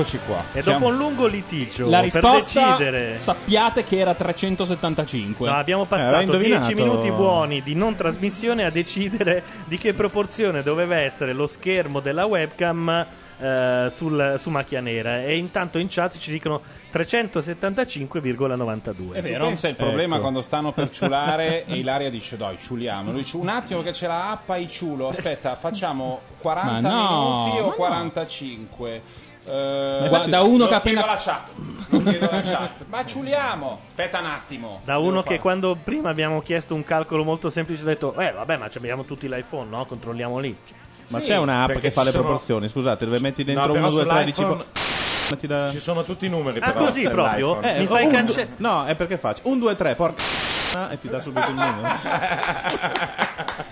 [0.00, 0.42] Eccoci qua.
[0.54, 5.46] E Siamo- dopo un lungo litigio La per risposta decidere sappiate che era 375.
[5.46, 6.66] No, abbiamo Eh, passato indovinato.
[6.68, 12.00] 10 minuti buoni di non trasmissione a decidere di che proporzione doveva essere lo schermo
[12.00, 13.06] della webcam
[13.42, 16.60] eh, sul- su macchia nera e intanto in chat ci dicono
[16.92, 19.14] 375,92.
[19.14, 19.46] È vero?
[19.46, 20.20] pensa il problema Ecco.
[20.22, 23.10] quando stanno per ciulare e Ilaria dice dai ciuliamo.
[23.12, 25.08] Lui dice un attimo che c'è la appa i ciulo.
[25.08, 27.70] Aspetta, facciamo 40 Ma no, minuti o no.
[27.72, 29.02] 45?
[29.50, 31.52] Eh, Da- da uno che appena- chiedo alla chat.
[31.88, 32.84] Lo chiedo alla chat.
[32.88, 33.80] Ma ciuliamo.
[33.88, 34.80] Aspetta un attimo.
[34.84, 38.30] Da uno che fare- quando prima abbiamo chiesto un calcolo molto semplice ha detto eh
[38.32, 39.84] vabbè ma ci abbiamo tutti l'iPhone no?
[39.86, 40.56] Controlliamo lì.
[41.08, 43.80] Ma Sì, c'è un'app che fa le sono- proporzioni, scusate, dove metti dentro No, 1,
[43.80, 44.78] però 2, 3, dici sull'iPhone metti
[45.46, 45.68] da...
[45.70, 46.84] Ci sono tutti i numeri Ah, però.
[46.86, 47.58] così proprio?
[47.60, 47.78] dell'iPhone.
[47.80, 50.22] Mi fai un, cance- du- No, è perché faccio 1, 2, 3, porca
[50.90, 51.88] e ti dà subito il numero.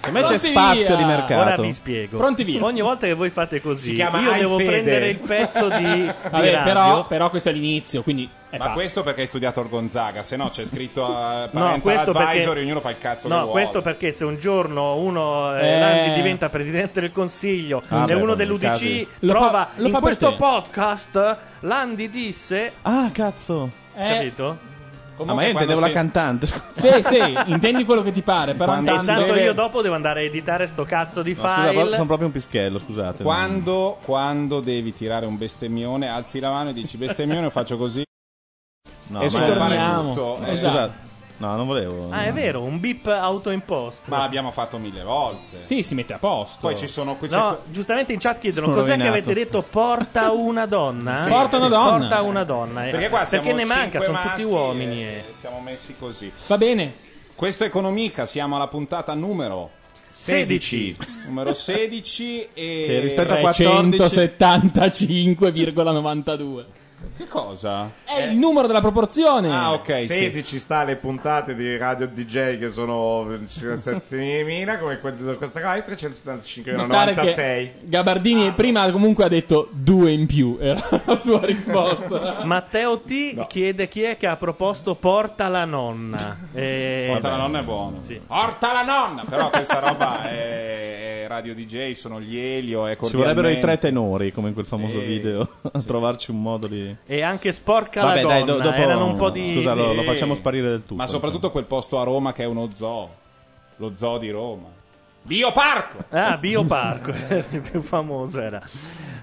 [0.00, 0.96] Per me c'è Pronti spazio via.
[0.96, 1.40] di mercato.
[1.40, 2.16] Ora vi spiego.
[2.16, 2.64] Pronti via.
[2.64, 4.70] Ogni volta che voi fate così, chiama io devo iFede.
[4.70, 6.64] prendere il pezzo di, di Vabbè, radio.
[6.64, 8.72] però, però questo è l'inizio, quindi Ma fatto.
[8.72, 12.60] questo perché hai studiato al Gonzaga, se no c'è scritto a No, questo advisory, perché,
[12.60, 15.78] ognuno fa il cazzo che no, questo perché se un giorno uno eh, Eh.
[15.80, 19.92] Landi diventa presidente del consiglio Ah, e beh, uno dell'UDC Lo fa- trova lo in
[19.92, 20.36] fa questo te.
[20.36, 23.68] podcast Landi disse Ah, cazzo.
[23.94, 24.66] Eh, capito?
[25.26, 26.46] Ah, ma io intendevo la cantante.
[26.70, 29.10] Sì, sì, intendi quello che ti pare, però Quando intanto...
[29.20, 32.06] Intanto io dopo devo andare a editare sto cazzo di No, scusa, file però sono
[32.06, 33.22] proprio un pischello, scusate.
[33.24, 38.04] Quando, quando devi tirare un bestemmione, alzi la mano e dici bestemmione, io faccio così.
[39.08, 40.08] No, e Torniamo.
[40.12, 40.38] tutto.
[40.44, 40.70] Eh, Esatto.
[40.70, 41.06] Scusate.
[41.38, 42.08] No, non volevo.
[42.10, 45.60] Ah è vero, un beep autoimposto Ma l'abbiamo fatto mille volte.
[45.66, 46.56] Sì, si mette a posto.
[46.60, 49.22] Poi ci sono qui c'è No, giustamente in chat chiedono Sono cos'è che rovinato.
[49.22, 51.22] avete detto porta una donna?
[51.22, 51.28] Sì.
[51.28, 51.98] Porta una donna.
[51.98, 52.88] Porta una donna.
[52.88, 52.90] eh.
[52.90, 55.04] Perché qua siamo ne manca, cinque sono maschi tutti uomini.
[55.04, 55.24] e eh.
[55.38, 56.32] siamo messi così.
[56.48, 56.94] Va bene.
[57.36, 59.70] Questo è Economica, siamo alla puntata numero
[60.08, 60.96] 16.
[61.26, 66.64] numero 16 e Che rispetto a 14 375,92.
[67.16, 67.90] Che cosa?
[68.04, 69.50] È il numero della proporzione.
[69.52, 70.06] Ah, ok, sì.
[70.06, 75.84] 16 sta alle puntate di Radio DJ che sono 7.000 come que- questa qua e
[75.84, 81.44] 375 Notare 96 che Gabardini prima comunque ha detto due in più, era la sua
[81.44, 82.40] risposta.
[82.44, 86.36] Matteo T chiede chi è che ha proposto porta la nonna.
[86.52, 87.98] Eh, Porta la beh, nonna è buono.
[88.02, 88.20] Sì.
[88.26, 89.24] Porta la nonna!
[89.28, 93.76] Però questa roba è, è Radio DJ, sono gli Elio, è Ci vorrebbero i tre
[93.76, 95.04] tenori, come in quel famoso Sì.
[95.04, 96.96] video, a trovarci un modo di...
[97.06, 98.62] E anche sporca Vabbè, la dai, donna.
[98.62, 98.80] do- dopo...
[98.80, 99.52] Erano un po' di.
[99.54, 99.96] Scusa, lo, sì.
[99.96, 100.94] lo facciamo sparire del tutto.
[100.94, 103.10] Ma soprattutto quel posto a Roma che è uno zoo.
[103.76, 104.68] Lo zoo di Roma.
[105.20, 106.04] Bioparco!
[106.08, 107.10] Ah, Bioparco,
[107.50, 108.62] il più famoso era.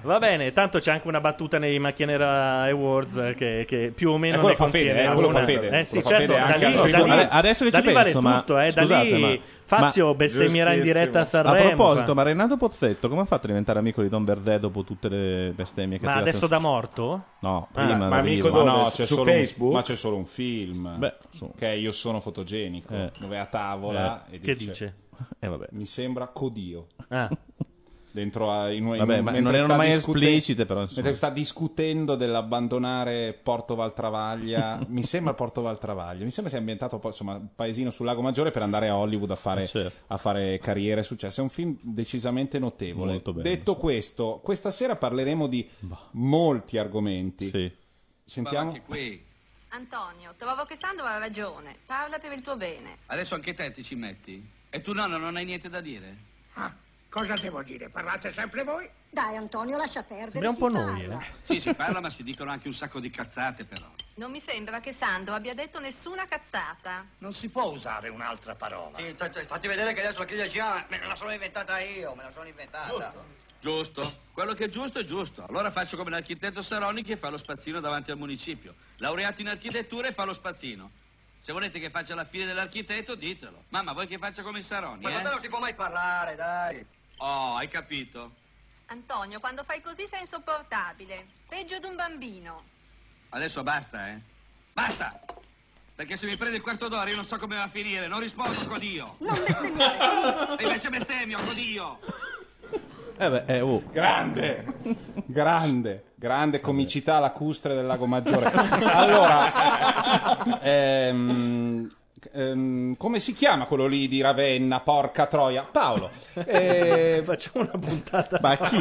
[0.03, 4.19] Va bene, tanto c'è anche una battuta nei Macchianera Awards eh, che, che più o
[4.19, 5.79] meno Eh, quello ne fa Fede, eh, quello fa Fede.
[5.79, 8.03] Eh sì, certo, Fede da anche lì, da lì, Adesso che da ci lì vale
[8.05, 9.37] penso, ma- tutto, eh, da scusate, lì ma-
[9.68, 11.68] Fazio ma- bestemmierà in diretta a A Sanremo.
[11.76, 14.84] proposito, fa- ma Renato Pozzetto come ha fatto a diventare amico di Don Verdè dopo
[14.84, 17.23] tutte le bestemmie che Ma ha tirato adesso in- da morto?
[17.40, 18.50] No, Ah, prima ma da amico.
[18.52, 18.70] Ma dove?
[18.70, 19.73] no, c'è su solo un- Facebook?
[19.73, 20.96] ma c'è solo un film.
[20.97, 21.52] Beh, su.
[21.58, 22.94] Che Io sono fotogenico.
[22.94, 23.12] Eh.
[23.20, 24.96] Dove è a tavola e Che dice, dice?
[25.40, 25.68] Eh, vabbè.
[25.72, 26.88] Mi sembra codio.
[27.09, 27.29] Ah.
[28.16, 31.02] Dentro a, in, in- Vabbè, ma mentre non erano mai discute- esplicite, però, insomma.
[31.02, 37.12] Mentre sta discutendo dell'abbandonare Porto Valtravaglia, mi sembra Porto Valtravaglia, mi sembra sia ambientato poi,
[37.12, 39.97] insomma, un paesino sul lago Maggiore per andare a Hollywood a fare, certo.
[40.08, 41.41] a fare carriere e successo.
[41.41, 43.22] È un film decisamente notevole.
[43.41, 45.70] Detto questo, questa sera parleremo di
[46.11, 47.47] molti argomenti.
[47.50, 47.70] Sì.
[48.23, 48.70] Sentiamo.
[48.70, 49.23] Anche qui.
[49.72, 51.76] Antonio, trovavo che Sandro aveva ragione.
[51.85, 53.00] Parla per il tuo bene.
[53.08, 54.41] Adesso anche te ti ci metti.
[54.70, 56.16] E tu nonno non hai niente da dire?
[56.53, 56.73] Ah,
[57.16, 57.88] cosa devo dire?
[57.88, 58.90] Parlate sempre voi?
[59.09, 60.32] Dai, Antonio, lascia perdere.
[60.32, 61.17] Sembra un po' noi, eh.
[61.47, 63.85] Sì, si parla, ma si dicono anche un sacco di cazzate, però.
[64.16, 67.06] Non mi sembra che Sando abbia detto nessuna cazzata.
[67.20, 68.97] Non si può usare un'altra parola.
[68.97, 69.16] Sì,
[69.47, 72.47] fatti vedere che adesso chi le chiama, me la sono inventata io, me la sono
[72.47, 73.14] inventata.
[73.61, 74.23] Giusto.
[74.34, 75.46] Quello che è giusto è giusto.
[75.47, 78.76] Allora faccio come l'architetto Saroni che fa lo spazzino davanti al municipio.
[78.97, 80.91] Laureato in architettura e fa lo spazzino.
[81.41, 83.64] Se volete che faccia la fine dell'architetto, ditelo.
[83.70, 85.32] Mamma, vuoi che faccia come il Saroni, Ma con te eh?
[85.32, 86.85] non si può mai parlare, dai.
[87.17, 88.32] Oh, hai capito?
[88.88, 91.26] Antonio, quando fai così sei insopportabile.
[91.47, 92.64] Peggio di un bambino.
[93.29, 94.20] Adesso basta, eh?
[94.73, 95.20] Basta!
[95.96, 98.20] Perché se mi prende il quarto d'ora io non so come va a finire, non
[98.20, 99.16] rispondo, codio!
[99.20, 100.58] Non bestemmiare.
[100.58, 102.00] E invece bestemmio, codio!
[103.18, 103.82] Eh beh, eh, oh.
[103.91, 104.66] Grande,
[105.26, 108.52] grande, grande comicità lacustre del Lago Maggiore.
[108.52, 111.88] Allora, ehm,
[112.35, 114.79] ehm, come si chiama quello lì di Ravenna?
[114.82, 116.09] Porca troia, Paolo.
[116.46, 118.37] Eh, Facciamo una puntata.
[118.41, 118.78] Ma chi?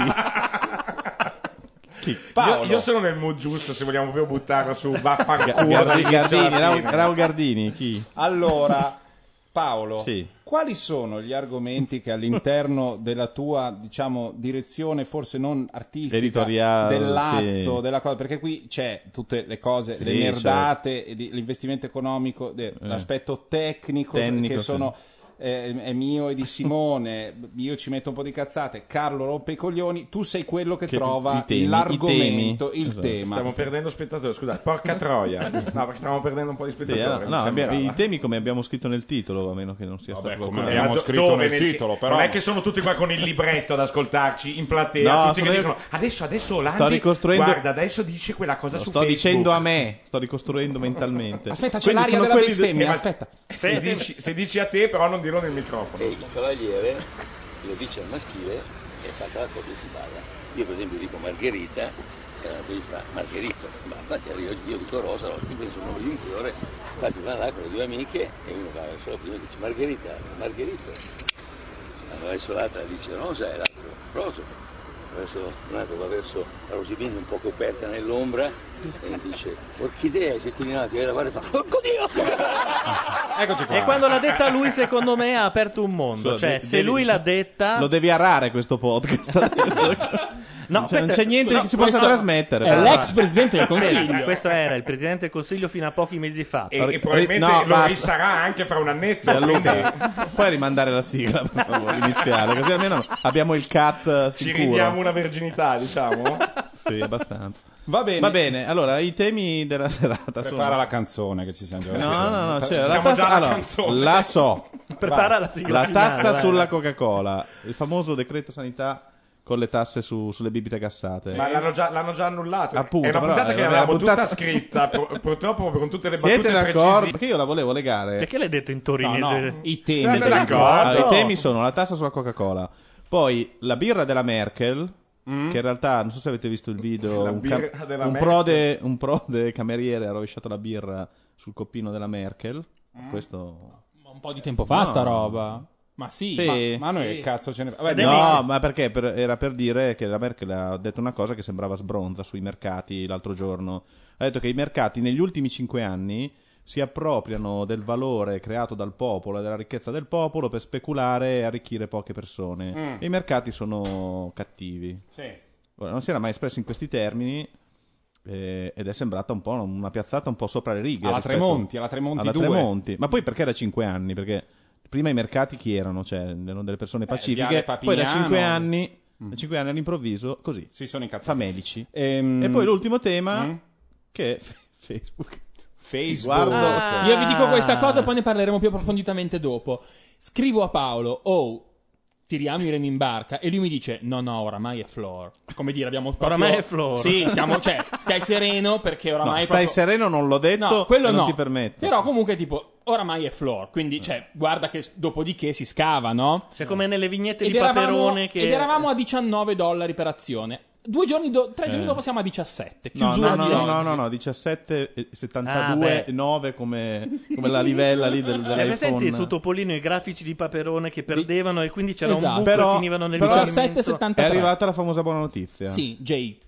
[2.01, 2.15] Chi?
[2.35, 2.65] Paolo.
[2.65, 5.67] Io, io sono nel mood giusto se vogliamo proprio buttarla su vaffanculo.
[5.69, 6.81] Gardini.
[6.83, 8.03] Raul Gardini, chi?
[8.15, 8.99] Allora,
[9.51, 10.27] Paolo, Sì.
[10.45, 17.11] Quali sono gli argomenti che all'interno della tua, diciamo, direzione forse non artistica, Editoriale, del
[17.11, 17.83] Lazzo, sì.
[17.83, 22.51] della cosa, perché qui c'è tutte le cose, Sì, le nerdate, e di- l'investimento economico,
[22.51, 24.65] de- l'aspetto tecnico, Tecnico, che sì.
[25.45, 29.53] Eh, è mio e di Simone, io ci metto un po' di cazzate, Carlo rompe
[29.53, 32.81] i coglioni, tu sei quello che, Che- trova i temi, l'argomento, i temi.
[32.83, 33.01] il Esatto.
[33.07, 33.25] tema.
[33.35, 35.51] Stiamo perdendo spettatori, scusate, porca troia.
[35.75, 37.23] No, perché stiamo perdendo un po' di Sì, spettatori.
[37.23, 39.99] eh, mi no, abbiamo- i temi come abbiamo scritto nel titolo, a meno che non
[39.99, 42.15] sia Vabbè, stato come abbiamo do- scritto dove nel titolo, però.
[42.15, 45.43] Non è che sono tutti qua con il libretto ad ascoltarci in platea, No, tutti
[45.43, 48.91] che io dicono adesso, adesso Olandi, Sto ricostruendo- guarda, adesso dice quella cosa Lo su
[48.91, 49.23] sto Facebook.
[49.23, 51.51] dicendo a me, sto ricostruendo mentalmente.
[51.51, 53.27] Aspetta, c'è l'aria della bestemmia, Eh, aspetta.
[53.49, 55.97] Se dici, se dici a te, però non dirlo nel microfono.
[55.97, 56.97] Se il cavaliere
[57.63, 58.63] lo dice al maschile
[59.03, 60.21] è fatta la cosa che si parla.
[60.55, 61.91] Io per esempio dico Margherita
[62.43, 66.01] e l'altro gli fa Margherito, ma infatti arrivo, io dico Rosa, lo scrivo sul nome
[66.01, 66.53] di un fiore,
[66.95, 69.59] infatti va là con le due amiche e uno va verso la prima e dice
[69.59, 70.93] Margherita, Margherito.
[72.21, 74.64] Va verso l'altra e dice Rosa e l'altro Roso.
[75.17, 80.53] Verso, un altro va verso la Rosibini un po' coperta nell'ombra e dice Orchidea, se
[80.53, 82.09] ti rinati a lavare fa Porco Dio!
[83.37, 83.77] Eccoci qua.
[83.77, 86.39] E quando l'ha detta lui, secondo me, ha aperto un mondo.
[86.39, 87.79] Cioè, de- se devi- lui l'ha detta.
[87.81, 89.97] Lo devi arare questo podcast adesso.
[90.69, 92.65] No, Cioè, non c'è niente no, che si possa trasmettere.
[92.65, 92.83] È però.
[92.83, 94.25] l'ex presidente del consiglio.
[94.25, 96.67] Questo era il presidente del consiglio fino a pochi mesi fa.
[96.69, 99.33] E, e probabilmente No, lo risarà anche fra un annetto.
[100.35, 104.65] Puoi rimandare la sigla, per favore, iniziale, così almeno abbiamo il cut eh, ci sicuro.
[104.65, 106.37] ridiamo una verginità, diciamo.
[106.75, 107.61] Sì, abbastanza.
[107.87, 108.21] Va bene.
[108.21, 110.57] Va bene, allora i temi della serata sono...
[110.57, 113.15] Prepara la canzone che ci siamo già No, no, no, cioè, la, Siamo tassa...
[113.15, 114.01] già alla allora, canzone.
[114.01, 114.71] la so.
[114.99, 116.41] Prepara la sigla La tassa vai.
[116.41, 119.03] sulla Coca-Cola, il famoso decreto sanità
[119.45, 121.35] con le tasse su- sulle bibite gassate.
[121.35, 122.77] Ma l'hanno già, l'hanno già annullato.
[122.77, 126.09] Appunto, è una però, puntata eh, che avevamo puntata- tutta scritta, pur- purtroppo con tutte
[126.09, 127.11] le battute Siete d'accordo?
[127.11, 128.17] Perché io la volevo legare.
[128.19, 129.41] Perché l'hai detto in No, torinese?
[129.51, 130.01] no, i temi.
[130.09, 130.67] Siete d'accordo?
[130.67, 132.69] Allora, i temi sono la tassa sulla Coca-Cola,
[133.07, 134.93] poi la birra della Merkel,
[135.25, 137.29] che in realtà non so se avete visto il video, Mm.
[137.35, 138.29] Un, birra della un Merkel.
[138.29, 142.65] prode, un prode cameriere ha rovesciato la birra sul coppino della Merkel.
[142.99, 143.11] Mm.
[143.11, 144.85] Questo Un po' di tempo fa, No.
[144.87, 145.63] sta roba.
[145.97, 146.77] Ma sì, Sì.
[146.79, 147.15] Ma noi Sì.
[147.17, 150.51] che cazzo ce ne Vabbè, no, ma perché Per- era per dire che la Merkel
[150.51, 153.85] ha detto una cosa che sembrava sbronza sui mercati l'altro giorno.
[154.17, 156.33] Ha detto che i mercati negli ultimi cinque anni
[156.65, 161.43] si appropriano del valore creato dal popolo e della ricchezza del popolo per speculare e
[161.43, 162.99] arricchire poche persone.
[162.99, 164.99] E i mercati sono cattivi.
[165.07, 165.31] Sì.
[165.77, 167.47] Ora, non si era mai espresso in questi termini
[168.27, 171.07] eh, ed è sembrata un po' una piazzata un po' sopra le righe.
[171.07, 172.47] Alla Tremonti, alla Tremonti alla 2.
[172.49, 172.97] Tremonti.
[172.99, 174.15] Ma poi perché da cinque anni?
[174.15, 174.45] Perché
[174.95, 176.05] prima i mercati chi erano?
[176.05, 177.47] Cioè, erano delle persone pacifiche.
[177.49, 178.09] Viale Poi da Papignano.
[178.11, 181.27] cinque anni, da cinque anni all'improvviso, così, Si sono incazzati.
[181.27, 181.85] famelici.
[181.91, 183.55] Ehm, E poi l'ultimo tema, Mm?
[184.13, 184.39] che è
[184.79, 185.41] Facebook.
[185.77, 186.53] Facebook.
[186.53, 187.07] Ah.
[187.09, 189.83] Io vi dico questa cosa, poi ne parleremo più approfonditamente dopo.
[190.17, 191.65] Scrivo a Paolo, oh,
[192.27, 193.39] tiriamo i remi in barca.
[193.41, 195.31] E lui mi dice, no, no, oramai è floor.
[195.55, 196.29] Come dire, abbiamo proprio...
[196.39, 196.99] Oramai è floor.
[196.99, 199.41] Sì, siamo, cioè, stai sereno perché No, oramai...
[199.43, 199.85] è stai proprio...
[199.85, 201.27] sereno, non l'ho detto, No, quello e non no.
[201.27, 201.81] ti permetto.
[201.81, 203.71] Però comunque tipo, oramai è floor.
[203.71, 206.49] Quindi, cioè, guarda che dopodiché si scava, no?
[206.55, 208.41] Cioè, come nelle vignette Ed di eravamo, Paperone che...
[208.41, 210.61] ed eravamo a 19 dollari per azione.
[210.87, 211.87] Due giorni do- tre giorni Eh.
[211.87, 212.91] dopo siamo a 17.
[212.97, 216.13] No, Chiusura no, no, di no, no, no, no, 17, eh, Ah, 72, beh.
[216.13, 219.11] 9 come, come la livella lì del, presenti dell'iPhone.
[219.23, 222.27] su Topolino i grafici di Paperone che perdevano e quindi c'era Esatto.
[222.27, 223.81] un buco Però- finivano nel però- movimento?
[223.81, 224.15] 17,73.
[224.17, 225.71] È arrivata la famosa buona notizia.
[225.71, 226.39] Sì, Jay.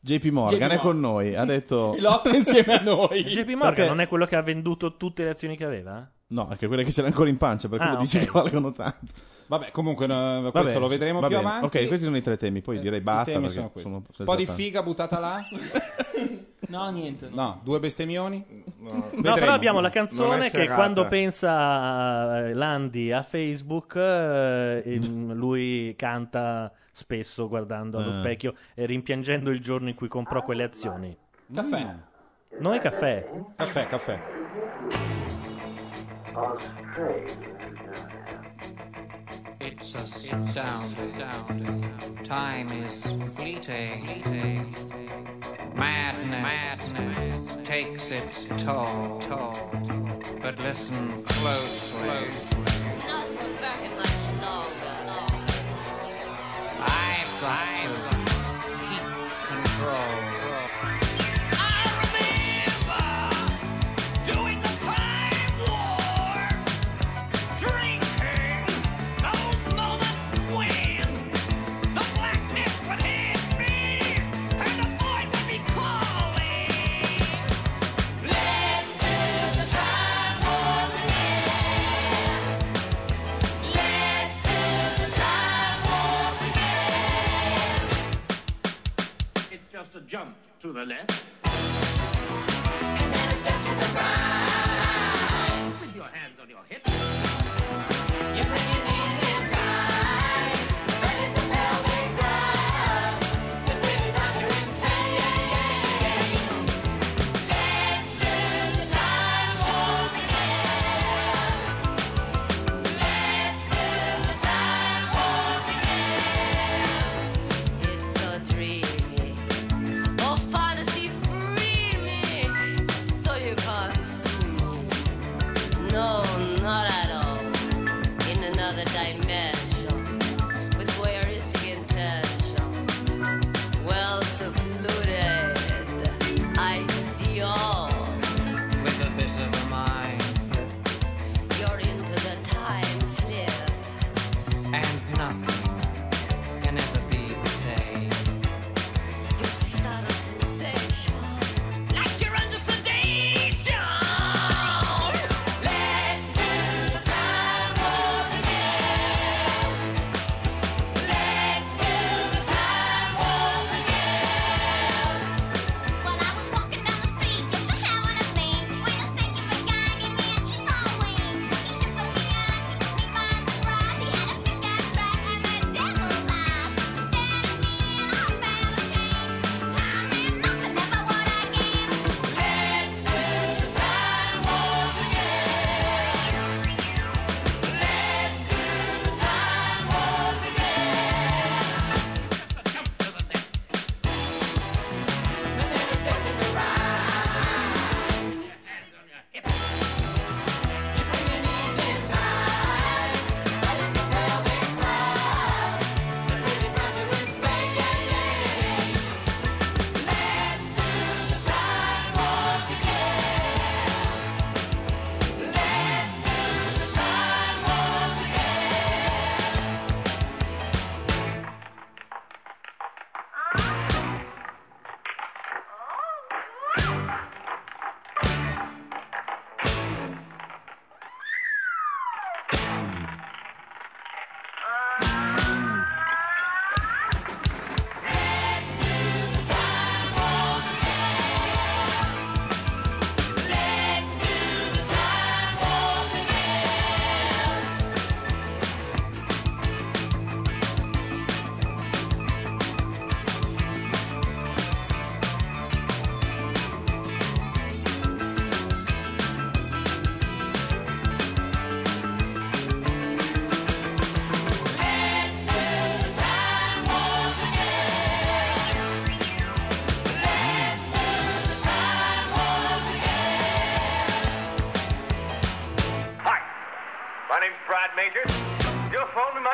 [0.00, 1.94] JP Morgan JP è con noi, ha detto...
[2.00, 3.22] Lotta insieme a noi.
[3.24, 6.08] JP Morgan Perché- non è quello che ha venduto tutte le azioni che aveva?
[6.28, 8.24] No, è che quelle che ce l'ha ancora in pancia, perché Ah, lo dice ok.
[8.24, 9.06] che valgono tanto.
[9.48, 11.40] Vabbè, comunque no, questo Vabbè, lo vedremo più bene.
[11.40, 11.64] avanti.
[11.66, 13.90] Ok, questi sono i tre temi, poi direi I basta temi perché sono questi.
[13.90, 15.40] sono- Un po' di figa buttata là.
[16.70, 17.28] No, niente.
[17.28, 18.44] No, no due bestemmioni?
[18.80, 19.34] No, Vedremo.
[19.34, 20.74] però abbiamo la canzone che serata.
[20.74, 28.20] quando pensa eh, Landi a Facebook, eh, lui canta spesso guardando allo eh.
[28.20, 31.14] specchio e rimpiangendo il giorno in cui comprò quelle azioni.
[31.52, 31.84] Caffè.
[31.84, 32.58] Mm.
[32.60, 33.30] Noi caffè.
[33.56, 34.20] Caffè, caffè.
[36.32, 37.59] Australia.
[39.62, 40.96] It's a sound.
[42.24, 44.74] Time is fleeting.
[45.74, 49.20] Madness, Madness takes its toll.
[50.40, 52.08] But listen closely.
[53.06, 54.96] Not very much longer.
[56.80, 59.06] I've got to keep
[59.46, 60.29] control.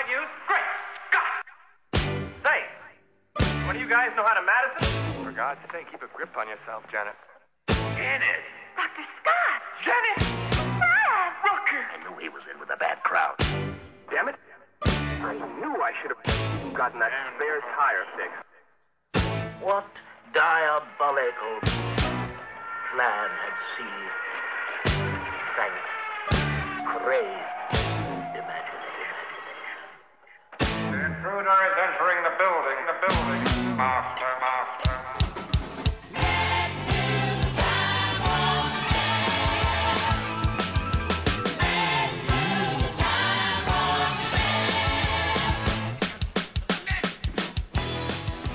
[0.07, 0.31] Bad news?
[0.47, 0.63] Great
[1.11, 1.35] Scott!
[2.45, 2.61] Say,
[3.67, 5.25] one of you guys know how to Madison?
[5.25, 7.15] For God's sake, keep a grip on yourself, Janet.
[7.69, 8.43] Janet!
[8.77, 9.03] Dr.
[9.19, 9.63] Scott!
[9.85, 10.19] Janet!
[10.79, 11.33] Brad!
[11.43, 11.83] Rooker!
[11.91, 13.35] I knew he was in with a bad crowd.
[14.11, 14.37] Damn it.
[14.85, 18.45] I knew I should have gotten that spare tire fixed.
[19.61, 19.87] What
[20.33, 21.61] diabolical
[22.95, 23.89] plan had she,
[25.57, 25.75] Frank,
[27.03, 27.86] crazy?
[31.27, 32.86] intruder is entering the building.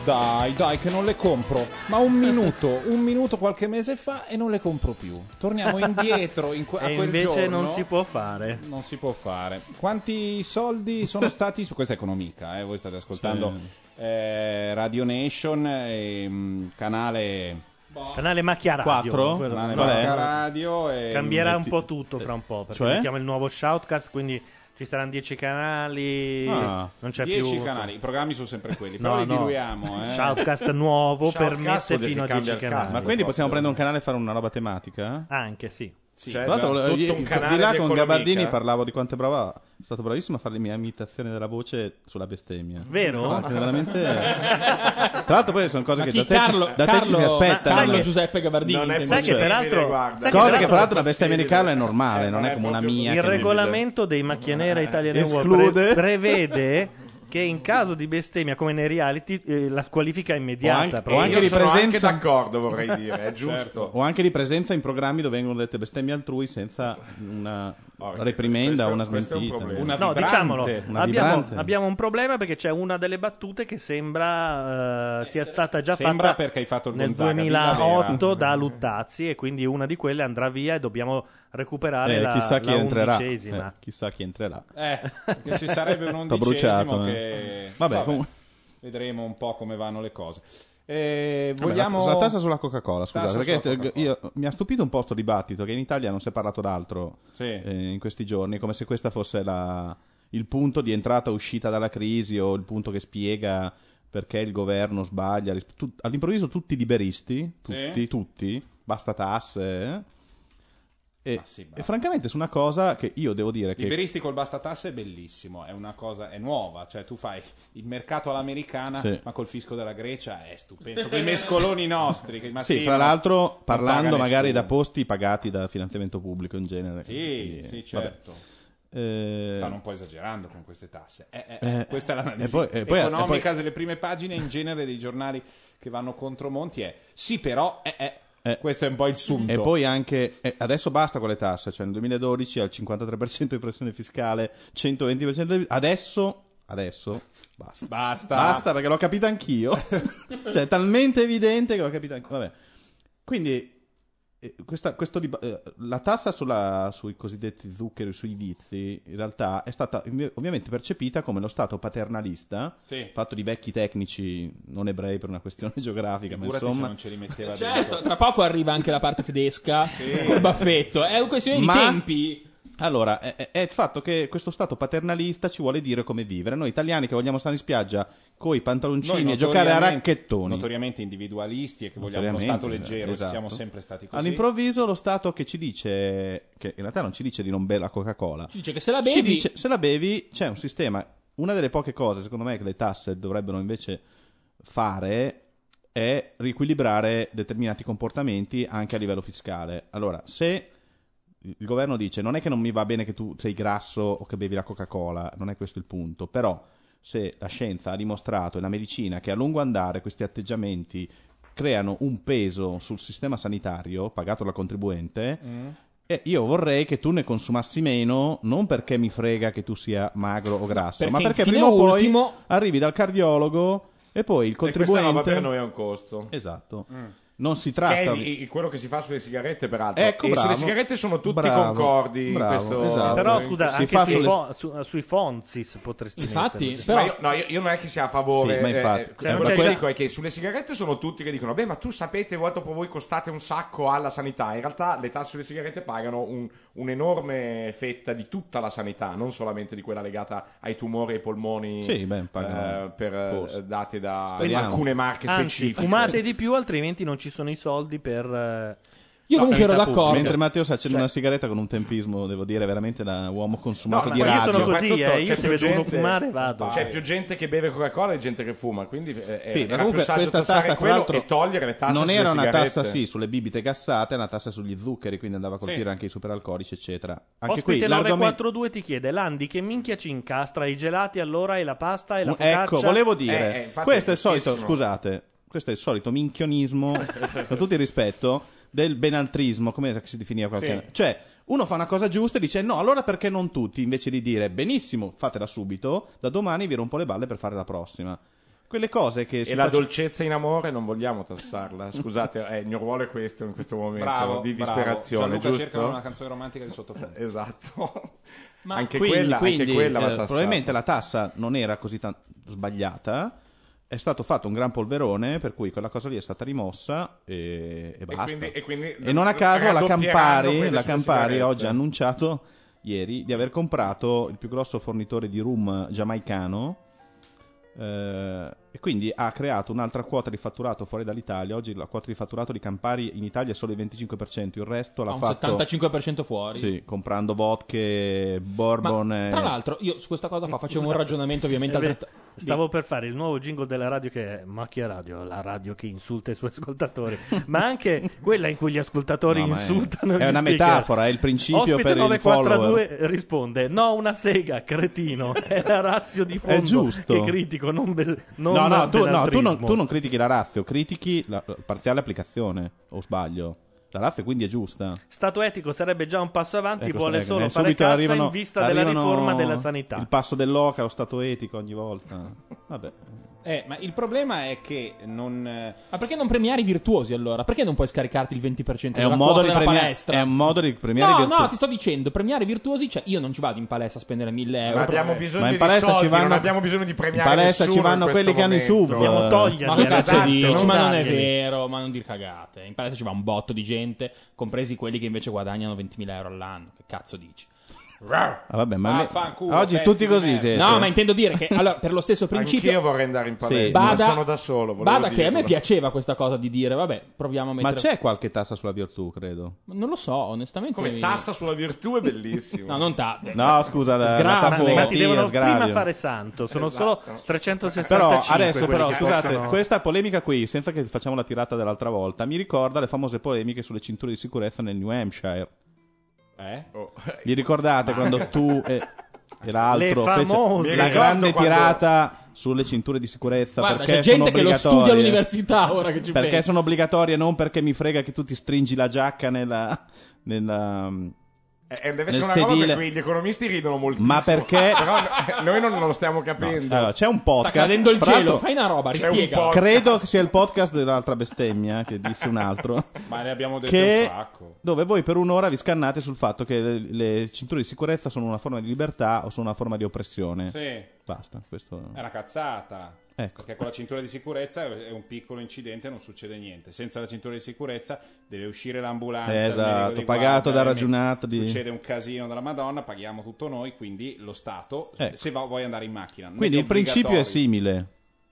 [0.04, 1.64] Dai, dai, che non le compro.
[1.88, 5.22] Ma un minuto, un minuto qualche mese fa e non le compro più.
[5.38, 7.62] Torniamo indietro in que- a E quel invece giorno.
[7.62, 8.58] non si può fare.
[8.68, 9.62] Non si può fare.
[9.78, 11.68] Quanti soldi sono stati?
[11.68, 12.64] Questa è economica, eh?
[12.64, 13.54] voi state ascoltando
[13.96, 17.58] eh, Radio Nation, e, mm, canale
[18.16, 18.92] Canale Macchia Radio.
[19.12, 19.36] Quattro?
[19.38, 19.84] quello- Canale no.
[19.84, 22.64] Macchia Radio Cambierà un po' tutto fra un po'.
[22.66, 22.94] Perché Cioè?
[22.94, 24.42] mettiamo il nuovo Shoutcast, quindi
[24.78, 26.48] ci saranno 10 canali.
[26.48, 26.90] Ah.
[27.00, 27.64] non c'è 10 più.
[27.64, 29.34] canali, i programmi sono sempre quelli, No, però li no.
[29.36, 30.04] diluiamo.
[30.06, 30.14] Eh.
[30.14, 32.92] Shoutcast nuovo Shoutcast permette fino a che 10 cambia il canali.
[32.92, 35.26] Ma quindi possiamo prendere un canale e fare una roba tematica?
[35.28, 35.94] Anche sì.
[36.14, 36.96] Sì, Tra l'altro, esatto.
[36.96, 38.06] io- Tutto un canale di là di con economica.
[38.06, 39.54] Gabardini parlavo di quanto è brava.
[39.56, 42.82] È stato bravissimo a fare le mie imitazioni della voce sulla bestemmia.
[42.88, 43.42] Vero?
[43.42, 44.00] Che veramente.
[44.02, 47.26] Tra l'altro, poi sono cose che da te, ci- Carlo- da te ci si Carlo-
[47.38, 47.76] aspettano.
[47.76, 48.78] Carlo che- Giuseppe Gabardini.
[48.80, 49.06] Non è?
[49.06, 51.34] Sai che peraltro- Cose che peraltro fra l'altro la bestia possibile.
[51.34, 53.14] americana è normale, Eh, non non è è come una mia.
[53.14, 55.72] Il regolamento dei macchie nere Italian World Esclude.
[55.72, 56.90] pre- prevede
[57.32, 60.78] che in caso di bestemmia come nei reality eh, la squalifica è immediata.
[60.78, 61.16] O anche- proprio.
[61.16, 63.90] o anche Io di presenza- anche d'accordo, vorrei dire, è giusto.
[63.94, 67.74] O anche di presenza in programmi dove vengono dette bestemmie altrui senza una
[68.04, 69.58] Oh, reprimenda o una un smentita.
[69.58, 69.80] problema.
[69.80, 75.22] Una No, diciamolo, Una abbiamo, abbiamo un problema perché c'è una delle battute che sembra
[75.22, 78.56] eh, sia stata già sembra fatta perché hai fatto il nel Gonzaga, 2008 Villa da
[78.56, 82.68] Luttazzi e quindi una di quelle andrà via e dobbiamo recuperare Eh, la, chissà chi
[82.68, 83.16] la entrerà.
[83.16, 83.70] undicesima.
[83.70, 84.64] Eh, chissà chi entrerà.
[84.74, 85.00] Eh,
[85.44, 87.66] che ci sarebbe un undicesimo bruciato, che...
[87.66, 87.72] eh.
[87.78, 88.28] Vabbè, comunque-
[88.80, 90.42] vedremo un po' come vanno le cose.
[90.86, 92.06] Eh, Vabbè, vogliamo...
[92.06, 94.04] la, la tassa sulla Coca-Cola, Tassa scusate, perché sulla Coca-Cola.
[94.06, 96.60] io- mi ha stupito un po' sto dibattito che in Italia non si è parlato
[96.62, 97.44] d'altro Sì.
[97.44, 99.96] eh, in questi giorni, come se questa fosse la-
[100.34, 103.72] il punto di entrata o uscita dalla crisi o il punto che spiega
[104.10, 105.56] perché il governo sbaglia.
[106.02, 108.08] All'improvviso tutti liberisti, tutti, Sì.
[108.08, 110.04] tutti, basta tasse.
[111.24, 111.34] Eh?
[111.34, 113.84] E, Ma sì, e francamente su una cosa che io devo dire che...
[113.84, 117.42] Liberisti col basta tasse è bellissimo, è una cosa, è nuova, cioè tu fai
[117.74, 119.20] il mercato all'americana, Sì.
[119.24, 122.40] ma col fisco della Grecia è stupendo, con i mescoloni nostri.
[122.40, 124.62] che- ma Sì, sì, fra l'altro parlando magari nessuno.
[124.62, 127.04] da posti pagati da finanziamento pubblico in genere.
[127.04, 128.06] Sì, Quindi, sì, vabbè.
[128.08, 128.34] certo.
[128.94, 131.28] Eh, Stanno un po' esagerando con queste tasse.
[131.30, 134.50] Eh, eh, Eh, questa è l'analisi e poi- poi- economica poi- delle prime pagine in
[134.50, 135.42] genere dei giornali
[135.80, 138.58] che vanno contro Monti è sì, però eh, eh, Eh.
[138.60, 139.52] questo è un po' il sunto.
[139.52, 143.60] E poi anche eh, adesso basta con le tasse, cioè nel 2012 al 53% di
[143.60, 145.66] pressione fiscale, 120% di...
[145.68, 147.22] adesso adesso
[147.56, 147.86] basta.
[147.86, 148.36] Basta.
[148.36, 149.76] Basta perché l'ho capito anch'io.
[150.52, 152.38] cioè è talmente evidente che l'ho capito anch'io.
[152.38, 152.52] Vabbè.
[153.24, 153.81] Quindi
[154.66, 160.04] questa- questo eh, la tassa sulla- sui cosiddetti zuccheri, sui vizi, in realtà è stata
[160.34, 163.10] ovviamente percepita come lo Stato paternalista, Sì.
[163.14, 166.82] fatto di vecchi tecnici non ebrei per una questione geografica, ma Figurati insomma...
[166.84, 168.02] se non ce li metteva Certo, dentro.
[168.02, 169.88] tra poco arriva anche la parte tedesca
[170.26, 171.04] col baffetto.
[171.04, 172.50] È una questione di Ma- tempi.
[172.78, 176.56] Allora, è, è- il fatto che questo stato paternalista ci vuole dire come vivere.
[176.56, 178.08] Noi italiani che vogliamo stare in spiaggia
[178.38, 180.48] coi pantaloncini e giocare a racchettoni.
[180.48, 183.30] Notoriamente individualisti e che vogliamo uno Stato leggero, esatto.
[183.30, 184.20] siamo sempre stati così.
[184.20, 187.82] All'improvviso lo Stato che ci dice, che in realtà non ci dice di non bere
[187.82, 189.34] la Coca-Cola, Ci dice che se la ci bevi...
[189.34, 191.06] dice se la bevi c'è un sistema.
[191.36, 194.02] Una delle poche cose, secondo me, che le tasse dovrebbero invece
[194.64, 195.42] fare
[195.92, 199.86] è riequilibrare determinati comportamenti anche a livello fiscale.
[199.92, 200.71] Allora, se
[201.44, 204.26] il governo dice non è che non mi va bene che tu sei grasso o
[204.26, 206.62] che bevi la Coca-Cola, non è questo il punto, però
[207.00, 211.10] se la scienza ha dimostrato e la medicina che a lungo andare questi atteggiamenti
[211.54, 215.68] creano un peso sul sistema sanitario pagato dal contribuente, Mm.
[216.06, 220.12] e io vorrei che tu ne consumassi meno, non perché mi frega che tu sia
[220.16, 224.48] magro o grasso, Perché ma perché prima o poi ultimo- arrivi dal cardiologo e poi
[224.48, 225.08] il E questa contribuente...
[225.08, 226.28] roba per noi ha un costo.
[226.30, 226.86] Esatto.
[226.92, 227.06] Mm.
[227.42, 227.96] Non si Che tratta...
[227.96, 230.04] è di- il- quello che si fa sulle sigarette, peraltro.
[230.04, 230.42] Ecco, e bravo.
[230.48, 232.84] sulle sigarette sono tutti Bravo, concordi in bravo, questo.
[232.84, 233.14] esatto.
[233.16, 237.16] Però scusa, questo- anche sui, sulle- fo- su- sui Fonzis potresti Infatti, però- Ma io,
[237.20, 238.56] no, io, io non è che sia a favore.
[238.58, 239.02] Sì, ma infatti.
[239.02, 241.54] eh, Cioè, quello non che già- dico è che sulle sigarette sono tutti che dicono:
[241.56, 244.54] Beh, ma tu sapete, voi dopo voi costate un sacco alla sanità.
[244.54, 249.32] In realtà le tasse sulle sigarette pagano un- un'enorme fetta di tutta la sanità, non
[249.32, 251.82] solamente di quella legata ai tumori ai polmoni.
[251.84, 253.58] Sì, beh, pagano- eh, per, forse.
[253.58, 254.66] eh, date da Speriamo.
[254.68, 255.82] alcune marche Anzi, specifiche.
[255.82, 258.26] fumate di più, altrimenti non ci sono i soldi per.
[258.26, 258.78] eh,
[259.32, 260.02] Io comunque ero sanità d'accordo.
[260.10, 260.22] pubblica.
[260.24, 263.56] Mentre Matteo si accende Cioè- una sigaretta con un tempismo, devo dire, veramente da uomo
[263.56, 265.96] consumato No, di ma io sono così, eh, io c'è se più vedo uno gente-
[265.96, 266.68] fumare vado.
[266.68, 269.76] C'è più gente che beve Coca-Cola e gente che fuma, quindi eh, Sì, era ma
[269.78, 272.18] comunque più saggio questa tassare tassa, tra quello l'altro, e togliere le tasse non sulle
[272.20, 272.74] era una sigarette.
[272.74, 275.88] tassa sì sulle bibite gassate, è una tassa sugli zuccheri, quindi andava a colpire Sì.
[275.88, 277.14] anche i superalcolici, eccetera.
[277.14, 281.58] Anche Ospite qui l'argomento 942 ti chiede Landi che minchia ci incastra i gelati allora
[281.58, 284.18] e la pasta e la focaccia Ecco, volevo dire, Eh, eh, questo è è il
[284.20, 286.94] solito, scusate, questo è il solito minchionismo,
[287.48, 290.72] con tutto il rispetto, del benaltrismo, come si definiva qualche Sì.
[290.72, 290.84] anno.
[290.94, 293.82] Cioè, uno fa una cosa giusta e dice no, allora perché non tutti?
[293.82, 297.66] Invece di dire benissimo, fatela subito, da domani vi rompo le balle per fare la
[297.66, 298.18] prossima.
[298.72, 301.92] quelle cose che si E la face- dolcezza in amore non vogliamo tassarla.
[301.92, 304.72] Scusate, eh, il mio ruolo è questo in questo momento Bravo, di bravo.
[304.74, 305.88] disperazione, Gianluca cerca giusto?
[305.90, 307.18] una canzone romantica di sottofondo.
[307.20, 308.20] Esatto.
[308.62, 310.26] Ma anche, quindi, quella, quindi, anche quella va eh, tassata.
[310.26, 312.16] probabilmente la tassa non era così tan-
[312.48, 313.40] sbagliata.
[313.92, 317.94] È stato fatto un gran polverone, per cui quella cosa lì è stata rimossa e,
[318.00, 318.24] e basta.
[318.24, 322.42] quindi- e quindi E non a caso la Campari, la Campari oggi ha annunciato
[322.84, 326.78] ieri di aver comprato il più grosso fornitore di rum giamaicano.
[327.78, 331.56] eh, e quindi ha creato un'altra quota di fatturato fuori dall'Italia.
[331.56, 335.04] Oggi la quota di fatturato di Campari in Italia è solo il 25%, il resto
[335.04, 336.58] l'ha Ha un fatto 75% fuori.
[336.58, 337.78] Sì, comprando vodka,
[338.42, 339.08] bourbon.
[339.08, 341.86] Ma, e- tra l'altro, io su questa cosa qua facevo un ragionamento ovviamente Eh beh,
[341.88, 342.20] altrettanto...
[342.34, 345.86] Stavo per fare il nuovo jingle della radio che è Macchia Radio, la radio che
[345.88, 350.26] insulta i suoi ascoltatori, ma anche quella in cui gli ascoltatori No, è- insultano è
[350.26, 350.52] gli una speaker.
[350.52, 355.34] metafora, è il principio Ospite per il 942 risponde: No, una sega, cretino.
[355.34, 357.14] È la razio di fondo È giusto.
[357.14, 360.28] che critico, non, be- non no, no, tu, no, tu, non, tu non critichi la
[360.28, 363.56] razio, critichi la parziale applicazione, o sbaglio?
[363.94, 364.94] La razio quindi è giusta.
[365.10, 368.32] Stato etico sarebbe già un passo avanti, Ecco, vuole solo eh, fare cassa arrivano- in
[368.32, 369.98] vista della riforma della sanità.
[369.98, 372.32] Il passo dell'oca, lo stato etico ogni volta.
[372.68, 372.92] Vabbè.
[373.44, 375.46] Eh, ma il problema è che non...
[375.48, 377.44] eh, Ma perché non premiare i virtuosi allora?
[377.44, 380.18] Perché non puoi scaricarti il 20% È della un, modo quota di della premia- palestra?
[380.18, 381.42] è un modo di premiare no, i virtuosi.
[381.44, 384.04] no, ti sto dicendo, premiare i virtuosi, cioè io non ci vado in palestra a
[384.04, 384.76] spendere 1000 euro.
[384.78, 387.30] Ma abbiamo bisogno Ma in di palestra soldi, ci vanno- non abbiamo bisogno di premiare
[387.30, 388.62] in palestra ci vanno quelli che hanno i.
[388.62, 388.90] SUV.
[388.92, 390.52] Dobbiamo toglierli, Ma che cazzo esatto, dici?
[390.54, 392.64] non ma non è vero, ma non dir cagate.
[392.64, 396.28] In palestra ci va un botto di gente, compresi quelli che invece guadagnano 20.000 euro
[396.28, 396.68] all'anno.
[396.78, 397.46] Che cazzo dici?
[398.10, 400.56] Ah, vabbè, ma me- Vaffanculo, oggi tutti così siete.
[400.62, 402.72] No, ma intendo dire che allora, per lo stesso principio.
[402.72, 403.48] Anch'io vorrei andare in Sì.
[403.48, 404.74] palestra, ma Bada, sono da solo.
[404.74, 405.48] bada che a me dirlo.
[405.48, 407.80] piaceva questa cosa di dire, vabbè, proviamo a Ma mettere.
[407.90, 409.58] c'è qualche tassa sulla virtù, credo.
[409.66, 410.76] Non lo so, onestamente.
[410.76, 412.66] Come tassa sulla virtù è bellissimo.
[412.72, 413.20] No, non ta.
[413.34, 414.40] No, scusa, la, la Sgravio.
[414.50, 415.56] tassa Ma ti negativa, devono sgravio.
[415.58, 417.02] prima fare santo, sono Esatto.
[417.06, 421.56] solo 365 Però adesso, però, scusate, possono- questa polemica qui, senza che facciamo la tirata
[421.56, 425.48] dell'altra volta, mi ricorda le famose polemiche sulle cinture di sicurezza nel New Hampshire.
[426.42, 426.64] Eh?
[426.74, 426.94] Oh.
[427.24, 428.82] Vi ricordate quando tu e,
[429.44, 434.12] e l'altro fece la grande quando- tirata sulle cinture di sicurezza Guarda, perché c'è gente
[434.20, 434.78] sono che lo obbligatorie.
[434.78, 436.46] studia all'università ora che ci Perché penso.
[436.46, 439.86] sono obbligatorie, non perché mi frega che tu ti stringi la giacca nella.
[440.24, 440.92] nella
[441.72, 442.66] Eh, eh, deve nel essere una roba sedile.
[442.66, 444.14] per cui gli economisti ridono moltissimo.
[444.14, 446.76] Ma perché- Però eh, noi non, non lo stiamo capendo.
[446.76, 447.56] Allora, c'è un podcast.
[447.56, 449.38] Sta cadendo il tra cielo, l'altro, fai una roba, C'è un rispiega.
[449.38, 452.84] po'- Credo che sia il podcast dell'altra bestemmia che disse un altro.
[453.08, 454.56] Ma ne abbiamo detto che un sacco.
[454.60, 458.26] dove voi per un'ora vi scannate sul fatto che le, le cinture di sicurezza sono
[458.26, 460.50] una forma di libertà o sono una forma di oppressione.
[460.50, 461.82] Sì, Basta, questo.
[461.94, 462.94] è una cazzata.
[463.24, 463.44] Ecco.
[463.44, 466.72] Perché con la cintura di sicurezza è un piccolo incidente e non succede niente.
[466.72, 469.46] Senza la cintura di sicurezza deve uscire l'ambulanza.
[469.46, 474.34] Esatto, pagato da ragionato di- Succede un casino della Madonna, paghiamo tutto noi, quindi lo
[474.34, 475.16] Stato, Ecco.
[475.16, 476.32] se va- vuoi andare in macchina.
[476.36, 477.88] Quindi il principio è simile.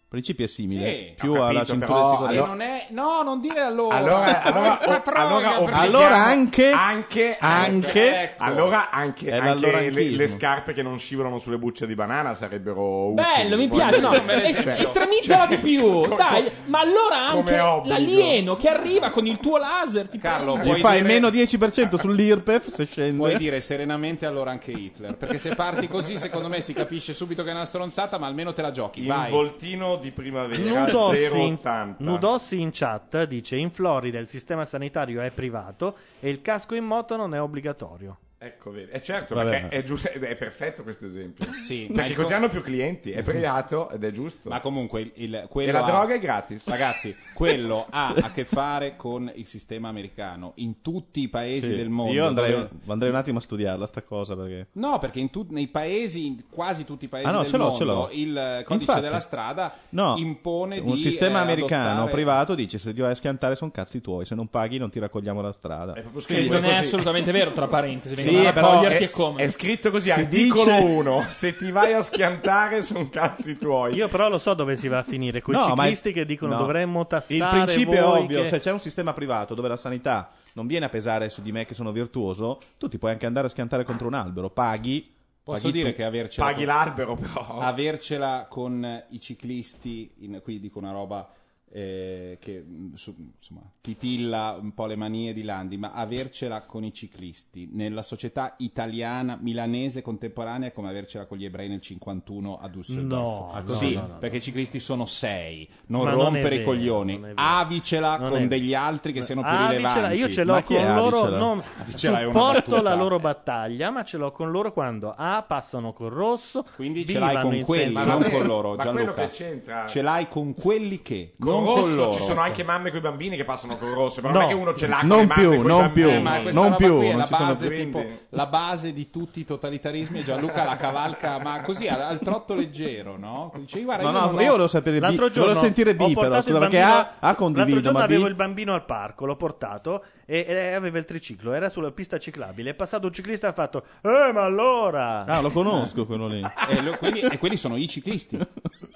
[0.09, 0.89] Principio è simile.
[0.89, 2.43] Sì, più ho capito, alla cintura però, di sicurezza.
[2.43, 2.87] E non è...
[2.89, 3.95] No, non dire allora.
[3.95, 8.43] Allora, allora, Porca troia, allora, perché- Allora anche- anche, anche- ecco.
[8.43, 9.99] allora anche, È anche l'alloranchismo.
[9.99, 13.27] le, le scarpe che non scivolano sulle bucce di banana sarebbero utili.
[13.35, 13.99] Bello, mi piace.
[13.99, 14.81] No, le es- sento.
[14.81, 15.83] estremizzala di più.
[15.83, 17.93] come- Dai, ma allora come anche obbligo.
[17.95, 20.07] l'alieno che arriva con il tuo laser.
[20.09, 20.57] Ti Carlo.
[20.57, 23.15] Gli Puoi fai dire- meno 10% sull'IRPEF se scende.
[23.15, 25.15] Puoi dire serenamente allora anche Hitler.
[25.17, 28.53] Perché se parti così, secondo me si capisce subito che è una stronzata, ma almeno
[28.53, 29.01] te la giochi.
[29.01, 29.29] Il Vai.
[29.29, 31.95] voltino di primavera Nudossi in, 080.
[31.99, 36.85] Nudossi in chat dice in Florida il sistema sanitario è privato e il casco in
[36.85, 38.17] moto non è obbligatorio.
[38.41, 38.89] Ecco, vedi.
[38.91, 39.49] Eh certo, Vabbè.
[39.49, 41.45] perché è, giusto, è perfetto questo esempio.
[41.61, 44.47] Sì, perché così co- hanno più clienti, è privato ed è giusto.
[44.47, 46.65] Ma comunque il, il- quello e la ha- droga è gratis.
[46.69, 51.75] Ragazzi, quello ha a che fare con il sistema americano in tutti i paesi Sì,
[51.75, 52.13] del mondo.
[52.13, 54.67] Io andrei, dove- andrei un attimo a studiarla sta cosa perché...
[54.73, 57.57] No, perché in tut- nei paesi, in quasi tutti i paesi Ah, no, del ce
[57.57, 58.09] l'ho, mondo, ce l'ho.
[58.13, 59.01] il codice Infatti.
[59.01, 63.11] della strada No, impone di un sistema eh, americano adottare- privato dice se ti vai
[63.11, 65.91] a schiantare sono cazzi tuoi, se non paghi non ti raccogliamo la strada.
[65.91, 66.79] È proprio Che scritto non è così.
[66.79, 68.15] assolutamente vero, tra parentesi.
[68.28, 69.43] Sì, vengono a però raccoglierti È, e come.
[69.43, 71.25] è scritto così, Si articolo dice- 1.
[71.29, 73.93] Se ti vai a schiantare sono cazzi tuoi.
[73.95, 76.53] Io però lo so dove si va a finire, con i No, ciclisti che dicono
[76.53, 76.59] no.
[76.59, 80.31] dovremmo tassare Il principio è ovvio, che- se c'è un sistema privato dove la sanità
[80.53, 83.47] non viene a pesare su di me che sono virtuoso, tu ti puoi anche andare
[83.47, 85.15] a schiantare contro un albero, paghi.
[85.41, 85.95] Posso paghi dire tu.
[85.97, 87.59] che avercela Paghi con, l'albero però.
[87.59, 91.27] avercela con i ciclisti, in- qui dico una roba
[91.71, 96.83] eh, che mh, su- insomma, titilla un po' le manie di Landi, ma avercela con
[96.83, 102.57] i ciclisti nella società italiana, milanese contemporanea è come avercela con gli ebrei nel 51
[102.57, 103.07] a Düsseldorf.
[103.07, 104.17] No, no, sì, no, no, no.
[104.17, 107.13] perché i ciclisti sono sei, non Ma non rompere i coglioni.
[107.13, 107.41] non è vero.
[107.47, 110.17] Avicela Non con degli altri che siano più Avicela, rilevanti.
[110.17, 114.17] io ce l'ho con loro, non Avicela è una supporto la loro battaglia, ma ce
[114.17, 118.09] l'ho con loro quando A passano col rosso, Quindi B ce l'hai con quelli, senso-
[118.09, 119.13] non con loro, ma Gianluca.
[119.13, 122.11] quello che c'entra- Ce l'hai con quelli che, Con non rosso con loro.
[122.13, 124.39] ci sono anche mamme con i bambini che passano con rosso, però No.
[124.39, 126.75] non è che uno ce l'ha con Non mamme più, non più, Eh, ma non
[126.75, 127.77] più, qui è non la base, più.
[127.77, 132.19] tipo, la base di tutti i totalitarismi e Gianluca la cavalca, ma così al, al
[132.19, 133.51] trotto leggero, no?
[133.57, 135.95] Dice, guarda, No, io no, non ho- io volevo sapere B, L'altro giorno volevo sentire
[135.95, 138.09] B però, scusa, perché bambino- A, A condivido, L'altro giorno ma B...
[138.09, 142.19] avevo il bambino al parco, l'ho portato e, e aveva il triciclo, era sulla pista
[142.19, 142.71] ciclabile.
[142.71, 145.25] È passato un ciclista e ha fatto: Eh, ma allora!
[145.25, 146.41] Ah, lo conosco quello lì.
[146.69, 148.37] E, lo- quindi- e quelli sono i ciclisti.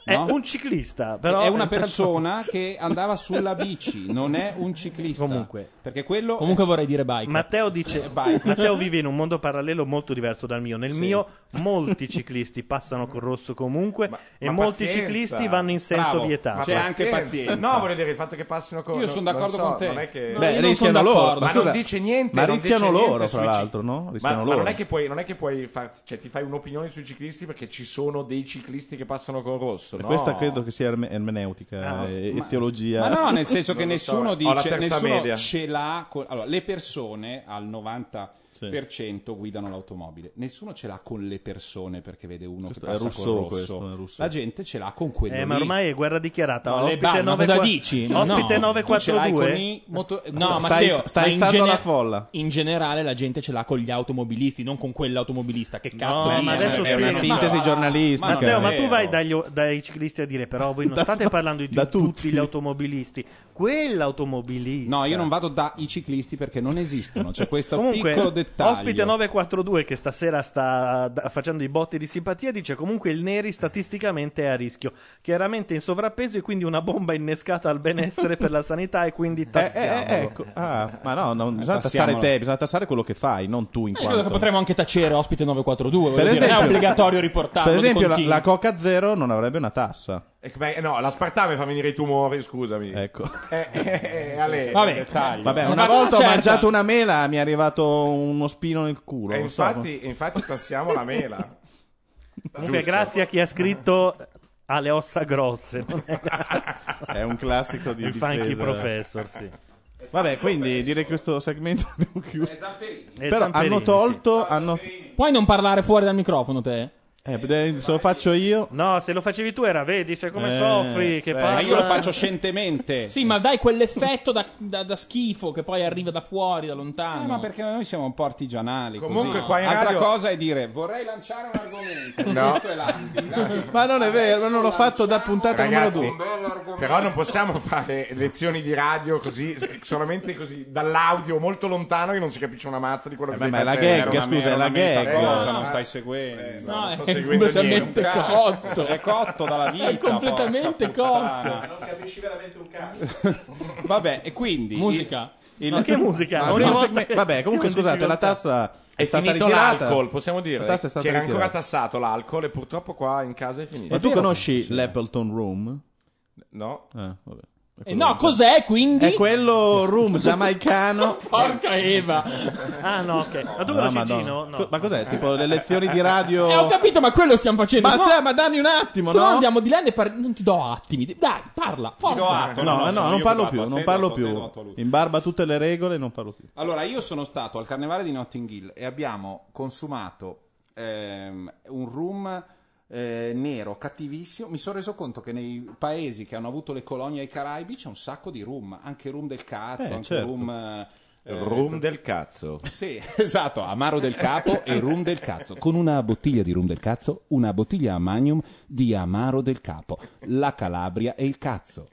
[0.05, 0.25] È no?
[0.33, 5.23] un ciclista, Sì, però è una persona che andava sulla bici, non è un ciclista.
[5.25, 5.69] Comunque.
[5.81, 7.31] Perché quello Comunque vorrei dire bike.
[7.31, 8.39] Matteo dice: Vai.
[8.43, 10.77] Matteo vive in un mondo parallelo molto diverso dal mio.
[10.77, 10.99] Nel Sì.
[10.99, 14.99] mio, molti ciclisti passano col rosso comunque e ma molti pazienza.
[14.99, 16.25] ciclisti vanno in senso Bravo.
[16.25, 16.61] vietato.
[16.65, 17.55] C'è anche pazienza.
[17.55, 19.87] No, voglio dire il fatto che passino con Io sono non d'accordo so, con te.
[19.87, 20.31] Non è che...
[20.33, 21.19] No, Beh, io non rischiano sono loro.
[21.23, 21.39] d'accordo.
[21.45, 24.01] ma scusa, non dice niente, Ma non rischiano loro, niente fra sui ci- l'altro, no?
[24.03, 24.57] Ma, Rischiano ma loro.
[24.57, 27.45] non è che puoi, non è che puoi far, cioè, ti fai un'opinione sui ciclisti
[27.45, 29.92] perché ci sono dei ciclisti che passano con rosso.
[30.01, 30.07] No?
[30.07, 32.99] Questa credo che sia erme- ermeneutica No, e, e ma- teologia.
[33.01, 35.35] Ma no, nel senso che so, nessuno ho la dice, nessuno media.
[35.35, 36.05] ce l'ha.
[36.09, 38.29] con- allora, le persone al 90%
[39.35, 40.31] guidano l'automobile.
[40.35, 43.47] Nessuno ce l'ha con le persone perché vede uno Questo che è passa col rosso.
[43.47, 44.25] questo, è Rousseau.
[44.25, 46.69] La gente ce l'ha con quello Eh, ma ormai è guerra dichiarata.
[46.69, 48.03] No, le ospite ma 9 cosa dici?
[48.11, 48.71] Ospite No.
[48.73, 49.59] Tu ce l'hai con 942.
[49.59, 52.27] i moto- No, Stai- Matteo, stai ma in, stando gene- alla folla.
[52.31, 55.79] in generale la gente ce l'ha con gli automobilisti, non con quell'automobilista.
[55.79, 56.45] Che cazzo No, dici?
[56.45, 57.33] ma adesso è una spiego.
[57.33, 58.33] sintesi Ma- giornalistica.
[58.33, 61.73] Matteo, ma tu vai dagli- dai ciclisti a dire, però voi non state parlando di
[61.89, 62.29] tutti.
[62.31, 63.25] gli automobilisti.
[63.53, 64.95] Quell'automobilista.
[64.95, 67.31] No, io non vado dai ciclisti perché non esistono.
[67.31, 68.71] C'è questo Comunque, piccolo dettaglio.
[68.71, 73.51] ospite 942 che stasera sta da- facendo i botti di simpatia dice comunque il Neri
[73.51, 78.51] statisticamente è a rischio, chiaramente in sovrappeso e quindi una bomba innescata al benessere per
[78.51, 80.05] la sanità e quindi Eh, eh, tassiamolo.
[80.07, 80.45] eh, ecco.
[80.53, 82.13] Ah, ma no, non- bisogna tassiamolo.
[82.17, 84.23] tassare te, bisogna tassare quello che fai, non tu in Eh, quanto...
[84.23, 86.11] che potremmo anche tacere ospite 942.
[86.11, 87.71] Per voglio dire, non è esempio- obbligatorio riportarlo.
[87.71, 90.23] Per esempio, la, la Coca Zero non avrebbe una tassa.
[90.45, 92.91] Eh, beh, no, l'aspartame fa venire i tumori, scusami.
[92.91, 93.23] Ecco.
[93.49, 95.41] Eh, eh, eh, Ale, Vabbè.
[95.41, 99.35] Vabbè, una volta ho certa- mangiato una mela, mi è arrivato uno spino nel culo.
[99.35, 99.63] E non so.
[99.63, 101.57] infatti, infatti tassiamo la mela.
[102.51, 104.17] Comunque grazie a chi ha scritto
[104.65, 105.85] ha le ossa grosse,
[107.07, 108.63] è un classico di il funky difesa.
[108.63, 109.49] professor, sì.
[110.09, 112.57] Vabbè, quindi direi che questo segmento abbiamo chiuso.
[113.17, 113.83] Però hanno sì.
[113.83, 114.45] tolto.
[114.45, 114.77] Hanno...
[115.15, 116.89] Puoi non parlare fuori dal microfono, te?
[117.25, 118.67] Eh, se lo faccio io.
[118.71, 121.53] No, se lo facevi tu era, vedi, sai come Eh, soffri, che beh, parla...
[121.55, 123.07] Ma io lo faccio scientemente.
[123.07, 127.23] Sì, ma dai quell'effetto da, da- da schifo che poi arriva da fuori, da lontano.
[127.23, 128.97] Eh, ma perché noi siamo un po' artigianali.
[128.99, 129.43] Comunque così.
[129.45, 132.31] qua in Altra radio- cosa è dire vorrei lanciare un argomento.
[132.41, 132.49] No.
[132.49, 132.75] Questo è.
[132.75, 133.69] Landi.
[133.71, 136.75] Ma non è vero, non l'ho fatto da puntata Ragazzi, numero 2.
[136.77, 142.29] però non possiamo fare lezioni di radio così, solamente così, dall'audio molto lontano che non
[142.29, 144.55] si capisce una mazza di quello che Eh, ma stai è la gag, scusa, è
[144.57, 145.13] la gag.
[145.13, 145.65] cosa, Eh, non no.
[145.65, 146.71] stai seguendo.
[146.71, 148.85] No, è completamente cotto.
[148.85, 149.87] È cotto dalla vita.
[149.89, 151.65] È completamente puttana.
[151.67, 153.39] Non capisci veramente un cazzo.
[153.85, 155.31] Vabbè, e quindi Musica.
[155.57, 156.51] il- Ma che musica?
[156.51, 159.83] Ma segme- che- Vabbè, comunque siamo scusate, la tassa è, È stata finito ritirata.
[159.85, 163.93] l'alcol, possiamo dire che era ancora tassato l'alcol e purtroppo qua in casa è finito.
[163.93, 165.79] Ma tu conosci l'Appleton Room?
[166.49, 166.87] No?
[166.95, 167.41] Eh, vabbè.
[167.85, 169.05] Eh, no, cos'è quindi?
[169.05, 171.17] È quello room giamaicano.
[171.29, 172.23] Porca Eva.
[172.81, 173.43] Ah no, ok.
[173.57, 174.21] Ma tu conosci Madonna.
[174.21, 174.43] Gino?
[174.45, 174.57] No.
[174.57, 175.05] Co- Ma cos'è?
[175.07, 176.49] Tipo le lezioni di radio.
[176.49, 177.87] Eh, ho capito, ma quello stiamo facendo.
[177.87, 179.29] Ma, No, stai- ma dammi un attimo, se no no?
[179.31, 181.05] andiamo di là e par- non ti do attimi.
[181.19, 181.89] Dai, parla.
[181.97, 182.41] Ti do Forza.
[182.43, 184.51] atto, No, no, sono non parlo più, non parlo te, più.
[184.75, 186.45] In barba a tutte le regole, non parlo più.
[186.55, 190.37] Allora, io sono stato al carnevale di Notting Hill e abbiamo consumato
[190.75, 192.43] ehm, un rum
[192.93, 194.49] eh, nero cattivissimo.
[194.49, 197.87] Mi sono reso conto che nei paesi che hanno avuto le colonie ai Caraibi c'è
[197.87, 200.27] un sacco di rum, anche rum del cazzo, Eh, anche certo.
[200.27, 200.49] rum.
[200.49, 200.87] eh,
[201.25, 202.59] eh, Rum del cazzo.
[202.69, 205.55] Sì, esatto, amaro del capo e rum del cazzo.
[205.55, 209.97] Con una bottiglia di rum del cazzo, una bottiglia a magnum di amaro del capo.
[210.25, 211.87] La Calabria e il cazzo.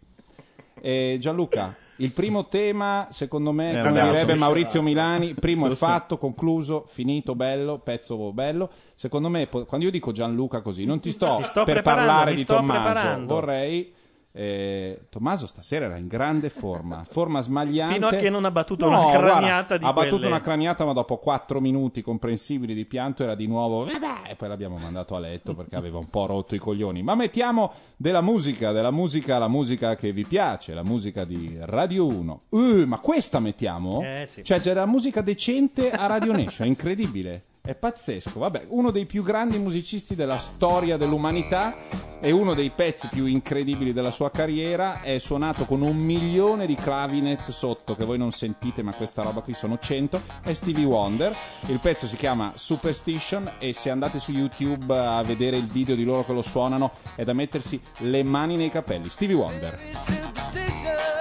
[0.83, 6.19] Eh, Gianluca, il primo tema, secondo me, Eh, come direbbe Maurizio Milani, primo è fatto,
[6.19, 8.71] concluso, finito, bello, pezzo bello.
[8.95, 12.57] Secondo me, quando io dico Gianluca così, non ti sto, sto per parlare di sto
[12.57, 13.35] Tommaso, preparando.
[13.35, 13.93] vorrei
[14.33, 17.95] Eh, Tommaso stasera era in grande forma, forma smagliante.
[17.95, 20.41] Fino a che non ha battuto No, una guarda, craniata di Ha battuto quelle- una
[20.41, 23.85] craniata, ma dopo 4 minuti comprensibili di pianto era di nuovo.
[23.87, 27.03] "Vabbè", E poi l'abbiamo mandato a letto perché aveva un po' rotto i coglioni.
[27.03, 32.07] Ma mettiamo della musica, della musica, la musica che vi piace, la musica di Radio
[32.07, 32.43] 1.
[32.51, 34.01] Uh, ma questa mettiamo?
[34.03, 34.45] Eh, sì.
[34.45, 37.45] Cioè, c'è della musica decente a Radio Nation, è incredibile.
[37.63, 41.77] È pazzesco, vabbè, uno dei più grandi musicisti della storia dell'umanità
[42.19, 45.03] e uno dei pezzi più incredibili della sua carriera.
[45.03, 49.43] È suonato con un milione di clavinet sotto che voi non sentite ma questa roba
[49.43, 51.37] qui sono 100 è Stevie Wonder.
[51.67, 56.05] Il pezzo si chiama Superstition e se andate su YouTube a vedere il video di
[56.05, 59.11] loro che lo suonano è da mettersi le mani nei capelli.
[59.11, 59.79] Stevie Wonder.
[60.51, 61.20] Writings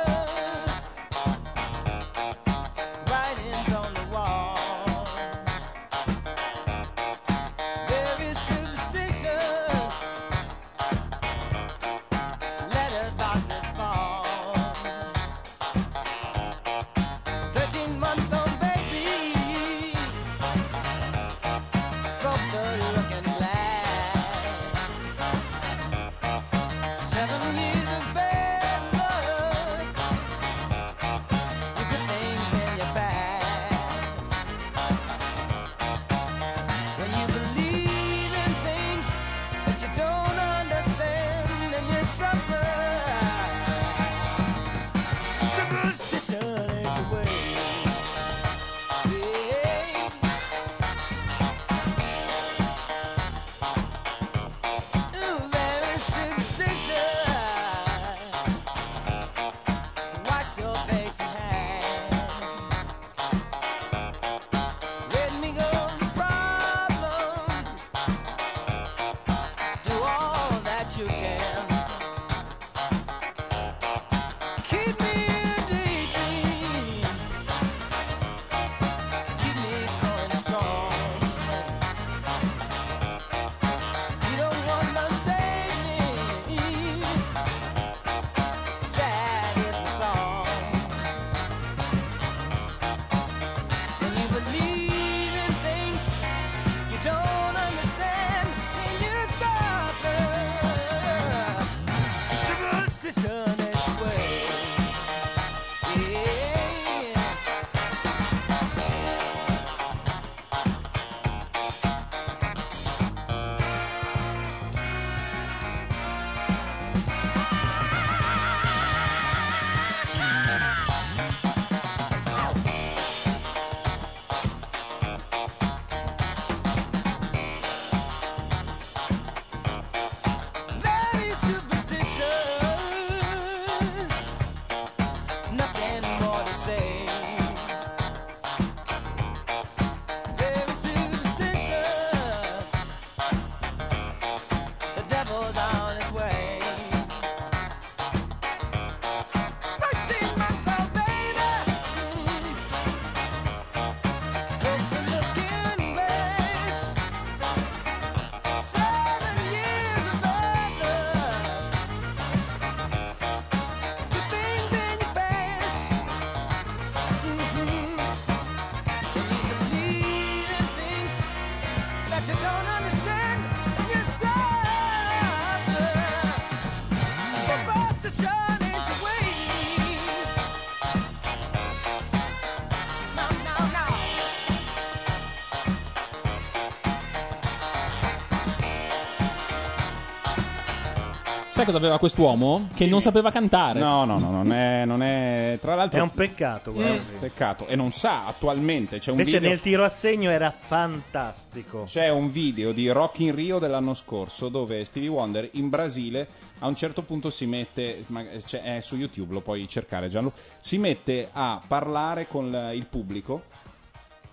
[191.59, 192.69] Sai cosa aveva quest'uomo?
[192.73, 193.81] Che non sapeva cantare.
[193.81, 197.01] No, no, no, non è, non è tra l'altro È un peccato, guarda.
[197.19, 201.83] peccato e non sa attualmente c'è un Invece video nel tiro a segno era fantastico.
[201.83, 206.67] C'è un video di Rock in Rio dell'anno scorso dove Stevie Wonder in Brasile a
[206.67, 210.77] un certo punto si mette, ma- cioè, è su YouTube, lo puoi cercare Gianlu, si
[210.77, 213.43] mette a parlare con il pubblico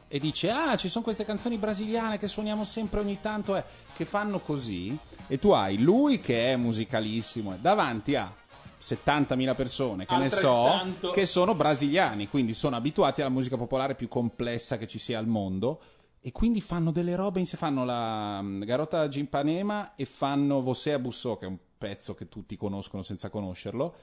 [0.06, 3.64] e dice ah ci sono queste canzoni brasiliane che suoniamo sempre ogni tanto eh,
[3.96, 8.32] che fanno così e tu hai lui che è musicalissimo davanti a
[8.80, 10.80] 70.000 persone che ne so
[11.12, 15.26] che sono brasiliani quindi sono abituati alla musica popolare più complessa che ci sia al
[15.26, 15.80] mondo
[16.20, 21.36] e quindi fanno delle robe fanno la mm, Garota Gimpanema e fanno Você a Bussò
[21.36, 23.94] che è un pezzo che tutti conoscono senza conoscerlo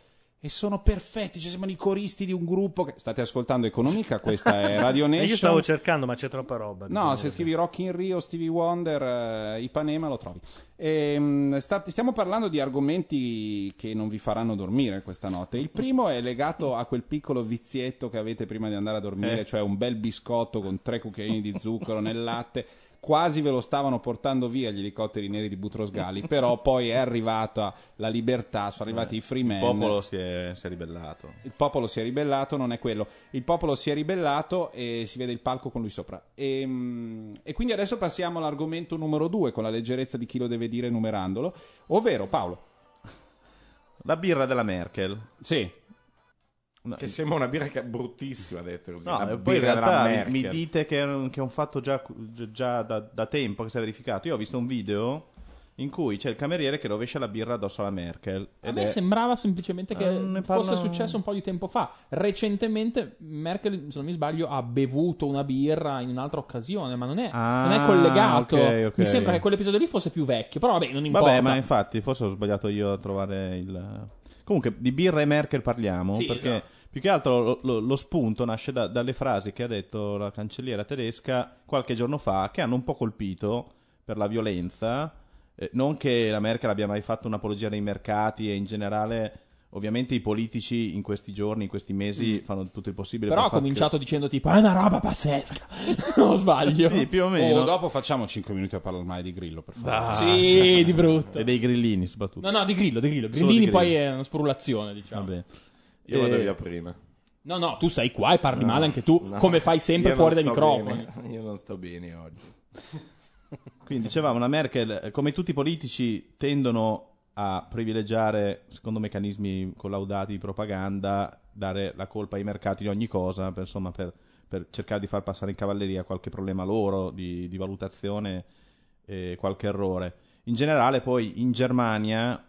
[0.45, 2.95] e sono perfetti, ci sembrano i coristi di un gruppo che...
[2.97, 5.27] State ascoltando Economica, questa è Radio E Nation.
[5.29, 6.87] io stavo cercando, ma c'è troppa roba.
[6.89, 9.01] No, se scrivi Rock in Rio, Stevie Wonder,
[9.55, 10.41] eh, Ipanema lo trovi.
[10.75, 15.57] Ehm, sta- stiamo parlando di argomenti che non vi faranno dormire questa notte.
[15.57, 19.39] Il primo è legato a quel piccolo vizietto che avete prima di andare a dormire,
[19.41, 19.45] Eh.
[19.45, 22.65] cioè un bel biscotto con tre cucchiaini di zucchero nel latte.
[23.03, 26.95] Quasi ve lo stavano portando via gli elicotteri neri di Butros Gali, però poi è
[26.95, 29.57] arrivata la libertà, sono arrivati i free men.
[29.57, 31.33] Il popolo si è, si è ribellato.
[31.41, 33.05] Il popolo si è ribellato, non è quello.
[33.31, 36.29] Il popolo si è ribellato e si vede il palco con lui sopra.
[36.33, 40.47] E, mm, e quindi adesso passiamo all'argomento numero due, con la leggerezza di chi lo
[40.47, 41.53] deve dire numerandolo,
[41.87, 42.71] ovvero Paolo.
[44.05, 45.19] La birra della Merkel.
[45.41, 45.69] Sì.
[46.97, 49.05] Che sembra una birra bruttissima, detto così.
[49.05, 52.03] No, poi in realtà mi, dite che è, un, che è un fatto già,
[52.51, 54.27] già da, da tempo che si è verificato.
[54.27, 55.27] Io ho visto un video
[55.77, 58.47] in cui c'è il cameriere che rovescia la birra addosso alla Merkel.
[58.63, 61.69] A me è- sembrava semplicemente che Eh, ne fosse parla- successo un po' di tempo
[61.69, 61.89] fa.
[62.09, 67.17] Recentemente Merkel, se non mi sbaglio, ha bevuto una birra in un'altra occasione, ma non
[67.17, 68.57] è, Ah, non è collegato.
[68.57, 68.97] ok, ok.
[68.97, 71.27] Mi sembra che quell'episodio lì fosse più vecchio, però vabbè, non importa.
[71.27, 74.07] Vabbè, ma infatti, forse ho sbagliato io a trovare il.
[74.43, 76.13] Comunque, di birra e Merkel parliamo.
[76.15, 76.65] Sì, perché esatto.
[76.89, 80.31] più che altro lo, lo- lo spunto nasce da- dalle frasi che ha detto la
[80.31, 83.71] cancelliera tedesca qualche giorno fa, che hanno un po' colpito
[84.03, 85.13] per la violenza.
[85.55, 89.39] Eh, non che la Merkel abbia mai fatto un'apologia dei mercati e in generale.
[89.75, 92.45] Ovviamente i politici in questi giorni, in questi mesi, Mm.
[92.45, 95.67] fanno tutto il possibile Però per ha far cominciato dicendo tipo, è una roba pazzesca.
[96.17, 96.89] non sbaglio.
[96.89, 97.63] Sì, più o O meno.
[97.63, 99.95] dopo facciamo 5 minuti a parlare male di Grillo, per favore.
[99.95, 101.39] Ah, Sì, di brutto.
[101.39, 102.49] E dei grillini, soprattutto.
[102.51, 103.29] No, no, di grillo, di grillo.
[103.29, 103.99] Grillini di poi grillo.
[104.01, 105.25] è una sprullazione, diciamo.
[105.25, 105.43] Vabbè.
[106.05, 106.95] Io vado via prima.
[107.45, 109.37] No, no, tu stai qua e parli No, male anche tu, no.
[109.39, 111.05] come fai sempre fuori dai microfoni.
[111.15, 111.33] bene.
[111.33, 112.41] Io non sto bene oggi.
[113.85, 120.37] Quindi dicevamo, la Merkel, come tutti i politici, tendono a privilegiare, secondo meccanismi collaudati di
[120.37, 124.13] propaganda, dare la colpa ai mercati di ogni cosa, per, insomma, per,
[124.47, 128.45] per cercare di far passare in cavalleria qualche problema loro di, di valutazione
[129.05, 130.15] e qualche errore.
[130.43, 132.43] In generale, poi in Germania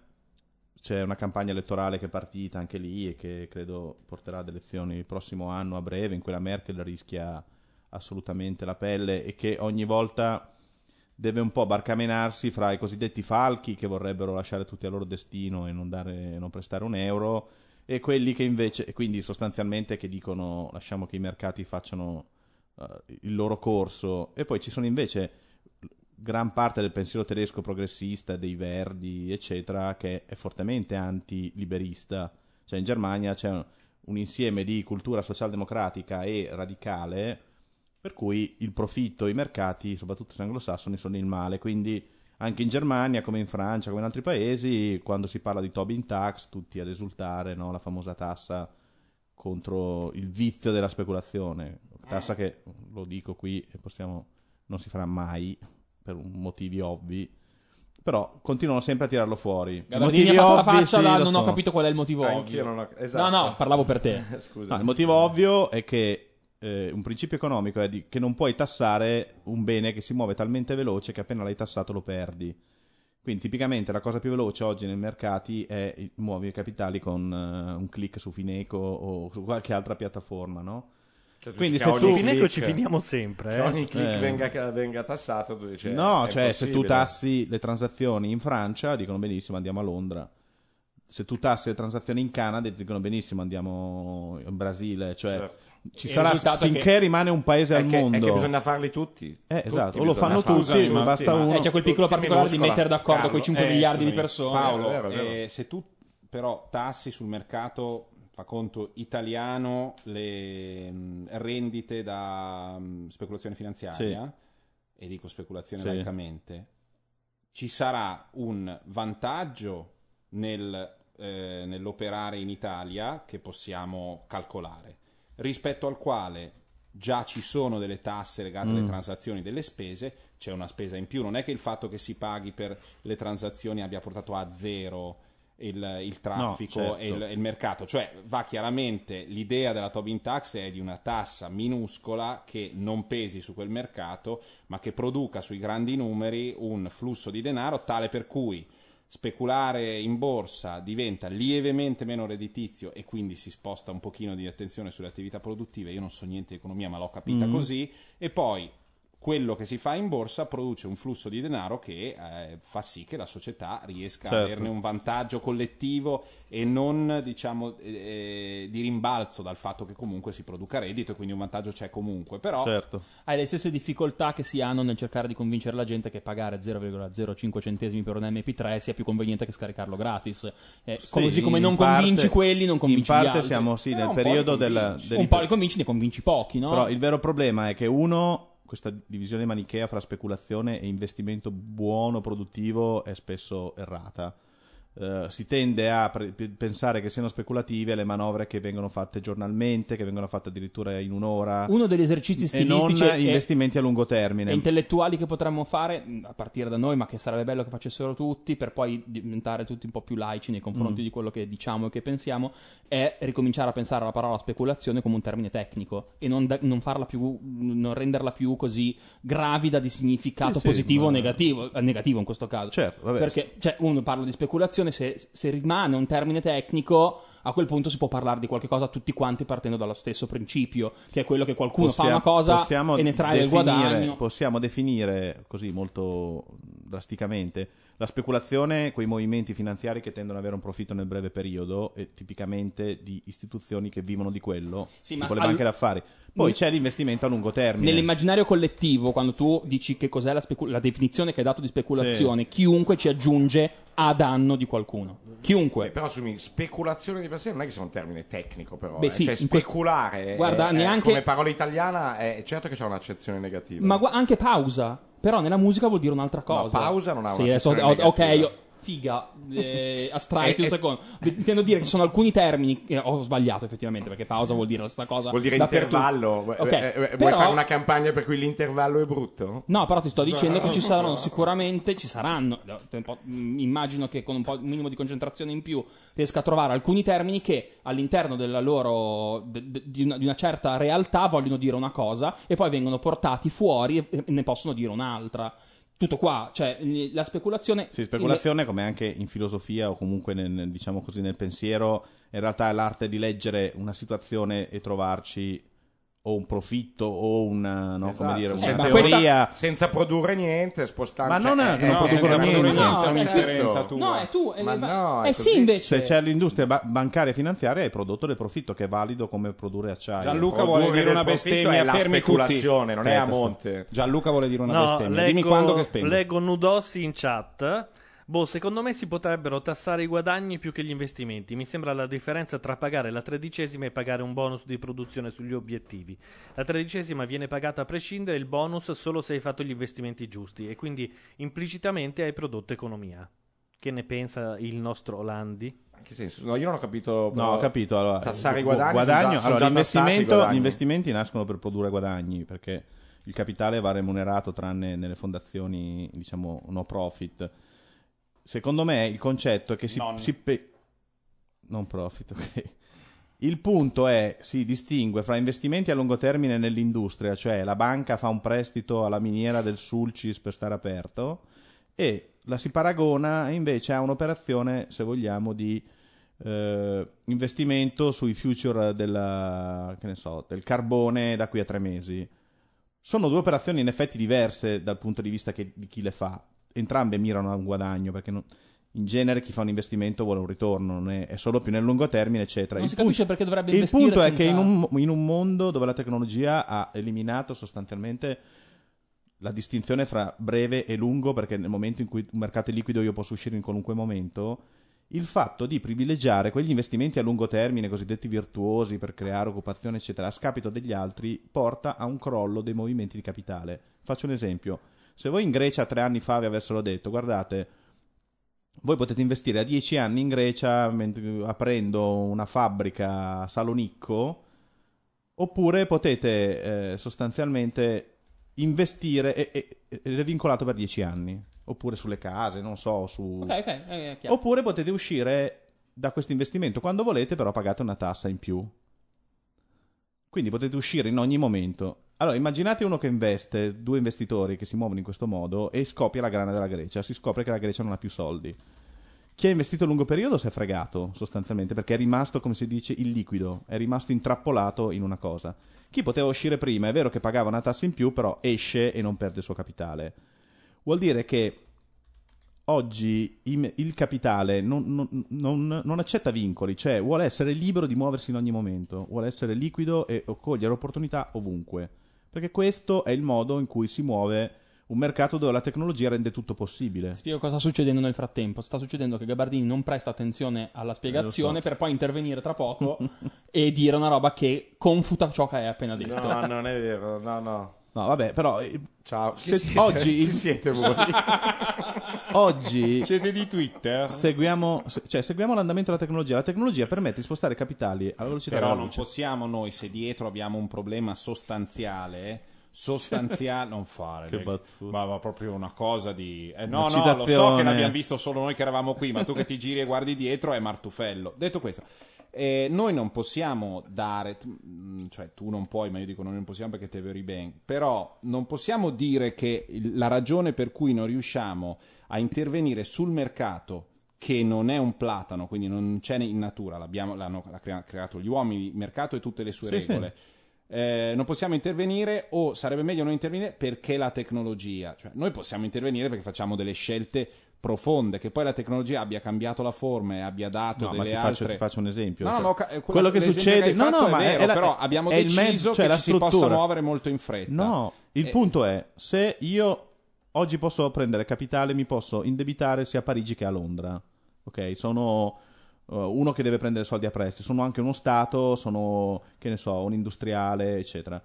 [0.81, 4.97] c'è una campagna elettorale che è partita anche lì e che credo porterà ad elezioni
[4.97, 7.43] il prossimo anno a breve, in cui la Merkel rischia
[7.91, 10.54] assolutamente la pelle e che ogni volta
[11.15, 15.69] deve un po' barcamenarsi fra i cosiddetti falchi che vorrebbero lasciare tutti al loro destino
[15.69, 17.49] e non, dare, non prestare un euro
[17.85, 22.27] e quelli che invece, quindi sostanzialmente che dicono lasciamo che i mercati facciano
[22.81, 25.31] eh, il loro corso e poi ci sono invece
[26.15, 32.33] gran parte del pensiero tedesco progressista, dei verdi, eccetera, che è fortemente antiliberista.
[32.65, 33.65] Cioè in Germania c'è un,
[34.07, 37.53] un insieme di cultura socialdemocratica e radicale
[38.05, 41.59] per cui il profitto, i mercati, soprattutto se anglosassoni, sono il male.
[41.59, 45.73] Quindi anche in Germania, come in Francia, come in altri paesi, quando si parla di
[45.73, 47.73] Tobin Tax, tutti ad esultare, no?
[47.73, 48.69] la famosa tassa
[49.33, 51.79] contro il vizio della speculazione.
[52.07, 52.59] Tassa che,
[52.93, 54.27] lo dico qui, possiamo,
[54.67, 55.57] non si farà mai,
[56.03, 57.27] per motivi ovvi.
[58.03, 59.83] Però continuano sempre a tirarlo fuori.
[59.89, 61.45] Gabardini ha fatto la faccia sì, da non ho so.
[61.45, 62.65] capito qual è il motivo Anch'io ovvio.
[62.65, 63.31] non ho- esatto.
[63.31, 64.25] No, no, parlavo per te.
[64.37, 64.75] Scusa.
[64.75, 66.24] No, il motivo ovvio è che
[66.65, 70.35] eh, un principio economico è di- che non puoi tassare un bene che si muove
[70.35, 72.55] talmente veloce che appena l'hai tassato lo perdi.
[73.23, 77.33] Quindi tipicamente la cosa più veloce oggi nei mercati è il- muovi i capitali con
[77.33, 80.91] eh, un click su Fineco o su qualche altra piattaforma, no?
[81.39, 82.17] Cioè, tu Quindi se ogni tu...
[82.17, 83.61] Fineco click- ci finiamo sempre, che eh.
[83.61, 84.19] ogni click Eh.
[84.19, 88.97] venga, venga tassato, tu dici, no, è cioè se tu tassi le transazioni in Francia
[88.97, 90.31] dicono benissimo andiamo a Londra.
[91.07, 95.65] Se tu tassi le transazioni in Canada dicono benissimo andiamo in Brasile, cioè Certo.
[95.93, 98.17] Ci sarà finché che- rimane un paese al che, mondo.
[98.17, 99.39] è che bisogna farli tutti.
[99.47, 100.65] Eh, Tutti esatto, o lo fanno farli.
[100.65, 101.55] tutti, ma basta uno.
[101.57, 104.21] Eh, c'è quel piccolo Tutti particolare di mettere d'accordo quei 5 Eh, miliardi di scusami,
[104.21, 104.59] persone.
[104.59, 105.29] Paolo, È vero, è vero.
[105.43, 105.83] eh, se tu
[106.29, 114.33] però tassi sul mercato, fa conto italiano, le mh, rendite da mh, speculazione finanziaria,
[114.97, 115.89] e dico speculazione Sì.
[115.89, 116.67] laicamente,
[117.53, 119.93] ci sarà un vantaggio
[120.31, 124.97] nel, eh, nell'operare in Italia che possiamo calcolare,
[125.37, 126.53] rispetto al quale
[126.91, 128.87] già ci sono delle tasse legate alle Mm.
[128.87, 132.17] transazioni, delle spese, c'è una spesa in più, non è che il fatto che si
[132.17, 135.19] paghi per le transazioni abbia portato a zero
[135.57, 136.97] il, il traffico No, certo.
[136.99, 140.97] e, il, e il mercato, cioè va chiaramente l'idea della Tobin Tax è di una
[140.99, 146.89] tassa minuscola che non pesi su quel mercato, ma che produca sui grandi numeri un
[146.91, 148.67] flusso di denaro tale per cui
[149.19, 154.91] speculare in borsa diventa lievemente meno redditizio e quindi si sposta un pochino di attenzione
[154.91, 155.93] sulle attività produttive.
[155.93, 157.53] Io non so niente di economia, ma l'ho capita Mhm.
[157.53, 157.89] così.
[158.19, 158.69] E poi
[159.25, 163.05] quello che si fa in borsa produce un flusso di denaro che eh, fa sì
[163.05, 164.37] che la società riesca Certo.
[164.37, 170.31] a averne un vantaggio collettivo e non diciamo eh, di rimbalzo dal fatto che comunque
[170.31, 173.03] si produca reddito e quindi un vantaggio c'è comunque però Certo.
[173.25, 176.59] Hai le stesse difficoltà che si hanno nel cercare di convincere la gente che pagare
[176.61, 180.53] 0,05 centesimi per un MP3 sia più conveniente che scaricarlo gratis.
[180.85, 183.47] Eh, Sì, così come non in parte- convinci quelli, non convinci In gli parte altri.
[183.47, 186.69] siamo sì, Eh, nel periodo del- Un po' li convinci, ne convinci pochi, no?
[186.69, 192.21] Però il vero problema è che uno, questa divisione manichea fra speculazione e investimento buono,
[192.21, 194.35] produttivo, è spesso errata.
[194.97, 199.21] Eh, si tende a pre- pe- pensare che siano speculative le manovre che vengono fatte
[199.21, 201.67] giornalmente, che vengono fatte addirittura in un'ora.
[201.69, 204.53] Uno degli esercizi e non stilistici e- investimenti a lungo e termine.
[204.53, 208.15] intellettuali che potremmo fare mh, a partire da noi, ma che sarebbe bello che facessero
[208.15, 211.05] tutti, per poi diventare tutti un po' più laici nei confronti Mm.
[211.05, 212.53] di quello che diciamo e che pensiamo,
[212.87, 216.81] è ricominciare a pensare alla parola speculazione come un termine tecnico e non, da- non
[216.81, 221.73] farla più, non renderla più così gravida di significato Sì, sì, positivo o ma- negativo,
[221.73, 222.71] eh, negativo in questo caso.
[222.71, 223.19] Certo, vabbè.
[223.19, 227.23] Perché cioè, uno parla di speculazione, se, se rimane un termine tecnico.
[227.47, 230.93] A quel punto si può parlare di qualche cosa tutti quanti partendo dallo stesso principio,
[231.11, 234.17] che è quello che qualcuno fa una cosa possiamo e ne trae definire- guadagno.
[234.17, 236.45] Possiamo definire così molto
[236.87, 241.95] drasticamente la speculazione, quei movimenti finanziari che tendono ad avere un profitto nel breve periodo
[241.95, 246.03] e tipicamente di istituzioni che vivono di quello, Sì, ma tipo le al- banche d'affari.
[246.35, 246.55] Poi Mm.
[246.55, 247.91] c'è l'investimento a lungo termine.
[247.93, 251.69] Nell'immaginario collettivo, quando tu dici che cos'è la, specu- la definizione che hai dato di
[251.69, 255.19] speculazione, chiunque ci aggiunge a danno di qualcuno.
[255.41, 255.87] Chiunque.
[255.87, 258.99] Eh, però scusami, speculazione di per sé non è che sia un termine tecnico, però.
[258.99, 259.11] Beh, eh.
[259.13, 262.75] sì, cioè, in questo- speculare Guarda, è- è- neanche- come parola italiana è certo che
[262.75, 263.87] c'è un'accezione negativa.
[263.87, 265.01] Ma gua- anche pausa.
[265.25, 266.79] Però nella musica vuol dire un'altra cosa.
[266.79, 268.51] pausa non ha Sì, una adesso- sezione o- Ok, io-
[268.85, 270.71] figa, eh, astraiti un Eh, eh.
[270.71, 271.01] secondo.
[271.23, 272.85] Intendo dire che ci sono alcuni termini.
[272.85, 275.31] che ho sbagliato effettivamente, perché pausa vuol dire la stessa cosa.
[275.31, 276.55] Vuol dire intervallo.
[276.59, 279.63] Ok, Eh, eh, Vuoi però- fare una campagna per cui l'intervallo è brutto?
[279.67, 282.61] No, però ti sto dicendo che ci saranno sicuramente, ci saranno,
[283.27, 285.83] mm, immagino che con un po' un minimo di concentrazione in più
[286.13, 290.35] riesca a trovare alcuni termini che all'interno della loro, de- de- di, una, di una
[290.35, 294.75] certa realtà vogliono dire una cosa e poi vengono portati fuori e, e ne possono
[294.75, 295.53] dire un'altra.
[295.97, 296.79] Tutto qua, cioè
[297.13, 297.89] la speculazione...
[297.91, 302.69] Sì, speculazione come anche in filosofia o comunque nel- diciamo così, nel pensiero, in realtà
[302.69, 305.63] è l'arte di leggere una situazione e trovarci
[306.27, 309.49] o un profitto o una, no, come Esatto, dire, una senza, teoria.
[309.53, 311.29] senza produrre niente, spostare.
[311.29, 312.51] Ma non è che non no, senza niente.
[312.61, 313.85] produrre No, niente, è certo.
[313.87, 313.99] tua.
[313.99, 314.53] No, è tu.
[314.55, 315.99] è- Ma va- no, è eh sì, invece...
[315.99, 319.53] Se c'è l'industria ba- bancaria e finanziaria hai prodotto del profitto che è valido come
[319.53, 320.23] produrre acciaio.
[320.23, 322.33] Gianluca Produrre vuole dire una bestemmia, è la fermi tutti.
[322.33, 323.87] speculazione, non è a monte.
[323.91, 325.21] Gianluca vuole dire una No, bestemmia.
[325.21, 326.07] leggo, Dimmi quando che spengo.
[326.09, 327.89] leggo Nudossi in chat.
[328.27, 331.55] Boh, secondo me si potrebbero tassare i guadagni più che gli investimenti.
[331.57, 335.53] Mi sembra la differenza tra pagare la tredicesima e pagare un bonus di produzione sugli
[335.53, 336.17] obiettivi.
[336.55, 340.69] La tredicesima viene pagata a prescindere, il bonus solo se hai fatto gli investimenti giusti
[340.71, 343.29] e quindi implicitamente hai prodotto economia.
[343.79, 345.67] Che ne pensa il nostro Landi?
[345.67, 346.47] In che senso?
[346.47, 347.31] No, io non ho capito.
[347.35, 347.99] No, ho capito.
[347.99, 348.93] Allora, tassare i gu- guadagni.
[348.93, 350.53] guadagno- sono già- sono allora, già tassati i l'investimento- guadagni.
[350.55, 352.85] gli investimenti nascono per produrre guadagni perché
[353.25, 357.51] il capitale va remunerato tranne nelle fondazioni, diciamo, no profit.
[358.47, 360.19] Secondo me il concetto è che si, Non.
[360.19, 360.71] si pe-
[361.69, 362.63] non profit, ok.
[363.39, 368.29] Il punto è, si distingue fra investimenti a lungo termine nell'industria, cioè la banca fa
[368.29, 371.47] un prestito alla miniera del Sulcis per stare aperto,
[371.95, 375.83] e la si paragona invece a un'operazione, se vogliamo, di
[376.45, 382.29] eh, investimento sui future della, che ne so, del carbone da qui a tre mesi.
[383.01, 386.43] Sono due operazioni in effetti diverse dal punto di vista che- di chi le fa.
[386.77, 388.43] Entrambe mirano a un guadagno, perché non-
[388.97, 391.83] in genere chi fa un investimento vuole un ritorno, non è, è solo più nel
[391.85, 392.75] lungo termine, eccetera.
[392.75, 395.01] Non Il si punto- capisce perché dovrebbe il investire punto è senza- che in un,
[395.01, 398.39] in un mondo dove la tecnologia ha eliminato sostanzialmente
[399.39, 403.03] la distinzione fra breve e lungo, perché nel momento in cui un mercato è liquido
[403.03, 404.63] io posso uscire in qualunque momento,
[405.09, 410.29] il fatto di privilegiare quegli investimenti a lungo termine, cosiddetti virtuosi, per creare occupazione, eccetera,
[410.29, 413.81] a scapito degli altri, porta a un crollo dei movimenti di capitale.
[414.03, 414.79] Faccio un esempio.
[415.15, 417.69] Se voi in Grecia tre anni fa vi avessero detto, guardate,
[418.83, 420.93] voi potete investire a dieci anni in Grecia
[421.45, 424.43] aprendo una fabbrica a Salonicco,
[425.35, 428.09] oppure potete eh, sostanzialmente
[428.55, 429.51] investire e-
[429.89, 433.41] e- ed è vincolato per dieci anni, oppure sulle case, non so, su...
[433.43, 434.35] Ok, ok, è chiaro.
[434.35, 435.61] Oppure potete uscire
[435.93, 438.69] da questo investimento quando volete, però pagate una tassa in più.
[440.35, 442.07] Quindi potete uscire in ogni momento.
[442.17, 446.21] Allora, immaginate uno che investe, due investitori che si muovono in questo modo e scoppia
[446.21, 447.03] la grana della Grecia.
[447.03, 448.53] Si scopre che la Grecia non ha più soldi.
[449.33, 452.67] Chi ha investito a lungo periodo si è fregato sostanzialmente perché è rimasto, come si
[452.67, 455.55] dice, illiquido, è rimasto intrappolato in una cosa.
[455.89, 459.01] Chi poteva uscire prima, è vero che pagava una tassa in più, però esce e
[459.03, 460.15] non perde il suo capitale.
[460.83, 461.64] Vuol dire che
[462.67, 468.31] oggi il capitale non, non- non- non accetta vincoli, cioè vuole essere libero di muoversi
[468.31, 471.89] in ogni momento, vuole essere liquido e cogliere opportunità ovunque.
[472.31, 474.51] Perché questo è il modo in cui si muove
[474.87, 477.15] un mercato dove la tecnologia rende tutto possibile.
[477.15, 478.61] Spiego cosa sta succedendo nel frattempo.
[478.61, 481.69] Sta succedendo che Gabardini non presta attenzione alla spiegazione Eh, lo so.
[481.69, 482.99] per poi intervenire tra poco
[483.51, 486.21] e dire una roba che confuta ciò che hai appena detto.
[486.27, 487.75] No, non è vero, no, no.
[487.97, 488.61] No, vabbè, però.
[488.61, 489.79] eh, Ciao, se- chi siete?
[489.81, 490.95] oggi Chi siete voi?
[492.33, 494.11] oggi Siete di Twitter?
[494.11, 496.35] seguiamo, se- cioè, seguiamo l'andamento della tecnologia.
[496.37, 499.01] La tecnologia permette di spostare capitali alla velocità Però della non luce.
[499.01, 502.41] possiamo noi, se dietro abbiamo un problema sostanziale,
[502.71, 504.29] sostanziale, non fare.
[504.35, 504.91] Che battuta.
[504.91, 506.53] ma, ma proprio una cosa di...
[506.57, 509.23] eh, no, Una no, lo so che l'abbiamo visto solo noi che eravamo qui, ma
[509.25, 511.35] tu che ti giri e guardi dietro è Martufello.
[511.37, 511.83] Detto questo,
[512.35, 516.45] eh, noi non possiamo dare, mm, cioè tu non puoi, ma io dico noi non
[516.45, 521.07] possiamo perché te veri ben, però non possiamo dire che la ragione per cui non
[521.07, 521.79] riusciamo
[522.09, 527.15] a intervenire sul mercato che non è un platano, quindi non c'è in natura, l'hanno
[527.51, 530.15] l'ha crea- creato gli uomini, il mercato e tutte le sue Sì, regole.
[530.67, 535.67] Eh, non possiamo intervenire o sarebbe meglio non intervenire perché la tecnologia, cioè noi possiamo
[535.67, 537.29] intervenire perché facciamo delle scelte
[537.65, 541.09] profonde, che poi la tecnologia abbia cambiato la forma e abbia dato No, ma delle
[541.09, 541.47] ti faccio, altre...
[541.53, 542.27] ti faccio un esempio.
[542.27, 544.47] No, Cioè, no, ca- eh, quello che succede, hai no, no, è ma vero, è
[544.47, 547.51] la- però abbiamo deciso mezzo- cioè che ci si possa muovere molto in fretta.
[547.53, 549.89] No, il Eh, punto è se io
[550.33, 553.99] oggi posso prendere capitale, mi posso indebitare sia a Parigi che a Londra.
[554.47, 555.39] Ok, sono
[555.87, 559.57] uh, uno che deve prendere soldi a prestito, sono anche uno Stato, sono che ne
[559.57, 561.23] so, un industriale, eccetera.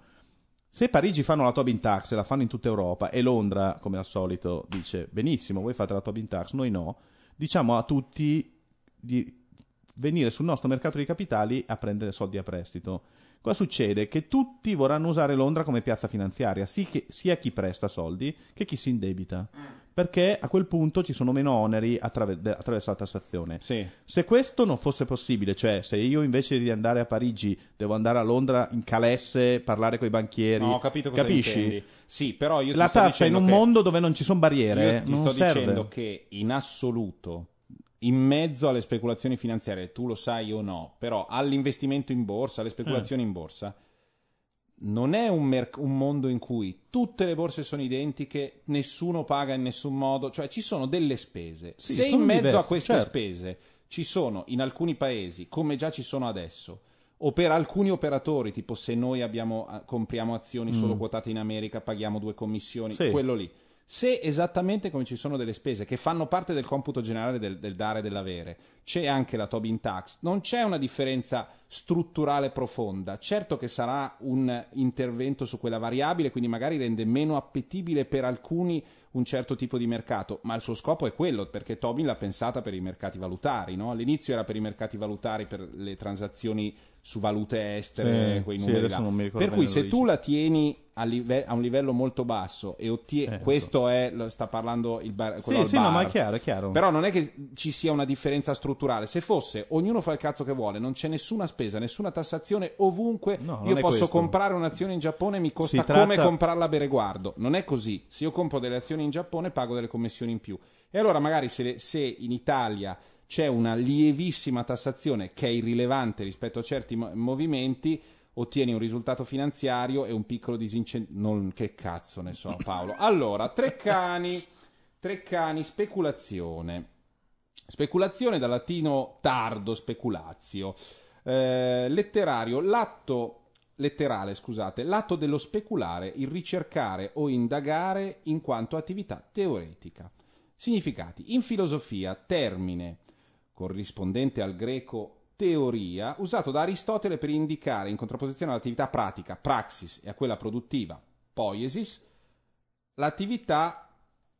[0.72, 3.98] Se Parigi fanno la Tobin Tax e la fanno in tutta Europa e Londra, come
[3.98, 6.96] al solito, dice benissimo, voi fate la Tobin Tax, noi no,
[7.34, 8.56] diciamo a tutti
[8.94, 9.36] di
[9.94, 13.02] venire sul nostro mercato di capitali a prendere soldi a prestito.
[13.42, 14.06] Cosa succede?
[14.08, 18.76] Che tutti vorranno usare Londra come piazza finanziaria, sì sia chi presta soldi che chi
[18.76, 19.48] si indebita.
[19.92, 23.58] Perché a quel punto ci sono meno oneri attraver- attraverso la tassazione.
[23.60, 28.18] Se questo non fosse possibile, cioè se io invece di andare a Parigi devo andare
[28.18, 31.58] a Londra in calesse, parlare con i banchieri, No, ho capito cosa capisci?
[31.62, 31.84] intendi.
[32.06, 35.02] Sì, però io ti La tassa in un mondo dove non ci sono barriere Io
[35.02, 35.60] ti non sto serve.
[35.60, 37.46] dicendo che in assoluto,
[38.02, 42.70] in mezzo alle speculazioni finanziarie, tu lo sai o no, però all'investimento in borsa, alle
[42.70, 42.72] Eh.
[42.72, 43.74] speculazioni in borsa,
[44.82, 49.52] non è un, merc- un mondo in cui tutte le borse sono identiche, nessuno paga
[49.52, 51.74] in nessun modo, cioè ci sono delle spese.
[51.76, 53.08] Sì, Se in mezzo a diverse, queste certo.
[53.08, 56.80] spese ci sono in alcuni paesi, come già ci sono adesso,
[57.18, 60.98] o per alcuni operatori, tipo se noi abbiamo, eh, compriamo azioni solo Mm.
[60.98, 63.10] quotate in America, paghiamo due commissioni, Sì.
[63.10, 63.50] quello lì.
[63.92, 67.74] Se esattamente come ci sono delle spese che fanno parte del computo generale del, del
[67.74, 68.56] dare e dell'avere,
[68.90, 73.18] c'è anche la Tobin Tax, non c'è una differenza strutturale profonda.
[73.18, 78.84] Certo che sarà un intervento su quella variabile, quindi magari rende meno appetibile per alcuni
[79.12, 82.62] un certo tipo di mercato, ma il suo scopo è quello, perché Tobin l'ha pensata
[82.62, 83.90] per i mercati valutari, no?
[83.92, 88.66] All'inizio era per i mercati valutari, per le transazioni su valute estere, Sì, quei sì,
[88.66, 89.30] numeri adesso là.
[89.38, 93.36] Per cui se tu la tieni a, live- a un livello molto basso e ottieni
[93.36, 95.92] Eh, questo è sta parlando il bar, quello Sì, sì, no, bar.
[95.92, 96.70] ma è chiaro, è chiaro.
[96.72, 100.44] però non è che ci sia una differenza strutturale se fosse ognuno fa il cazzo
[100.44, 104.08] che vuole non c'è nessuna spesa nessuna tassazione ovunque non io posso questo.
[104.08, 108.04] comprare un'azione in Giappone e mi costa tratta- come comprarla a Bereguardo non è così
[108.08, 110.58] se io compro delle azioni in Giappone pago delle commissioni in più
[110.90, 116.58] e allora magari se, se in Italia c'è una lievissima tassazione che è irrilevante rispetto
[116.58, 118.02] a certi mo- movimenti
[118.34, 121.48] ottieni un risultato finanziario e un piccolo disincentivo.
[121.54, 122.94] Che cazzo ne so, Paolo.
[122.96, 124.44] Allora, Treccani,
[124.98, 126.86] Treccani, speculazione.
[127.70, 130.74] Speculazione dal latino tardo, speculazio.
[131.22, 133.36] Eh, letterario, l'atto
[133.76, 140.10] letterale, scusate, l'atto dello speculare, il ricercare o indagare in quanto attività teoretica.
[140.56, 141.32] Significati.
[141.32, 142.98] In filosofia, termine
[143.52, 150.10] corrispondente al greco teoria, usato da Aristotele per indicare in contrapposizione all'attività pratica, praxis, e
[150.10, 151.00] a quella produttiva,
[151.32, 152.04] poiesis,
[152.94, 153.88] l'attività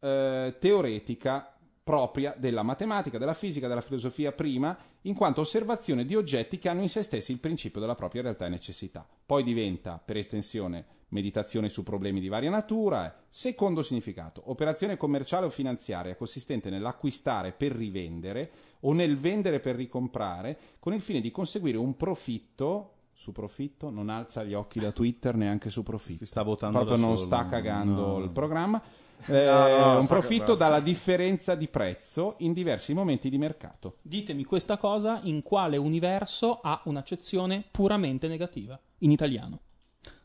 [0.01, 6.59] eh, teoretica propria della matematica, della fisica, della filosofia prima, in quanto osservazione di oggetti
[6.59, 9.07] che hanno in se stessi il principio della propria realtà e necessità.
[9.27, 13.07] Poi diventa, per estensione, meditazione su problemi di varia natura.
[13.09, 13.19] eh.
[13.29, 18.51] Secondo significato, operazione commerciale o finanziaria consistente nell'acquistare per rivendere
[18.81, 22.95] o nel vendere per ricomprare, con il fine di conseguire un profitto.
[23.13, 26.25] Su profitto non alza gli occhi da Twitter neanche su profitto.
[26.25, 27.27] sta votando Proprio non solo.
[27.27, 28.25] sta cagando No.
[28.25, 28.81] il programma.
[29.27, 33.97] Eh, No, no, un profitto dalla differenza di prezzo in diversi momenti di mercato.
[34.03, 39.61] Ditemi questa cosa in quale universo ha un'accezione puramente negativa in italiano.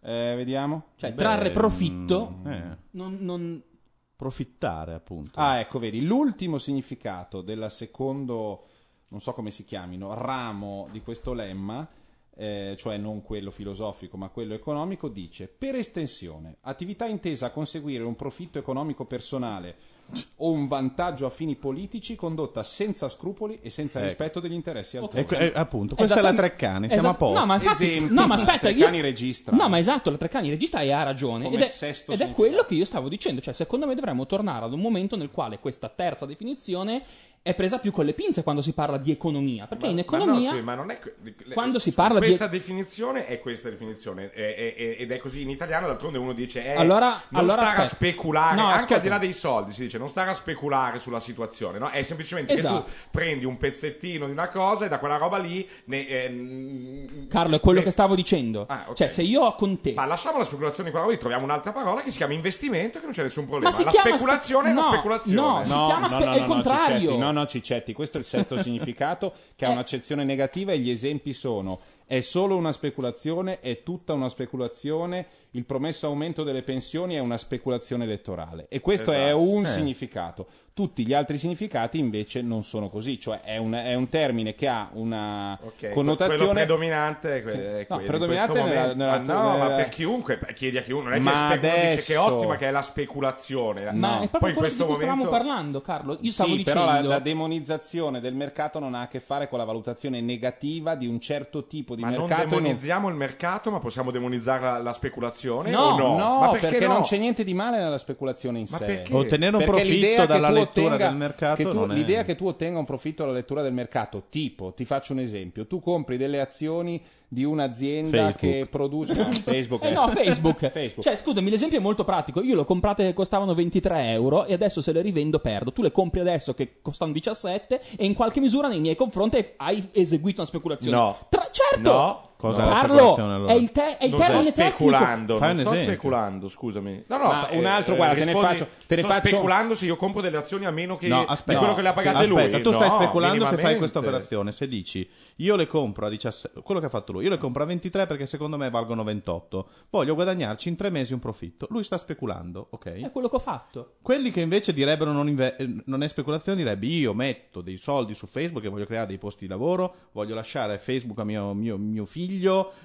[0.01, 0.87] Eh, vediamo.
[0.95, 2.77] Cioè, Beh, trarre profitto mm, eh.
[2.91, 3.63] non, non-
[4.15, 5.37] Profittare, appunto.
[5.37, 8.63] Ah, ecco, vedi, l'ultimo significato del secondo,
[9.09, 11.85] non so come si chiamino, ramo di questo lemma,
[12.37, 18.03] eh, cioè non quello filosofico ma quello economico, dice per estensione, attività intesa a conseguire
[18.03, 19.75] un profitto economico personale
[20.37, 24.07] o un vantaggio a fini politici condotta senza scrupoli e senza Ecco.
[24.07, 25.21] rispetto degli interessi altrui.
[25.21, 27.17] Ecco, eh, appunto, questa è la Treccani, siamo a Esatto.
[27.25, 27.39] posto.
[27.39, 29.55] No, ma infatti, Esempi, no, ma aspetta, Treccani io- registra.
[29.55, 31.45] No, ma esatto, la Treccani registra e ha ragione.
[31.45, 33.41] Come Ed è, sesto ed è quello che io stavo dicendo.
[33.41, 37.01] Cioè, secondo me dovremmo tornare ad un momento nel quale questa terza definizione
[37.47, 39.67] è presa più con le pinze quando si parla di economia.
[39.67, 40.49] Perché in Ma economia.
[40.49, 44.31] no, sì, ma non è le- Quando si parla di- questa definizione è questa definizione
[44.31, 47.61] è- è- è- ed è così in italiano d'altronde uno dice eh, Allora- non allora
[47.67, 47.95] stare a aspetta.
[47.95, 48.95] speculare No, anche ascolta.
[48.95, 51.87] al di là dei soldi si dice non stare a speculare sulla situazione no?
[51.89, 52.85] è semplicemente Esatto.
[52.85, 57.05] che tu prendi un pezzettino di una cosa e da quella roba lì ne, eh,
[57.29, 58.65] Carlo, è quello ne- che stavo dicendo.
[58.67, 58.95] Ah, ok.
[58.95, 59.93] Cioè, se io ho con te.
[59.93, 62.97] ma lasciamo la speculazione di quella roba lì troviamo un'altra parola che si chiama investimento
[62.97, 65.57] che non c'è nessun problema Ma si la chiama speculazione spe- è una no, speculazione
[65.57, 67.33] no, si chiama spe- è il contrario.
[67.35, 71.81] No, Ciccetti, questo è il sesto significato che ha un'accezione negativa e gli esempi sono
[72.07, 77.37] è solo una speculazione, è tutta una speculazione, il promesso aumento delle pensioni è una
[77.37, 79.41] speculazione elettorale e questo è Esatto.
[79.41, 79.67] un Eh.
[79.67, 80.47] significato.
[80.75, 84.67] Tutti gli altri significati invece non sono così, cioè è un, è un termine che
[84.67, 88.95] ha una Ok, connotazione quello predominante è que- è no, predominante nella- momento.
[88.97, 91.47] nella- Ma no, nella- ma per chiunque, chiedi a chiunque, non è che Ma uno
[91.55, 93.91] dice che è adesso- ottima che è la speculazione.
[93.93, 94.23] Ma No.
[94.23, 96.17] è proprio Poi in questo di cui stavamo momento parlando, Carlo.
[96.19, 96.79] Io stavo sì, dicendo.
[96.81, 100.95] però la, la demonizzazione del mercato non ha a che fare con la valutazione negativa
[100.95, 102.47] di un certo tipo di ma non mercato.
[102.49, 106.17] non- demonizziamo il mercato, ma possiamo demonizzare la, la speculazione No, o no?
[106.17, 106.93] no, ma perché, perché, no?
[106.93, 108.85] non c'è niente di male nella speculazione in Ma sé.
[108.85, 109.13] perché?
[109.15, 111.93] Ottenere un Perché profitto l'idea dalla tu lettura ottenga- del mercato che tu- non è-
[111.95, 115.65] L'idea che tu ottenga un profitto dalla lettura del mercato, tipo, ti faccio un esempio,
[115.67, 118.53] tu compri delle azioni di un'azienda Facebook.
[118.53, 119.13] che produce...
[119.25, 119.91] No, Facebook, Eh eh.
[119.93, 120.69] no, Facebook.
[120.69, 121.01] Facebook.
[121.05, 122.41] Cioè, scusami, l'esempio è molto pratico.
[122.41, 125.71] Io le ho comprate che costavano 23 euro e adesso se le rivendo perdo.
[125.73, 129.85] Tu le compri adesso che costano 17 e in qualche misura nei miei confronti hai
[129.91, 130.95] eseguito una speculazione.
[130.95, 131.17] No.
[131.29, 131.84] Tra- certo!
[131.85, 133.51] 走 Cosa è la Carlo, allora?
[133.53, 135.93] è il, te- è il non termine speculando, Fai non sto esempio.
[135.93, 137.03] speculando, scusami.
[137.07, 139.73] No, no, fa- un altro, guarda, te ne rispondi- faccio- te ne sto faccio- speculando
[139.75, 141.93] se io compro delle azioni a meno che No, di aspetta, quello che le ha
[141.93, 142.61] pagate aspetta, lui.
[142.63, 144.51] tu stai No, speculando se fai questa operazione.
[144.51, 147.63] Se dici io le compro a 17, quello che ha fatto lui, io le compro
[147.63, 149.69] a 23 perché secondo me valgono 28.
[149.89, 151.67] Voglio guadagnarci in tre mesi un profitto.
[151.69, 152.85] Lui sta speculando, ok?
[153.03, 153.95] È quello che ho fatto.
[154.01, 158.13] Quelli che invece direbbero non, inve- eh, non è speculazione, direbbe io metto dei soldi
[158.13, 161.77] su Facebook e voglio creare dei posti di lavoro, voglio lasciare Facebook a mio, mio-
[161.77, 162.23] mio figlio,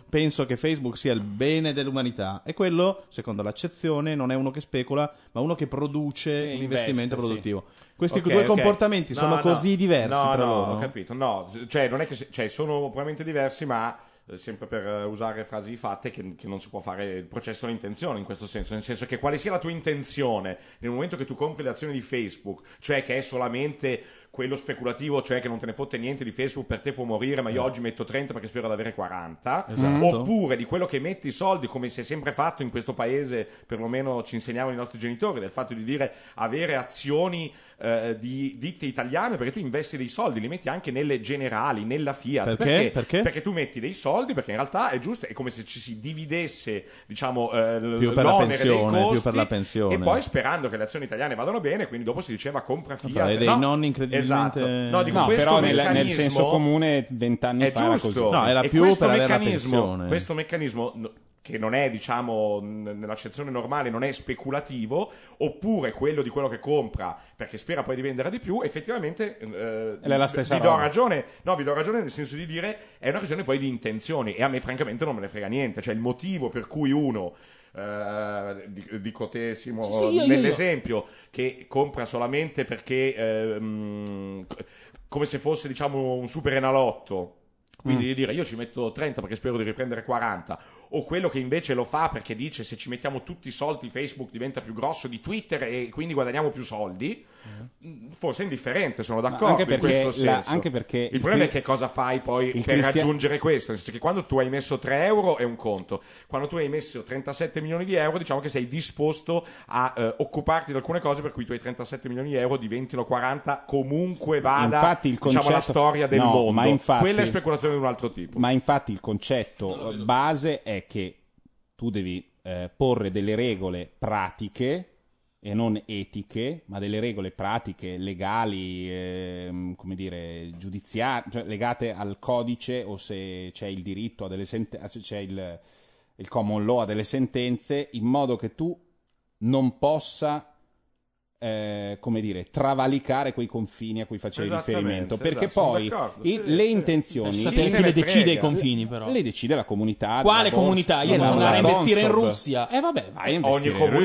[0.09, 2.43] penso che Facebook sia il bene dell'umanità.
[2.45, 6.63] E quello, secondo l'accezione, non è uno che specula, ma uno che produce Che un
[6.63, 7.27] investimento investe, sì.
[7.27, 7.65] produttivo.
[7.97, 8.47] Questi Ok, due ok.
[8.47, 9.41] comportamenti No, sono no.
[9.41, 10.73] così diversi No, tra no, loro.
[10.73, 13.95] Ho capito, no, cioè non è che cioè, sono probabilmente diversi, ma
[14.27, 18.19] eh, sempre per usare frasi fatte che, che non si può fare il processo all'intenzione
[18.19, 21.35] in questo senso, nel senso che quale sia la tua intenzione nel momento che tu
[21.35, 25.67] compri le azioni di Facebook, cioè che è solamente quello speculativo, cioè che non te
[25.67, 28.49] ne fotte niente di Facebook, per te può morire, ma io oggi metto 30 perché
[28.49, 30.07] spero di avere 40, Esatto.
[30.07, 33.47] oppure di quello che metti i soldi, come si è sempre fatto in questo paese,
[33.67, 37.53] perlomeno ci insegnavano i nostri genitori, del fatto di dire avere azioni
[37.83, 42.13] eh, di ditte italiane, perché tu investi dei soldi, li metti anche nelle generali, nella
[42.13, 42.57] Fiat.
[42.57, 42.91] Perché?
[42.93, 43.23] Perché?
[43.23, 45.99] Perché tu metti dei soldi, perché in realtà è giusto, è come se ci si
[45.99, 49.95] dividesse, diciamo, eh, Più per la l'onere dei pensione, più costi, per la pensione.
[49.95, 53.13] E poi sperando che le azioni italiane vadano bene, quindi dopo si diceva compra Fiat.
[53.13, 53.87] Farei dei no, nonni
[54.21, 54.67] Esatto.
[54.67, 58.23] No, dico, No, questo però nel, meccanismo nel senso comune vent'anni fa era giusto.
[58.23, 58.35] così.
[58.37, 61.11] No, era E più questo per avere la meccanismo, questo meccanismo no,
[61.43, 67.19] che non è, diciamo, nell'accezione normale, non è speculativo, oppure quello di quello che compra
[67.35, 70.83] perché spera poi di vendere di più, effettivamente eh, È la stessa vi do roba.
[70.83, 71.25] ragione.
[71.43, 74.43] No, vi do ragione nel senso di dire è una questione poi di intenzioni e
[74.43, 77.33] a me francamente non me ne frega niente, cioè il motivo per cui uno
[77.75, 84.47] eh, di- dico te Simo Sì, sì, io- io- nell'esempio che compra solamente perché ehm,
[84.47, 84.65] c-
[85.09, 87.37] come se fosse diciamo un super enalotto.
[87.81, 88.07] Quindi Mm.
[88.09, 90.59] di dire io ci metto 30 perché spero di riprendere 40
[90.93, 94.31] o quello che invece lo fa perché dice se ci mettiamo tutti i soldi Facebook
[94.31, 97.25] diventa più grosso di Twitter e quindi guadagniamo più soldi
[98.19, 100.51] forse è indifferente sono d'accordo anche in perché questo la- senso.
[100.51, 103.71] anche perché il il problema è cri- che cosa fai poi per cristia- raggiungere questo?
[103.71, 106.69] Nel senso che quando tu hai messo 3 euro è un conto quando tu hai
[106.69, 111.23] messo 37 milioni di euro diciamo che sei disposto a eh, occuparti di alcune cose
[111.23, 115.35] per cui i tuoi 37 milioni di euro diventino 40 comunque vada Infatti il diciamo
[115.37, 116.53] la concetto- storia del No, mondo.
[116.53, 118.39] ma infatti- quella è speculazione di un altro tipo.
[118.39, 121.17] Ma infatti il concetto base è che
[121.75, 124.87] tu devi eh, porre delle regole pratiche
[125.41, 132.19] e non etiche, ma delle regole pratiche, legali, ehm, come dire, giudiziarie, cioè legate al
[132.19, 135.61] codice o se c'è il diritto a delle sentenze, se c'è il,
[136.17, 138.79] il common law a delle sentenze, in modo che tu
[139.39, 140.50] non possa
[141.43, 145.17] eh, come dire, travalicare quei confini a cui facevi riferimento.
[145.17, 145.87] Perché esatto, poi
[146.21, 146.71] i- sì, le sì.
[146.71, 147.29] intenzioni.
[147.31, 149.09] Eh, sapete chi le decide i confini, però?
[149.11, 150.21] Le decide la comunità.
[150.21, 151.01] Quale comunità?
[151.03, 152.69] Io devo andare a investire in Russia.
[152.69, 153.99] Eh vabbè, vai a Ogni investire in comunità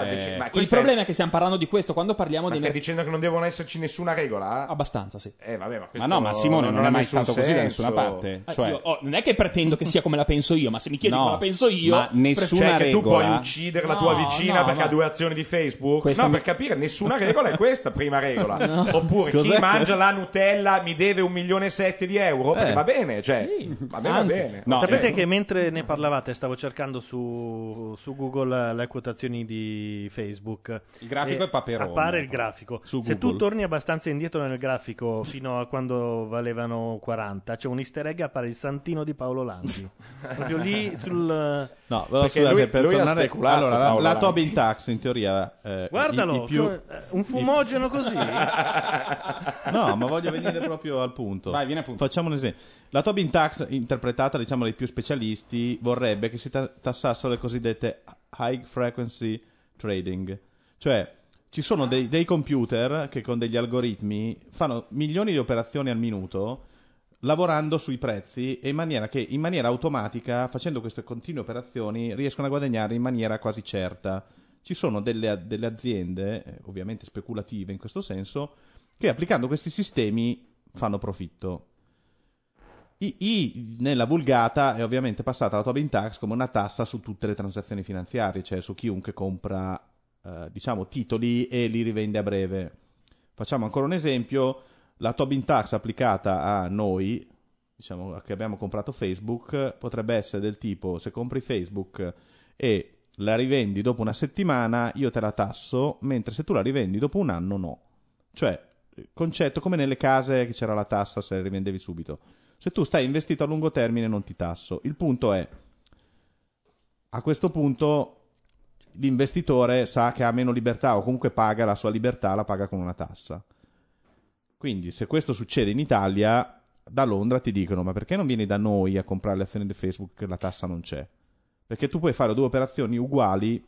[0.00, 0.48] Russia, eh.
[0.58, 2.80] Il è- problema è che stiamo parlando di questo quando parliamo Ma dei stai mer-
[2.80, 4.66] dicendo che non devono esserci nessuna regola?
[4.66, 5.32] Abbastanza, sì.
[5.38, 7.82] Eh, vabbè, ma, Ma no, ma Simone non, ha è mai stato così da senso.
[7.82, 8.42] nessuna parte.
[8.46, 10.80] Eh, Cioè, io- oh, non è che pretendo che sia come la penso io, ma
[10.80, 13.36] se mi chiedi No, come la penso io, ma nessuna Cioè che tu regola- puoi
[13.36, 16.04] uccidere la tua vicina perché ha due azioni di Facebook?
[16.16, 18.56] No, per capire, nessuna regola è questa, prima regola.
[18.92, 19.60] Oppure chi Cos'è?
[19.60, 22.54] mangia la Nutella mi deve un milione e sette di euro?
[22.56, 22.72] Eh.
[22.72, 24.62] va bene, cioè, va bene, va bene.
[24.66, 25.12] no, Sapete eh.
[25.12, 30.80] che mentre ne parlavate stavo cercando su, su Google le quotazioni di Facebook.
[30.98, 31.90] Il grafico E è Paperone.
[31.90, 32.80] Appare il grafico.
[32.84, 37.78] Su Se tu torni abbastanza indietro nel grafico fino a quando valevano 40, c'è un
[37.78, 39.88] easter egg appare il santino di Paolo Lanzi.
[40.34, 41.68] Proprio lì sul...
[41.90, 44.16] No, però Perché scusate, lui- per lui ha tornare speculato, allora, la, la.
[44.18, 48.14] Tobin Tax in teoria eh, Guardalo, i- i più- come- eh, un fumogeno così.
[49.70, 51.50] No, ma voglio venire proprio al punto.
[51.50, 52.04] Vai, vieni al punto.
[52.04, 52.60] Facciamo un esempio.
[52.90, 58.02] La Tobin Tax, interpretata diciamo dai più specialisti, vorrebbe che si ta- tassassero le cosiddette
[58.38, 59.40] high frequency
[59.76, 60.38] trading.
[60.76, 61.12] Cioè,
[61.50, 66.64] ci sono dei, dei computer che con degli algoritmi fanno milioni di operazioni al minuto
[67.20, 72.46] lavorando sui prezzi e in maniera che in maniera automatica, facendo queste continue operazioni, riescono
[72.46, 74.24] a guadagnare in maniera quasi certa.
[74.70, 78.54] Ci sono delle, delle aziende, eh, ovviamente speculative in questo senso,
[78.96, 81.66] che applicando questi sistemi fanno profitto.
[82.98, 87.26] I, I- nella vulgata è ovviamente passata la Tobin Tax come una tassa su tutte
[87.26, 89.76] le transazioni finanziarie, cioè su chiunque compra
[90.22, 92.72] eh, diciamo titoli e li rivende a breve.
[93.34, 94.62] Facciamo ancora un esempio,
[94.98, 97.28] la Tobin Tax applicata a noi,
[97.74, 102.14] diciamo che abbiamo comprato Facebook, potrebbe essere del tipo se compri Facebook
[102.54, 106.98] e la rivendi dopo una settimana, io te la tasso, mentre se tu la rivendi
[106.98, 107.80] dopo un anno no.
[108.32, 108.68] Cioè,
[109.12, 112.18] concetto come nelle case che c'era la tassa se le rivendevi subito.
[112.58, 114.80] Se tu stai investito a lungo termine non ti tasso.
[114.84, 115.46] Il punto è,
[117.10, 118.16] a questo punto
[118.92, 122.80] l'investitore sa che ha meno libertà o comunque paga la sua libertà, la paga con
[122.80, 123.42] una tassa.
[124.56, 128.56] Quindi se questo succede in Italia, da Londra ti dicono ma perché non vieni da
[128.56, 131.06] noi a comprare le azioni di Facebook che la tassa non c'è?
[131.70, 133.64] Perché tu puoi fare due operazioni uguali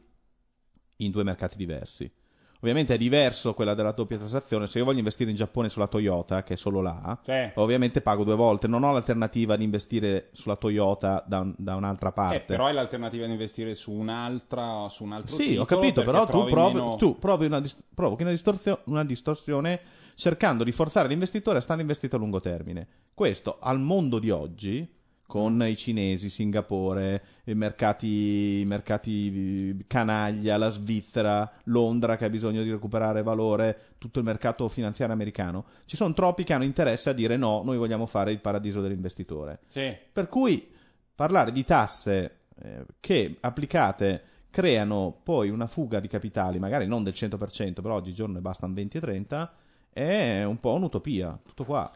[0.96, 2.10] in due mercati diversi.
[2.56, 4.66] Ovviamente è diverso quella della doppia tassazione.
[4.66, 7.50] Se io voglio investire in Giappone sulla Toyota, che è solo là, Sì.
[7.54, 8.66] ovviamente pago due volte.
[8.66, 12.40] Non ho l'alternativa di investire sulla Toyota da, un- da un'altra Eh, parte.
[12.46, 16.44] però hai l'alternativa di investire su un'altra su un altro Sì, ho capito, però tu,
[16.48, 17.62] provi, meno- tu provi una,
[17.94, 19.80] provochi una, distorsio- una distorsione
[20.16, 22.88] cercando di forzare l'investitore a stare investito a lungo termine.
[23.14, 24.92] Questo al mondo di oggi,
[25.32, 32.62] con i cinesi, Singapore, i mercati, i mercati canaglia, la Svizzera, Londra che ha bisogno
[32.62, 37.14] di recuperare valore, tutto il mercato finanziario americano, ci sono troppi che hanno interesse a
[37.14, 39.60] dire no, noi vogliamo fare il paradiso dell'investitore.
[39.68, 39.96] Sì.
[40.12, 40.70] Per cui
[41.14, 47.14] parlare di tasse eh, che applicate creano poi una fuga di capitali, magari non del
[47.16, 49.54] 100%, però oggigiorno ne bastano 20 e 30,
[49.94, 51.40] è un po' un'utopia.
[51.42, 51.90] Tutto qua.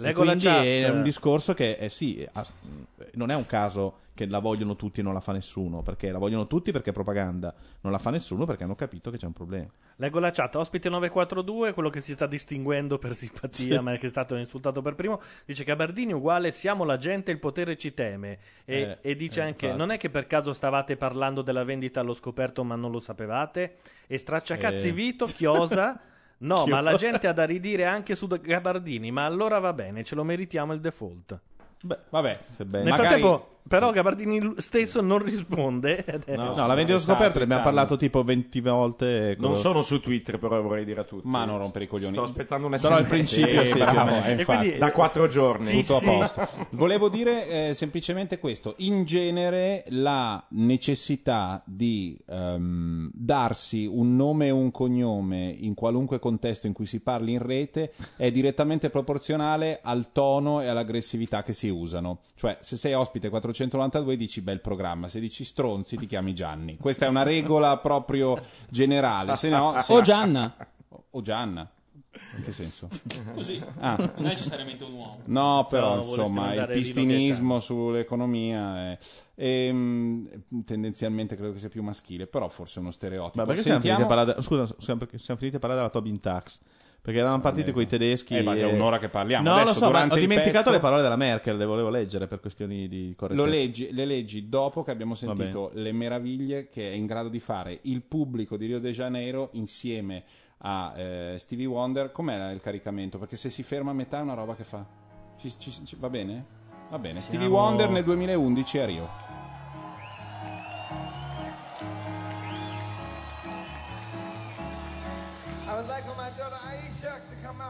[0.00, 2.52] Leggo la quindi è un discorso che eh, sì, as-
[3.14, 6.18] non è un caso che la vogliono tutti e non la fa nessuno, perché la
[6.18, 9.32] vogliono tutti perché è propaganda, non la fa nessuno perché hanno capito che c'è un
[9.32, 9.68] problema.
[9.96, 13.82] Leggo la chat, ospite 942, quello che si sta distinguendo per simpatia, Sì.
[13.82, 17.78] ma che è stato insultato per primo, dice Gabardini uguale siamo la gente, il potere
[17.78, 18.38] ci teme.
[18.66, 19.78] E, Eh, e dice eh, anche, infatti.
[19.78, 23.76] non è che per caso stavate parlando della vendita allo scoperto ma non lo sapevate?
[24.06, 24.92] E stracciacazzi Eh.
[24.92, 25.98] Vito, chiosa...
[26.42, 30.14] No, ma la gente ha da ridire anche su Gabardini, ma allora va bene, ce
[30.14, 31.38] lo meritiamo il default.
[31.82, 32.84] Beh, Vabbè, se bene.
[32.84, 36.04] Nel Magari- frattempo, però, Gabardini stesso non risponde.
[36.30, 39.36] No, No, la vendita sta scoperta ne abbiamo parlato tipo 20 volte.
[39.38, 41.26] Non con- sono su Twitter, però vorrei dire a tutti.
[41.26, 42.14] Ma non rompere i coglioni.
[42.14, 44.44] Sto aspettando un Però al principio sì, bravo, eh, infatti.
[44.58, 45.80] quindi- Da quattro giorni.
[45.80, 46.48] Tutto a posto.
[46.70, 48.74] Volevo dire eh, semplicemente questo.
[48.78, 56.66] In genere la necessità di ehm, darsi un nome e un cognome in qualunque contesto
[56.66, 61.68] in cui si parli in rete è direttamente proporzionale al tono e all'aggressività che si
[61.68, 62.20] usano.
[62.34, 66.76] Cioè, se sei ospite 492 dici bel programma, se dici stronzi ti chiami Gianni.
[66.76, 69.74] Questa è una regola proprio generale, se no...
[69.80, 70.54] se- O Gianna.
[71.10, 71.68] O Gianna.
[72.36, 72.88] In che senso?
[73.34, 73.62] Così.
[73.78, 73.96] Ah.
[73.96, 75.20] Non è necessariamente un uomo.
[75.26, 78.98] No, però No, insomma il pistinismo sull'economia è,
[79.36, 80.28] ehm,
[80.64, 83.38] tendenzialmente credo che sia più maschile, però forse è uno stereotipo.
[83.38, 84.22] Ma perché siamo finiti, a Sentiamo...
[84.24, 86.60] parlare, scusa, siamo finiti a parlare della Tobin Tax?
[87.02, 88.36] Perché eravamo partiti con i tedeschi.
[88.36, 89.48] Eh, ma è e- un'ora che parliamo.
[89.48, 92.40] No, Adesso, lo so, ho dimenticato pezzo- le parole della Merkel, le volevo leggere per
[92.40, 93.46] questioni di correttezza.
[93.46, 97.40] Lo leggi, le leggi dopo che abbiamo sentito le meraviglie che è in grado di
[97.40, 100.24] fare il pubblico di Rio de Janeiro insieme
[100.58, 102.12] a eh, Stevie Wonder.
[102.12, 103.16] Com'è il caricamento?
[103.18, 104.84] Perché se si ferma a metà è una roba che fa.
[105.38, 106.44] Ci- ci- ci- va bene?
[106.90, 107.20] Va bene.
[107.20, 109.08] Stevie Siamo- Wonder nel 2011 a Rio.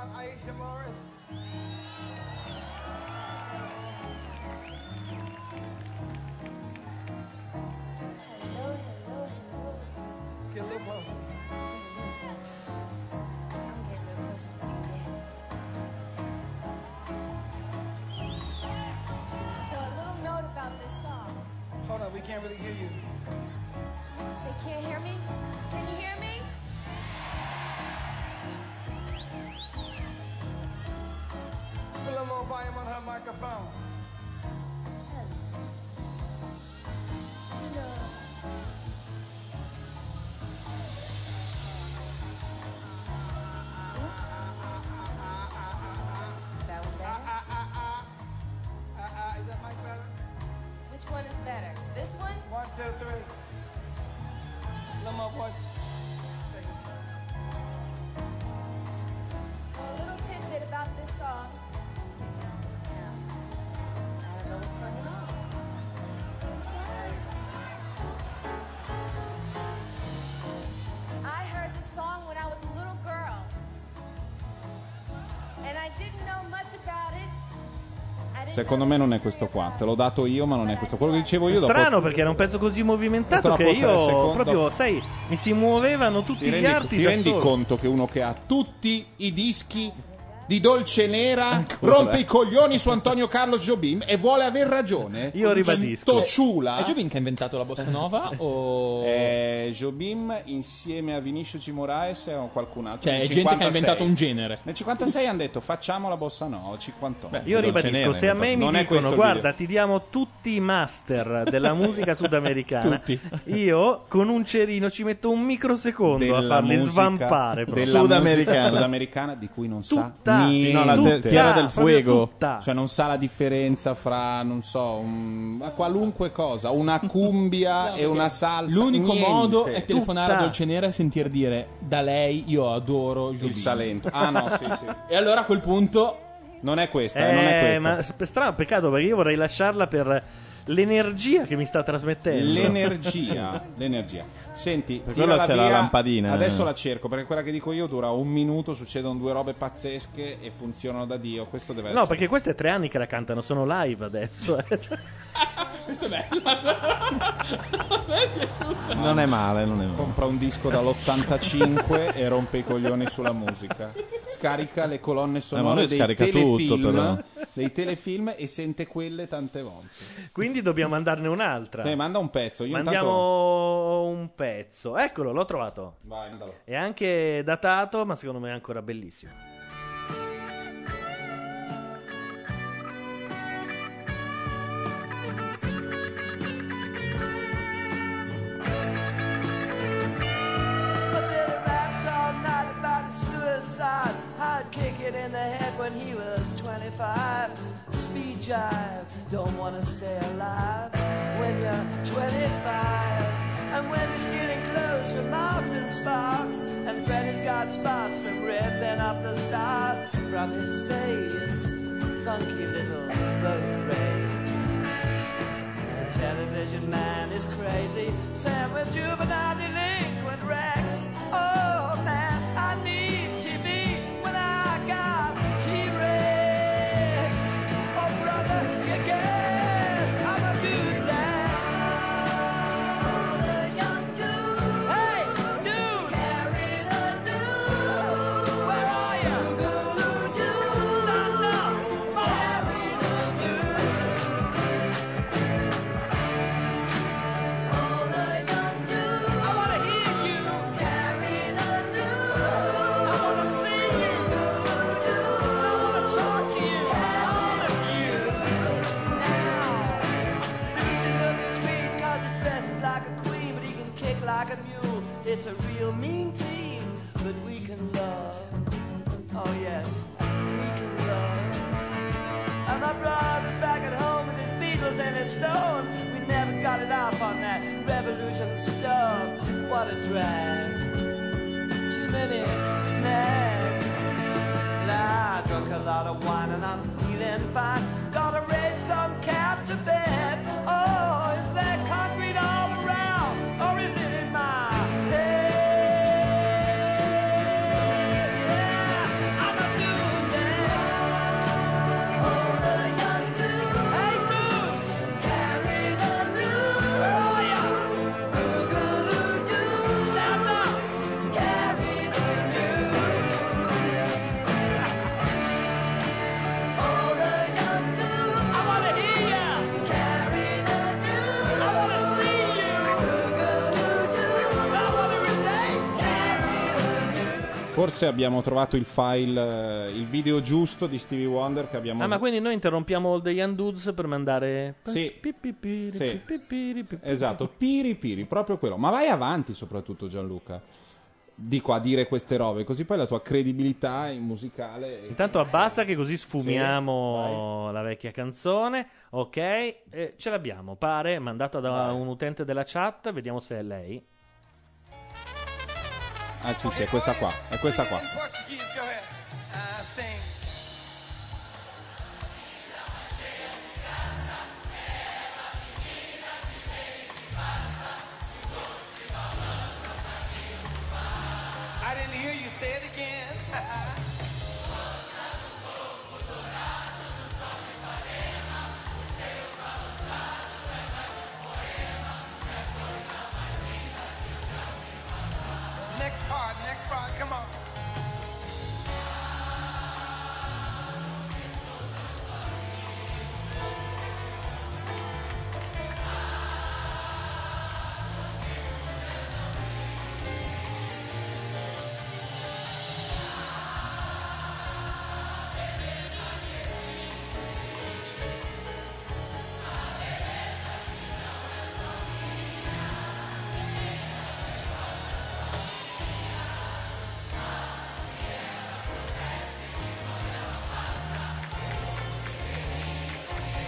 [0.00, 0.14] Out.
[0.16, 0.98] Aisha Morris.
[10.54, 11.12] Get a little closer.
[19.70, 21.30] So a little note about this song.
[21.88, 22.88] Hold on, we can't really hear you.
[24.44, 25.14] They can't hear me?
[25.70, 26.29] Can you hear me?
[32.20, 33.89] Little more volume on her microphone.
[78.50, 79.72] Secondo me non è questo qua.
[79.78, 80.96] Te l'ho dato io, ma non è questo.
[80.96, 81.72] Quello che dicevo io dopo.
[81.72, 85.36] Strano perché era un pezzo così movimentato Troppo che tre io secondi- proprio, sai, mi
[85.36, 87.40] si muovevano tutti Ti gli rendi, arti ti da rendi solo.
[87.42, 89.90] conto che uno che ha tutti i dischi
[90.50, 95.30] di Dolce Nera rompe i coglioni su Antonio Carlos Jobim e vuole aver ragione?
[95.34, 96.00] Io ribadisco.
[96.00, 96.78] Sto ciula.
[96.78, 99.04] È Jobim che ha inventato la bossa nova o...
[99.06, 101.68] Eh, Jobim insieme a Vinicius G.
[101.70, 103.08] Moraes o qualcun altro.
[103.08, 103.66] Cioè, è gente che ha 56.
[103.78, 104.58] inventato un genere.
[104.64, 107.42] Nel 56 hanno detto facciamo la bossa nova, 58.
[107.48, 112.16] Io ribadisco, se a me mi dicono guarda ti diamo tutti i master della musica
[112.16, 113.20] sudamericana, Tutti.
[113.54, 117.62] io con un cerino ci metto un microsecondo a della farli musica- svampare.
[117.66, 117.84] proprio.
[117.84, 118.56] della Sudamericana.
[118.56, 120.12] musica sudamericana di cui non sa
[120.46, 120.72] Niente.
[120.72, 122.30] No, la te- Tutta, Tierra del Fuego.
[122.38, 128.04] Cioè non sa la differenza fra, non so, un- ma qualunque cosa, una cumbia e
[128.04, 128.74] una salsa.
[128.74, 129.30] L'unico niente.
[129.30, 130.44] modo è telefonare a Tutta.
[130.46, 133.48] Dolce Nera e sentir dire da lei io adoro Jobim.
[133.48, 134.08] Il Salento.
[134.12, 134.84] Ah no, sì, sì.
[135.08, 136.18] E allora a quel punto
[136.60, 137.80] Non è questa, eh, non è Eh, questa.
[137.80, 140.22] ma sp- strano peccato perché io vorrei lasciarla per
[140.66, 142.52] l'energia che mi sta trasmettendo.
[142.52, 144.24] L'energia, l'energia.
[144.52, 145.70] Senti, Per quello c'è la via.
[145.72, 146.32] lampadina.
[146.32, 150.40] Adesso la cerco perché quella che dico io dura un minuto, succedono due robe pazzesche
[150.40, 151.46] e funzionano da Dio.
[151.46, 152.08] Questo deve No, essere.
[152.08, 154.58] perché queste è tre anni che la cantano, sono live adesso.
[154.58, 154.64] eh.
[155.84, 156.42] Questo è bello.
[158.94, 159.96] Non è male, non è male.
[159.96, 163.92] Compra un disco dall'85 e rompe i coglioni sulla musica.
[164.26, 167.18] Scarica le colonne ma sonore lui dei scarica tutto, telefilm, però.
[167.52, 169.88] dei telefilm e sente quelle tante volte.
[170.32, 171.82] Quindi dobbiamo mandarne un'altra.
[171.84, 172.64] Eh, manda un pezzo.
[172.64, 174.20] Io Mandiamo intanto...
[174.20, 174.96] un pezzo.
[174.96, 175.96] Eccolo, l'ho trovato.
[176.04, 176.54] Vai, mandalo.
[176.64, 179.32] È anche datato, ma secondo me è ancora bellissimo.
[191.12, 194.14] But then he rapped all night about his suicide.
[194.38, 197.50] I'd kick it in the head when he was 25.
[197.90, 200.94] Speed jive, don't wanna stay alive
[201.38, 203.19] when you're 25.
[203.72, 206.56] And when you're stealing clothes from Marks and Sparks.
[206.86, 211.62] And Freddy's got spots from ripping up the stars from his face.
[212.24, 213.06] Funky little
[213.42, 214.50] road rage.
[216.02, 218.12] The television man is crazy.
[218.34, 221.02] Sam with juvenile delinquent Rex.
[221.32, 222.19] Oh man,
[275.30, 275.88] Stones.
[276.12, 279.28] We never got it off on that revolution stuff.
[279.68, 280.82] What a drag.
[281.92, 282.44] Too many
[282.80, 283.86] snags.
[284.88, 287.84] Now I drunk a lot of wine and I'm feeling fine.
[288.10, 289.99] Gotta raise some cap to bed.
[327.80, 332.06] Forse abbiamo trovato il file, eh, il video giusto di Stevie Wonder che abbiamo Ah,
[332.06, 334.74] ma quindi noi interrompiamo All the Young Dudes per mandare.
[334.82, 335.10] Sì.
[335.18, 336.18] Pipipiri, Sì.
[336.18, 337.10] pipipiri, pipipiri.
[337.10, 338.76] Esatto, piri piri, proprio quello.
[338.76, 340.60] Ma vai avanti soprattutto Gianluca.
[341.34, 345.06] Dico a dire queste robe, così poi la tua credibilità in musicale...
[345.08, 348.88] Intanto abbazza che così sfumiamo la vecchia canzone.
[349.12, 351.94] Ok, eh, ce l'abbiamo, pare, mandata da Vai.
[351.98, 353.10] un utente della chat.
[353.10, 354.04] Vediamo se è lei.
[356.42, 358.00] Ah sì, sì, è questa qua, è questa qua.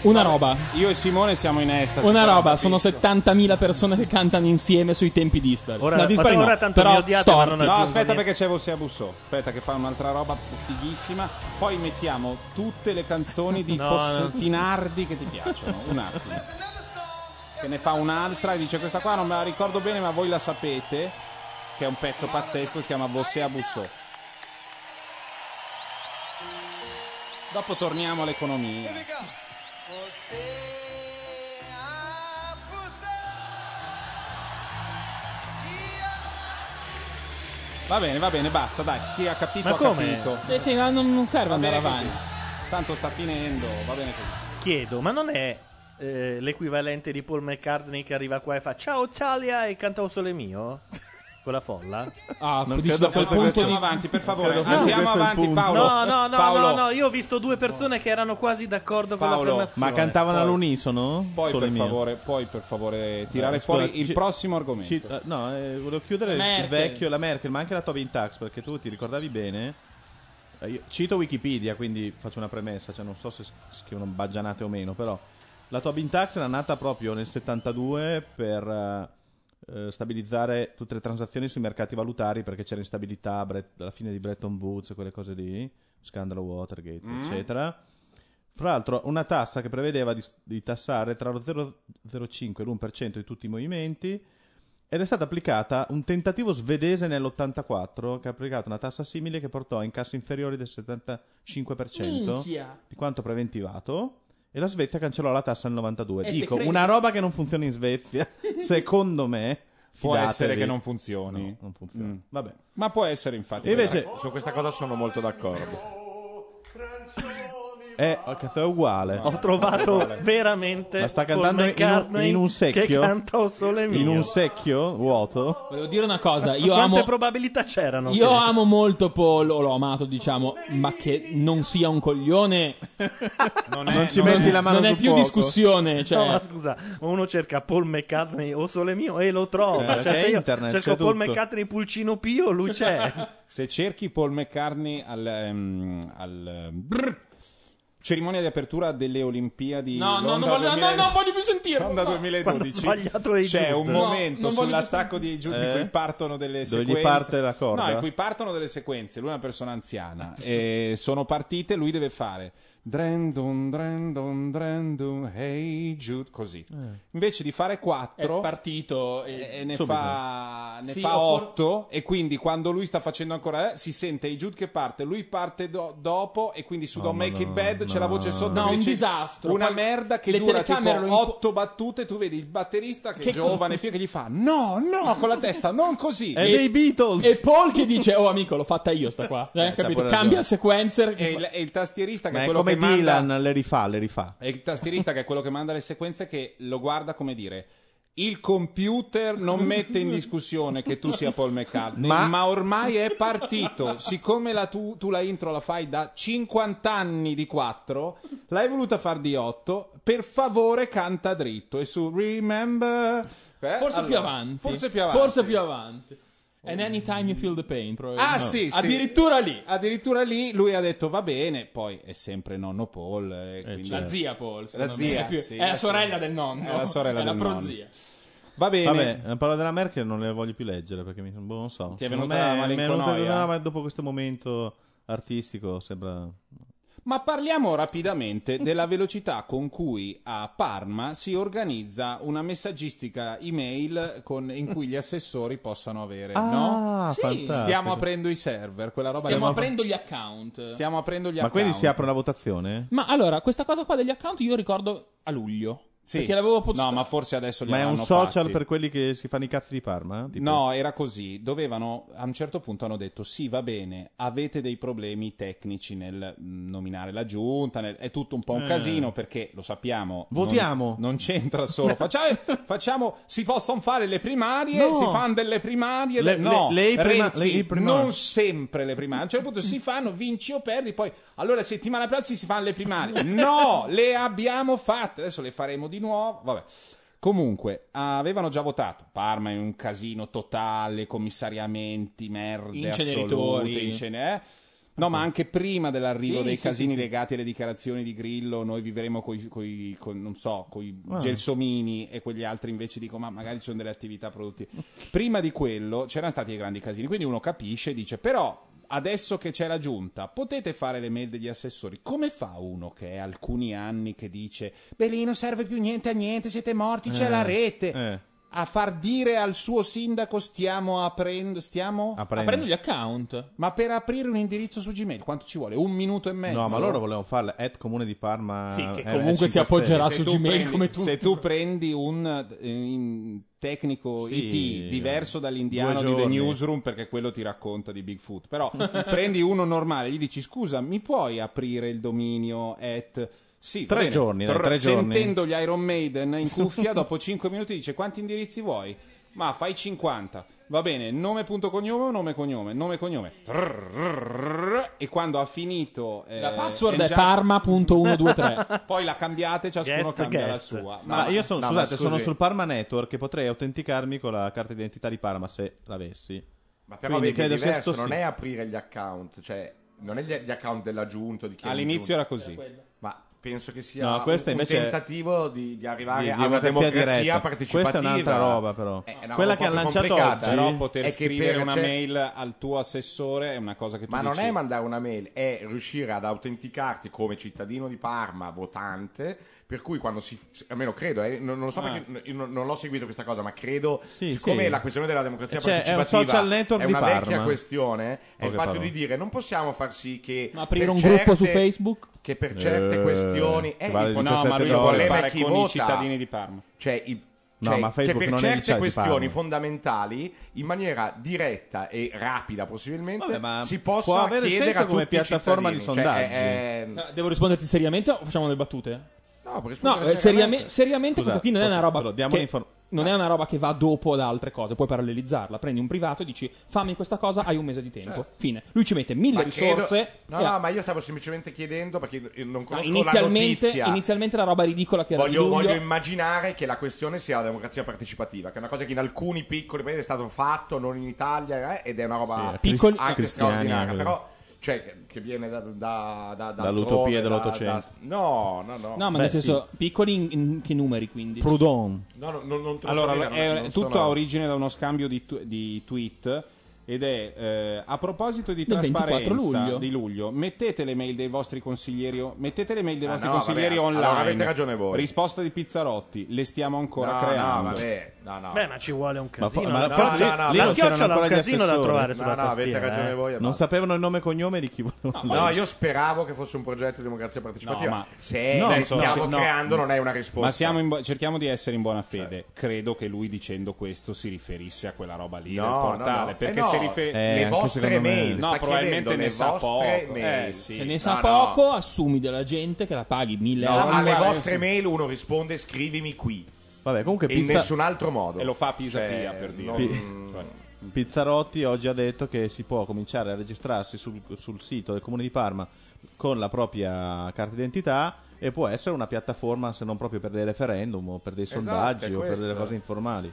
[0.03, 0.57] Una roba.
[0.73, 2.07] Io e Simone siamo in estasi.
[2.09, 2.99] Una roba, sono capisco.
[3.07, 5.81] 70.000 persone che cantano insieme sui tempi dispari.
[5.81, 8.15] Ora- no, dispari ora no, tanto mi però odiate, ma non No, aspetta niente.
[8.15, 9.13] perché c'è Vossia Bussò.
[9.23, 10.37] Aspetta che fa un'altra roba
[10.67, 11.29] fighissima.
[11.59, 14.31] Poi mettiamo tutte le canzoni di No, Foss- no.
[14.33, 15.83] Finardi che ti piacciono.
[15.87, 16.35] Un attimo.
[17.61, 20.29] Che ne fa un'altra e dice questa qua non me la ricordo bene ma voi
[20.29, 21.11] la sapete.
[21.79, 23.87] Che è un pezzo pazzesco, si chiama Vossia Bussò.
[27.53, 28.91] Dopo torniamo all'economia.
[37.89, 38.99] Va bene, va bene, basta, dai.
[39.17, 40.11] Chi ha capito Ma ha come?
[40.23, 40.39] capito.
[40.53, 42.03] Eh sì, ma non, non serve Va andare bene così.
[42.05, 42.19] avanti.
[42.71, 44.29] Tanto sta finendo, va bene così.
[44.61, 45.59] Chiedo, ma non è
[45.99, 50.09] eh, l'equivalente di Paul McCartney che arriva qua e fa Ciao Italia e canta un
[50.11, 50.81] sole mio?
[51.45, 52.09] Con la folla?
[52.39, 53.61] Ah, Non dici credo da quel punto questo.
[53.61, 54.55] di- Andiamo avanti, per favore.
[54.63, 55.55] Fosse Andiamo avanti, punto.
[55.61, 55.79] Paolo.
[55.89, 56.61] No, no, no, Paolo.
[56.69, 59.91] no, no, io ho visto due persone che erano quasi d'accordo con Paolo, l'affermazione.
[59.91, 61.27] Ma cantavano Poi- all'unisono?
[61.35, 64.87] Poi Solo per, favore, poi per favore tirare Eh, fuori scusa, il ci- prossimo argomento.
[64.89, 66.69] Ci- eh, no, eh, volevo chiudere La il Merkel.
[66.69, 69.75] vecchio, la Merkel, ma anche la Tobin Tax, perché tu ti ricordavi bene.
[70.61, 74.69] Eh, io cito Wikipedia, quindi faccio una premessa, cioè non so se scrivono baggianate o
[74.69, 75.19] meno, però
[75.69, 79.09] la Tobin Tax era nata proprio nel 72 per eh,
[79.69, 84.19] eh, stabilizzare tutte le transazioni sui mercati valutari perché c'era instabilità Bret- alla fine di
[84.19, 87.21] Bretton Woods, quelle cose lì, scandalo Watergate, Mm.
[87.21, 87.85] eccetera.
[88.55, 93.25] Fra l'altro, una tassa che prevedeva di, di tassare tra lo 0,05 e l'1% di
[93.25, 94.23] tutti i movimenti
[94.89, 99.49] ed è stata applicata un tentativo svedese nell'84 che ha applicato una tassa simile che
[99.49, 101.21] portò a incassi inferiori del 75%
[102.03, 102.79] Minchia.
[102.87, 104.22] di quanto preventivato
[104.53, 106.25] e la Svezia cancellò la tassa nel 92.
[106.27, 109.59] E Dico, una roba che non funziona in Svezia, secondo me,
[109.99, 110.31] Può fidatevi.
[110.31, 111.51] essere che non funzioni.
[111.51, 112.07] No, non funziona.
[112.07, 112.17] Mm.
[112.29, 112.55] Vabbè.
[112.75, 113.69] Ma può essere infatti.
[113.69, 116.01] E invece, Su questa cosa sono molto d'accordo.
[117.97, 119.19] È, oh, cazzo, è uguale.
[119.23, 121.75] Ho trovato veramente Ma sta cantando in
[122.11, 123.01] un, in un che secchio?
[123.01, 123.99] canta O Sole Mio.
[123.99, 125.67] In un secchio vuoto?
[125.69, 128.11] Volevo dire una cosa, io Quante amo probabilità c'erano?
[128.11, 132.77] Io che- amo molto Paul, o l'ho amato, diciamo, ma che non sia un coglione.
[133.73, 135.21] Non, Non ci metti la mano non è più fuoco.
[135.21, 136.05] discussione.
[136.05, 139.99] Cioè, No, ma scusa, uno cerca Paul McCartney o Sole Mio e lo trova.
[139.99, 141.25] Eh, cioè, se io internet cerco Paul tutto.
[141.31, 143.13] McCartney Pulcino Pio, lui c'è.
[143.47, 147.17] Se cerchi Paul McCartney al, ehm, al ehm, brr,
[148.03, 151.41] cerimonia di apertura delle Olimpiadi No, no, Londra non voglio, no, 2000 no, voglio più
[151.41, 151.79] sentire.
[151.79, 152.11] Londra no.
[152.11, 155.73] 2012 sbagliato i c'è un No, momento non voglio sull'attacco di Jude in Eh?
[155.73, 157.87] cui partono delle Dove gli sequenze parte la corda?
[157.87, 161.91] no in cui partono delle sequenze lui è una persona anziana e sono partite lui
[161.91, 162.53] deve fare
[162.85, 166.67] Drendon, Drendon, Drendon, hey Jude, così.
[167.13, 169.23] Invece di fare È quattro, partito.
[169.23, 169.61] e, E...
[169.61, 169.95] e ne Subito.
[169.97, 173.77] fa, ne Sì, fa o for- otto e quindi quando lui sta facendo ancora eh,
[173.77, 177.25] si sente i Jude che parte lui parte do- dopo e quindi su Don't ma
[177.25, 178.17] Make It no, Bad c'è la no.
[178.17, 179.53] voce sotto No, che un dice disastro.
[179.53, 182.47] una Poi merda che le dura tipo telecamere lo impo- otto battute tu vedi il
[182.47, 185.95] batterista che, Che è giovane figo, che gli fa no no con la testa non
[185.95, 187.23] così È dei Beatles!
[187.25, 189.49] e Paul che dice: Oh, amico, l'ho fatta io sta qua.
[189.53, 190.03] Eh, c'ha capito?
[190.07, 191.15] Cambia sequencer.
[191.17, 193.87] e il, e il tastierista che Ma è è quello come manda Dylan, le rifà,
[193.87, 194.37] le rifà.
[194.39, 197.67] E il tastierista che è quello che manda le sequenze che lo guarda come dire
[198.15, 203.15] il computer non mette in discussione che tu sia Paul McCartney, ma, Ma- ormai è
[203.15, 203.97] partito.
[203.97, 208.19] Siccome la tu, tu la intro la fai da 50 anni di 4,
[208.49, 211.79] l'hai voluta far di 8, per favore canta dritto.
[211.79, 213.27] E su Remember...
[213.61, 214.59] Eh, Forse allora, più avanti.
[214.59, 215.19] Forse più avanti.
[215.19, 216.19] Forse più avanti.
[216.65, 217.97] And anytime you feel the pain.
[218.17, 218.79] Ah, sì, sì.
[218.79, 219.61] Addirittura lì.
[219.65, 223.33] Addirittura lì lui ha detto va bene, poi è sempre nonno Paul.
[223.33, 224.69] e quindi- La zia Paul.
[224.75, 226.69] La me, zia, è, più- sì, è la la sorella del nonno.
[226.69, 227.57] È la sorella È la del nonno.
[227.57, 227.89] prozia.
[228.55, 228.85] Va bene.
[228.85, 231.95] Vabbè, la parola della Merkel non le voglio più leggere perché mi, boh, non so.
[231.97, 233.39] Ti è Secondo venuta la me- mi è venuta- malinconia?
[233.41, 234.77] no, ma dopo questo momento
[235.07, 236.31] artistico sembra
[237.05, 244.51] Ma parliamo rapidamente della velocità con cui a Parma si organizza una messaggistica email con-
[244.55, 247.03] in cui gli assessori possano avere, no?
[247.07, 247.53] Ah, Sì, fantastico.
[247.55, 249.51] Stiamo aprendo i server, quella roba Stiamo lì.
[249.51, 250.63] aprendo gli account.
[250.65, 251.79] Stiamo aprendo gli Ma quindi account.
[251.85, 252.87] si apre la votazione?
[252.91, 255.83] Ma allora, questa cosa qua degli account io ricordo a luglio.
[256.05, 256.19] Sì.
[256.19, 256.83] Perché l'avevo potuto.
[256.83, 258.51] No, ma forse adesso li Ma è un social fatti.
[258.51, 260.29] per quelli che si fanno i cazzi di Parma?
[260.31, 261.43] Tipo- No, era così.
[261.43, 266.35] Dovevano, a un certo punto hanno detto: sì, va bene, avete dei problemi tecnici nel
[266.39, 267.81] mm, nominare la giunta.
[267.81, 268.67] nel- È tutto un po' un Eh.
[268.67, 270.27] casino perché lo sappiamo.
[270.31, 270.97] non- Votiamo.
[270.99, 271.95] Non, c'entra solo.
[272.03, 274.93] Facciamo, facciamo- si possono fare le primarie, No.
[274.93, 276.21] si fanno delle primarie.
[276.21, 279.21] Le- de- no, le- le prima- Renzi, le- non sempre le primarie.
[279.23, 282.65] A un certo punto si fanno, vinci o perdi, poi allora settimana prossima si fanno
[282.65, 283.23] le primarie.
[283.43, 285.21] No, le abbiamo fatte.
[285.23, 286.41] Adesso le faremo di nuovo.
[286.45, 286.65] Vabbè.
[287.19, 289.07] Comunque, avevano già votato.
[289.13, 293.69] Parma in un casino totale, commissariamenti, merde Inceneritori.
[293.71, 294.41] assolute, incene- eh?
[294.95, 298.63] No, ma anche prima dell'arrivo Sì, dei sì, casini sì, legati alle dichiarazioni di Grillo,
[298.63, 301.17] noi vivremo coi, coi- con, non so, coi Ah.
[301.19, 304.71] gelsomini e quegli altri invece dicono, ma magari ci sono delle attività produttive.
[305.11, 308.61] Prima di quello c'erano stati i grandi casini, quindi uno capisce e dice, però
[308.95, 312.01] adesso che c'è la giunta, potete fare le mail degli assessori.
[312.03, 316.11] Come fa uno che è alcuni anni che dice, beh lì non serve più niente
[316.11, 317.93] a niente, siete morti, c'è Eh, la rete.
[317.93, 318.21] eh.
[318.55, 322.15] A far dire al suo sindaco stiamo aprendo, stiamo...
[322.17, 322.51] Aprendo.
[322.51, 323.53] Aprendo gli account.
[323.57, 325.75] Ma per aprire un indirizzo su Gmail quanto ci vuole?
[325.75, 326.61] Un minuto e mezzo?
[326.61, 328.69] No, ma loro volevano farle at comune di Parma.
[328.71, 331.03] Sì, che eh, comunque si 5 appoggerà su tu Gmail prendi- come tutti.
[331.03, 336.29] Se tu prendi un eh, in- tecnico Sì, IT diverso dall'indiano due di The.
[336.29, 338.71] Newsroom, perché quello ti racconta di Bigfoot, però
[339.09, 343.29] prendi uno normale, gli dici scusa, mi puoi aprire il dominio at...
[343.65, 345.13] Sì, Tre giorni, dai, Trrr, tre giorni.
[345.15, 348.97] Sentendo gli Iron Maiden in cuffia, dopo 5 minuti dice quanti indirizzi vuoi?
[349.35, 350.45] Ma fai 50.
[350.67, 353.35] Va bene, nome punto cognome, nome cognome, nome cognome.
[353.45, 358.83] Trrr, E quando ha finito eh, La password è just- parma.123.
[358.85, 360.73] Poi la cambiate, ciascuno Guest, cambia guest.
[360.73, 361.01] la sua.
[361.05, 364.51] Ma io sono, no, scusate, ma sono sul Parma Network e potrei autenticarmi con la
[364.51, 366.45] carta d'identità di Parma se l'avessi.
[366.87, 368.13] Ma però Quindi vedi, è diverso, non sì.
[368.15, 371.47] è aprire gli account, cioè non è gli, account della giunta.
[371.47, 372.59] Di chi All'inizio era così.
[372.99, 376.91] Ma penso che sia No, un, un tentativo di, di arrivare Di- a una democrazia
[377.01, 377.91] democrazia partecipativa.
[377.91, 379.03] Questa è un'altra roba, però.
[379.05, 382.55] È una Quella che proprio lanciato oggi- Però poter scrivere per- una c'è- mail al
[382.59, 384.45] tuo assessore è una cosa che tu Ma non dici.
[384.45, 389.37] è mandare una mail, è riuscire ad autenticarti come cittadino di Parma, votante,
[389.67, 390.39] per cui quando si...
[390.69, 391.91] almeno credo, eh, non, non lo so Ah.
[392.05, 394.69] perché io non, non l'ho seguito questa cosa, ma credo, Sì, siccome sì.
[394.69, 397.19] la questione della democrazia Cioè, è un partecipativa social network è di una Parma.
[397.21, 398.85] vecchia questione, è il fatto parole.
[398.85, 400.51] di dire non possiamo far sì che...
[400.53, 402.07] Ma aprire per un gruppo su certe- Facebook?
[402.21, 403.75] Che per certe Eh, questioni...
[403.79, 405.69] Eh, vale il- 17 No, ma lui lo vuole è fare chi con i vota.
[405.69, 406.61] cittadini di Parma.
[406.77, 407.05] Cioè,
[407.63, 412.11] No, Cioè, ma Facebook che per non è certe questioni fondamentali, in maniera diretta e
[412.13, 415.77] rapida possibilmente, Vabbè, si possa avere chiedere senso a come i piattaforma di.
[415.77, 416.23] Cioè, sondaggi.
[416.23, 419.01] è- è- No, Devo risponderti seriamente o facciamo delle battute?
[419.45, 420.19] No, puoi No, eh, seriamente.
[420.19, 422.51] seriame- seriamente Scusa, questa qui non è una roba che
[422.93, 425.59] non è una roba che va dopo ad altre cose, puoi parallelizzarla.
[425.59, 428.09] Prendi un privato e dici fammi questa cosa, hai un mese di tempo.
[428.13, 428.27] Certo.
[428.37, 428.63] Fine.
[428.73, 430.09] Lui ci mette mille Ma credo- risorse.
[430.27, 433.65] No, e ha- no, ma io stavo semplicemente chiedendo perché io non No, conosco inizialmente,
[433.67, 433.87] la notizia.
[433.87, 435.67] inizialmente la roba ridicola che era Voglio, di luglio.
[435.69, 438.99] voglio immaginare che la questione sia la democrazia partecipativa, che è una cosa che in
[438.99, 442.71] alcuni piccoli paesi è stato fatto, non in Italia, eh, ed è una roba Sì,
[442.71, 443.91] Piccoli- anche cristiani straordinaria.
[443.91, 443.97] anche.
[444.03, 444.29] Però,
[444.63, 447.89] cioè, che, viene da, da, da, da Dall'utopia dell'Ottocento.
[448.03, 448.95] No, no, no.
[448.97, 451.41] No, ma Beh, nel senso, piccoli in, in che numeri quindi?
[451.41, 452.05] Proudhon.
[452.15, 455.09] No, no, non, non Allora, dire, è- non tutto sono- ha origine da uno scambio
[455.09, 456.45] di, tu- di tweet.
[456.85, 459.79] Ed è eh, a proposito di Del 24 trasparenza luglio.
[459.79, 463.29] di luglio, mettete le mail dei vostri consiglieri, o- mettete le mail dei Ah, vostri
[463.29, 464.05] no, consiglieri vabbè, online.
[464.07, 464.97] allora avete ragione voi.
[464.97, 467.63] Risposta di Pizzarotti, le stiamo ancora No, creando.
[467.69, 468.53] no, vabbè, no, no.
[468.53, 469.73] Beh, ma ci vuole un Ma fo- casino.
[469.79, 471.57] ma la- forse no, no, lì la non c'erano chiocciola ha ancora un gli casino
[471.59, 471.85] da assessori.
[471.85, 473.15] trovare No, sulla no, avete tastiera, ragione eh.
[473.15, 473.29] voi.
[473.31, 473.65] e Non basta.
[473.65, 475.35] sapevano il nome e cognome di chi volevano.
[475.41, 477.91] No, io speravo che fosse un progetto di democrazia partecipativa.
[477.91, 479.37] No, ma- se No, le so- stiamo se- no.
[479.37, 480.47] creando non è una risposta.
[480.47, 482.47] Ma siamo in bu- cerchiamo di essere in buona fede.
[482.53, 486.31] Credo che lui dicendo questo si riferisse a quella roba lì No, del no, portale.
[486.33, 486.37] no.
[486.37, 489.83] Perché Eh no, si rifer- Eh, le vostre mail, No, probabilmente ne sa poco.
[490.15, 490.73] Eh, sì.
[490.75, 491.73] Se ne sa No, poco, no.
[491.73, 493.89] assumi della gente che la paghi mille No, euro.
[493.91, 496.45] alle vostre mail uno risponde scrivimi qui
[496.83, 498.39] Vabbè, comunque e in Pizza- nessun altro modo.
[498.41, 499.67] E lo fa a Pisa Cioè, Pia, per dire.
[499.71, 500.45] non- Pi- Cioè,
[500.93, 505.23] Pizzarotti oggi ha detto che si può cominciare a registrarsi sul, sul sito del comune
[505.23, 505.67] di Parma
[506.17, 510.45] con la propria carta d'identità e può essere una piattaforma se non proprio per dei
[510.45, 513.33] referendum o per dei Esatto, sondaggi o per delle cose informali.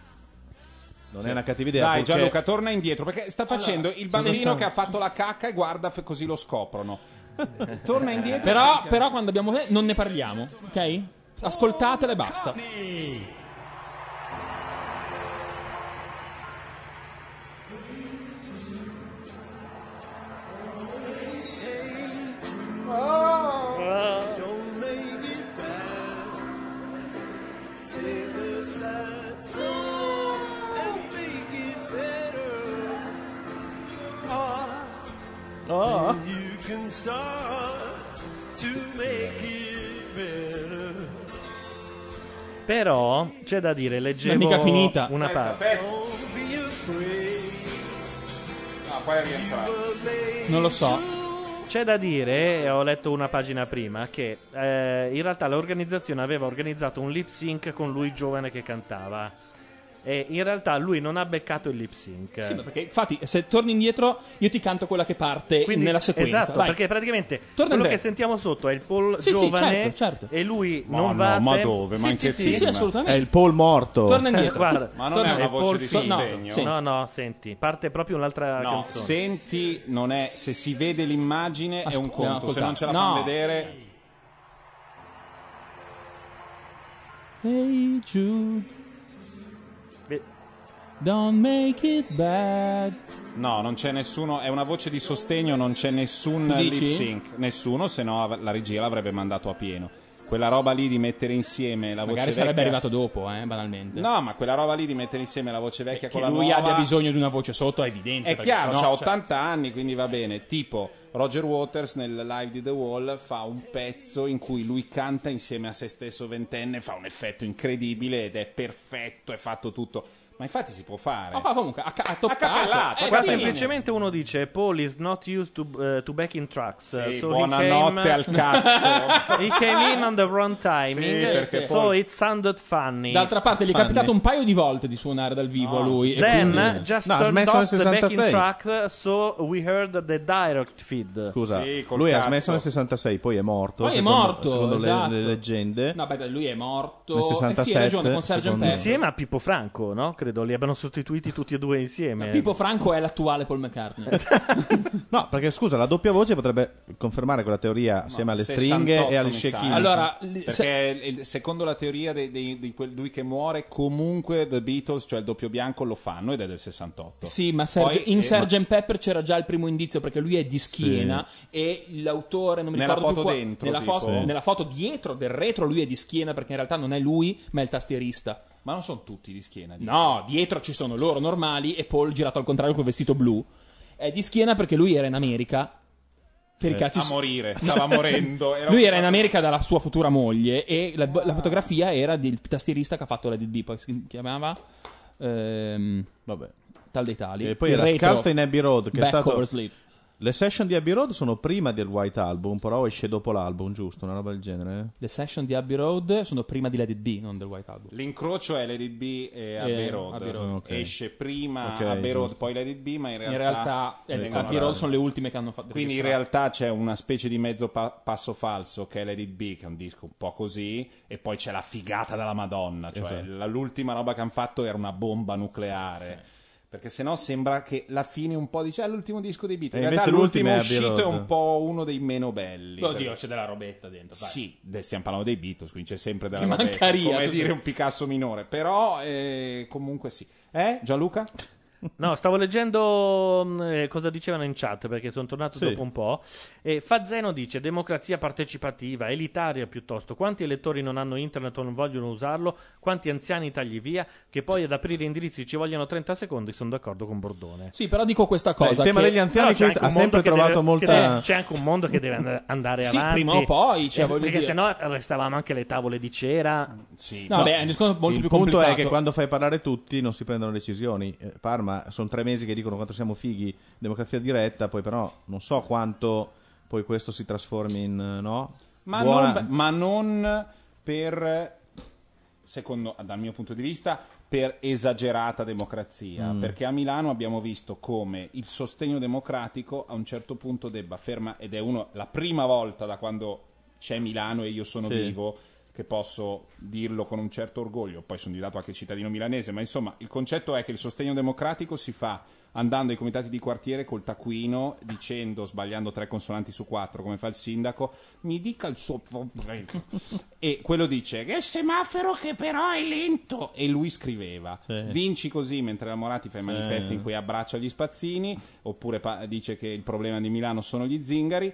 [1.11, 1.27] Non Sì.
[1.27, 1.85] è una cattiva idea.
[1.85, 4.57] Dai, purché- Gianluca, torna indietro perché sta facendo il bambino sì.
[4.57, 6.99] che ha fatto la cacca e guarda f- così lo scoprono.
[7.83, 8.43] Torna indietro.
[8.43, 11.01] Però, però quando abbiamo non ne parliamo, ok?
[11.41, 12.53] Ascoltatela e basta.
[24.37, 27.13] Don't make it bad.
[27.87, 29.18] Take a sad
[35.71, 38.19] Ah, you can start
[38.57, 41.07] to make it better.
[42.65, 45.07] Però c'è da dire, leggevo Non è mica finita.
[45.11, 45.79] una parte.
[45.79, 47.51] Don't be afraid.
[48.89, 49.71] Ah, poi è rientrato.
[50.47, 51.17] Non lo so.
[51.67, 56.47] C'è da dire, e ho letto una pagina prima, che eh, in realtà l'organizzazione aveva
[56.47, 59.31] organizzato un lip sync con lui giovane che cantava.
[60.09, 62.41] E in realtà lui non ha beccato il lip sync.
[62.43, 65.99] Sì, ma perché infatti se torni indietro io ti canto quella che parte Quindi- nella
[65.99, 66.41] sequenza.
[66.41, 66.67] Esatto, Vai.
[66.69, 70.27] perché praticamente Torna quello che sentiamo sotto è il Paul Sì, sì, giovane certo, certo.
[70.31, 71.97] e lui Ma non no, va ma dove?
[71.97, 73.13] Ma Sì, in sì, che sì, Sì, sì, assolutamente.
[73.13, 74.05] È il Paul morto.
[74.07, 74.57] Torna indietro.
[74.57, 76.53] Guarda, Ma non torna- è una voce di sostegno?
[76.55, 79.03] No, no, no, senti, parte proprio un'altra No, canzone.
[79.03, 82.65] senti, non è, se si vede l'immagine è un Ascol- conto, se ascolta.
[82.65, 82.99] non ce la No.
[82.99, 83.73] fanno vedere...
[87.41, 88.65] Hey Jude,
[90.99, 92.93] don't make it bad.
[93.35, 97.87] No, non c'è nessuno, è una voce di sostegno, non c'è nessun lip sync, nessuno,
[97.87, 99.89] se no la regia l'avrebbe mandato a pieno.
[100.29, 102.61] Quella roba lì di mettere insieme la Magari voce sarebbe vecchia...
[102.61, 103.99] arrivato dopo, eh, banalmente.
[103.99, 106.45] No, ma quella roba lì di mettere insieme la voce vecchia che con la lui
[106.45, 106.57] nuova...
[106.57, 108.29] abbia bisogno di una voce sotto è evidente.
[108.29, 110.45] È chiaro, sennò, cioè- 80 anni, quindi va bene.
[110.45, 115.29] Tipo Roger Waters nel live di The Wall fa un pezzo in cui lui canta
[115.29, 120.05] insieme a se stesso ventenne, fa un effetto incredibile ed è perfetto, è fatto tutto.
[120.39, 121.33] Ma infatti si può fare.
[121.33, 122.45] Ma fa comunque a, ca- a toccato.
[122.45, 123.27] Accapellato, Eh, Qua sì.
[123.27, 126.97] semplicemente uno dice Paul is not used to, uh, to back in tracks.
[127.09, 129.35] Sì, so buonanotte came- al cazzo.
[129.43, 130.95] he came in on the wrong timing.
[131.03, 133.11] Sì, perché so Paul- it sounded funny.
[133.11, 136.13] D'altra parte gli è capitato un paio di volte di suonare dal vivo a lui.
[136.13, 138.29] Then quindi- just No, ha turned smesso nel off the backing 66.
[138.31, 141.31] track so we heard the direct feed.
[141.31, 142.27] Scusa, Sì, lui ha cazzo.
[142.27, 143.83] smesso nel 66, poi è morto.
[143.83, 145.11] Poi è secondo- morto, Secondo le- esatto.
[145.11, 145.93] le, leggende.
[145.97, 147.15] No, beh, lui è morto.
[147.15, 148.67] Nel Eh sì, 67, hai ragione, con Pepper.
[148.71, 150.13] Insieme a Pippo Franco, no?
[150.13, 152.29] Credo li abbiano sostituiti tutti e due insieme.
[152.29, 154.07] Pippo Franco è l'attuale Paul McCartney.
[155.11, 159.15] No, perché scusa, la doppia voce potrebbe confermare quella teoria assieme alle 68 stringhe e
[159.15, 164.47] agli shake allora, se- Perché il- secondo la teoria di quel lui che muore, comunque
[164.47, 167.25] The Beatles, cioè il doppio bianco, lo fanno ed è del 68.
[167.25, 168.65] Sì, ma Serge- Poi- in eh, Sgt.
[168.65, 172.77] Pepper c'era già il primo indizio perché lui è di schiena e l'autore non mi
[172.77, 173.91] Nella ricordo più foto qua- dentro, nella, tipo.
[173.99, 176.99] foto, nella foto dietro del retro lui è di schiena perché in realtà non è
[176.99, 178.43] lui ma è il tastierista.
[178.63, 179.77] Ma non sono tutti di schiena.
[179.77, 179.89] dico.
[179.89, 183.43] No, dietro ci sono loro normali e Paul girato al contrario col vestito blu.
[183.95, 185.71] È di schiena perché lui era in America
[186.57, 186.77] Per Sì.
[186.77, 188.55] cazzi A morire, stava morendo.
[188.55, 192.41] Era Lui era in America dalla sua futura moglie e la, la fotografia era del
[192.41, 194.57] tastierista che ha fatto la DD, poi si chiamava
[195.17, 196.49] ehm, Vabbè.
[196.91, 197.47] Tal dei tali.
[197.47, 199.43] E poi Il era retro Scalza in Abbey Road, che è stato...
[199.43, 199.73] sleeve.
[200.21, 204.03] Le session di Abbey Road sono prima del White Album, però esce dopo l'album, giusto?
[204.03, 204.89] Una roba del genere?
[204.97, 207.87] Le session di Abbey Road sono prima di Let It Be, non del White Album.
[207.95, 210.13] L'incrocio è Let It Be e Abbey Eh, Road.
[210.15, 210.49] Abbey Road.
[210.55, 210.69] Ok.
[210.71, 212.37] Esce prima Ok, Abbey Road, giusto.
[212.37, 214.03] poi Let It Be, ma in realtà...
[214.07, 215.69] In realtà eh, Abbey Road sono le ultime che hanno fatto.
[215.69, 219.29] Quindi in realtà c'è una specie di mezzo pa- passo falso che è Let It
[219.29, 222.91] Be, che è un disco un po' così, e poi c'è la figata della Madonna,
[222.91, 223.47] cioè Esatto.
[223.47, 226.25] l'ultima roba che hanno fatto era una bomba nucleare.
[226.69, 229.81] Perché sennò sembra che la fine un po' dice "Ah, l'ultimo disco dei Beatles.
[229.81, 231.19] E In realtà invece l'ultimo l'ultimo è Abbey uscito è Road.
[231.21, 232.83] un po' uno dei meno belli.
[232.83, 234.15] Oddio, perché- c'è della robetta dentro.
[234.19, 234.29] dai.
[234.29, 237.35] sì, de- stiamo parlando dei Beatles, quindi c'è sempre della Che roba, mancaria, come tutto-
[237.35, 240.27] dire un Picasso minore, però eh, comunque sì.
[240.51, 241.27] Eh, Gianluca?
[241.97, 245.65] No, stavo leggendo mh, eh, cosa dicevano in chat perché sono tornato Sì.
[245.69, 246.21] dopo un po'.
[246.61, 250.15] E Fazzeno dice: democrazia partecipativa, elitaria piuttosto.
[250.15, 252.57] Quanti elettori non hanno internet o non vogliono usarlo?
[252.79, 254.05] Quanti anziani tagli via?
[254.29, 256.51] Che poi ad aprire indirizzi ci vogliono 30 secondi.
[256.51, 257.69] Sono d'accordo con Bordone.
[257.71, 258.81] Sì, però dico questa Beh, cosa.
[258.81, 260.49] il tema che- degli anziani Però c'è qui anche ha un mondo sempre che trovato
[260.53, 260.85] deve- molta...
[260.85, 263.13] che deve- c'è anche un mondo che deve and- andare Sì, avanti.
[263.13, 266.75] prima o poi, cioè, Eh, voglio perché dire- sennò restavamo anche le tavole di cera.
[266.97, 267.27] Sì.
[267.29, 268.71] No, beh, è un discorso molto il più punto complicato.
[268.79, 271.15] è che quando fai parlare tutti non si prendono decisioni.
[271.17, 275.41] Eh, Parma sono tre mesi che dicono quanto siamo fighi, democrazia diretta, poi però non
[275.41, 276.31] so quanto
[276.67, 278.53] poi questo si trasformi in eh, no?
[278.83, 280.45] Ma, Buona- non, ma non
[280.83, 281.57] per,
[282.43, 286.31] secondo, dal mio punto di vista, per esagerata democrazia.
[286.33, 286.39] Mm.
[286.39, 291.37] Perché a Milano abbiamo visto come il sostegno democratico a un certo punto debba fermare,
[291.39, 293.43] ed è uno, la prima volta da quando
[293.79, 294.95] c'è Milano e io sono Sì.
[294.95, 295.37] vivo
[295.79, 299.95] che posso dirlo con un certo orgoglio, poi sono diventato anche cittadino milanese, ma insomma
[299.99, 304.03] il concetto è che il sostegno democratico si fa andando ai comitati di quartiere col
[304.03, 308.97] taccuino, dicendo, sbagliando tre consonanti su quattro, come fa il sindaco, mi dica il suo
[308.97, 309.67] problema.
[310.37, 313.53] e quello dice, che semaforo che però è lento.
[313.53, 314.81] E lui scriveva, Sì.
[314.89, 316.47] vinci così mentre la Moratti fa i Sì.
[316.47, 320.85] manifesti in cui abbraccia gli spazzini, oppure pa- dice che il problema di Milano sono
[320.85, 321.53] gli zingari.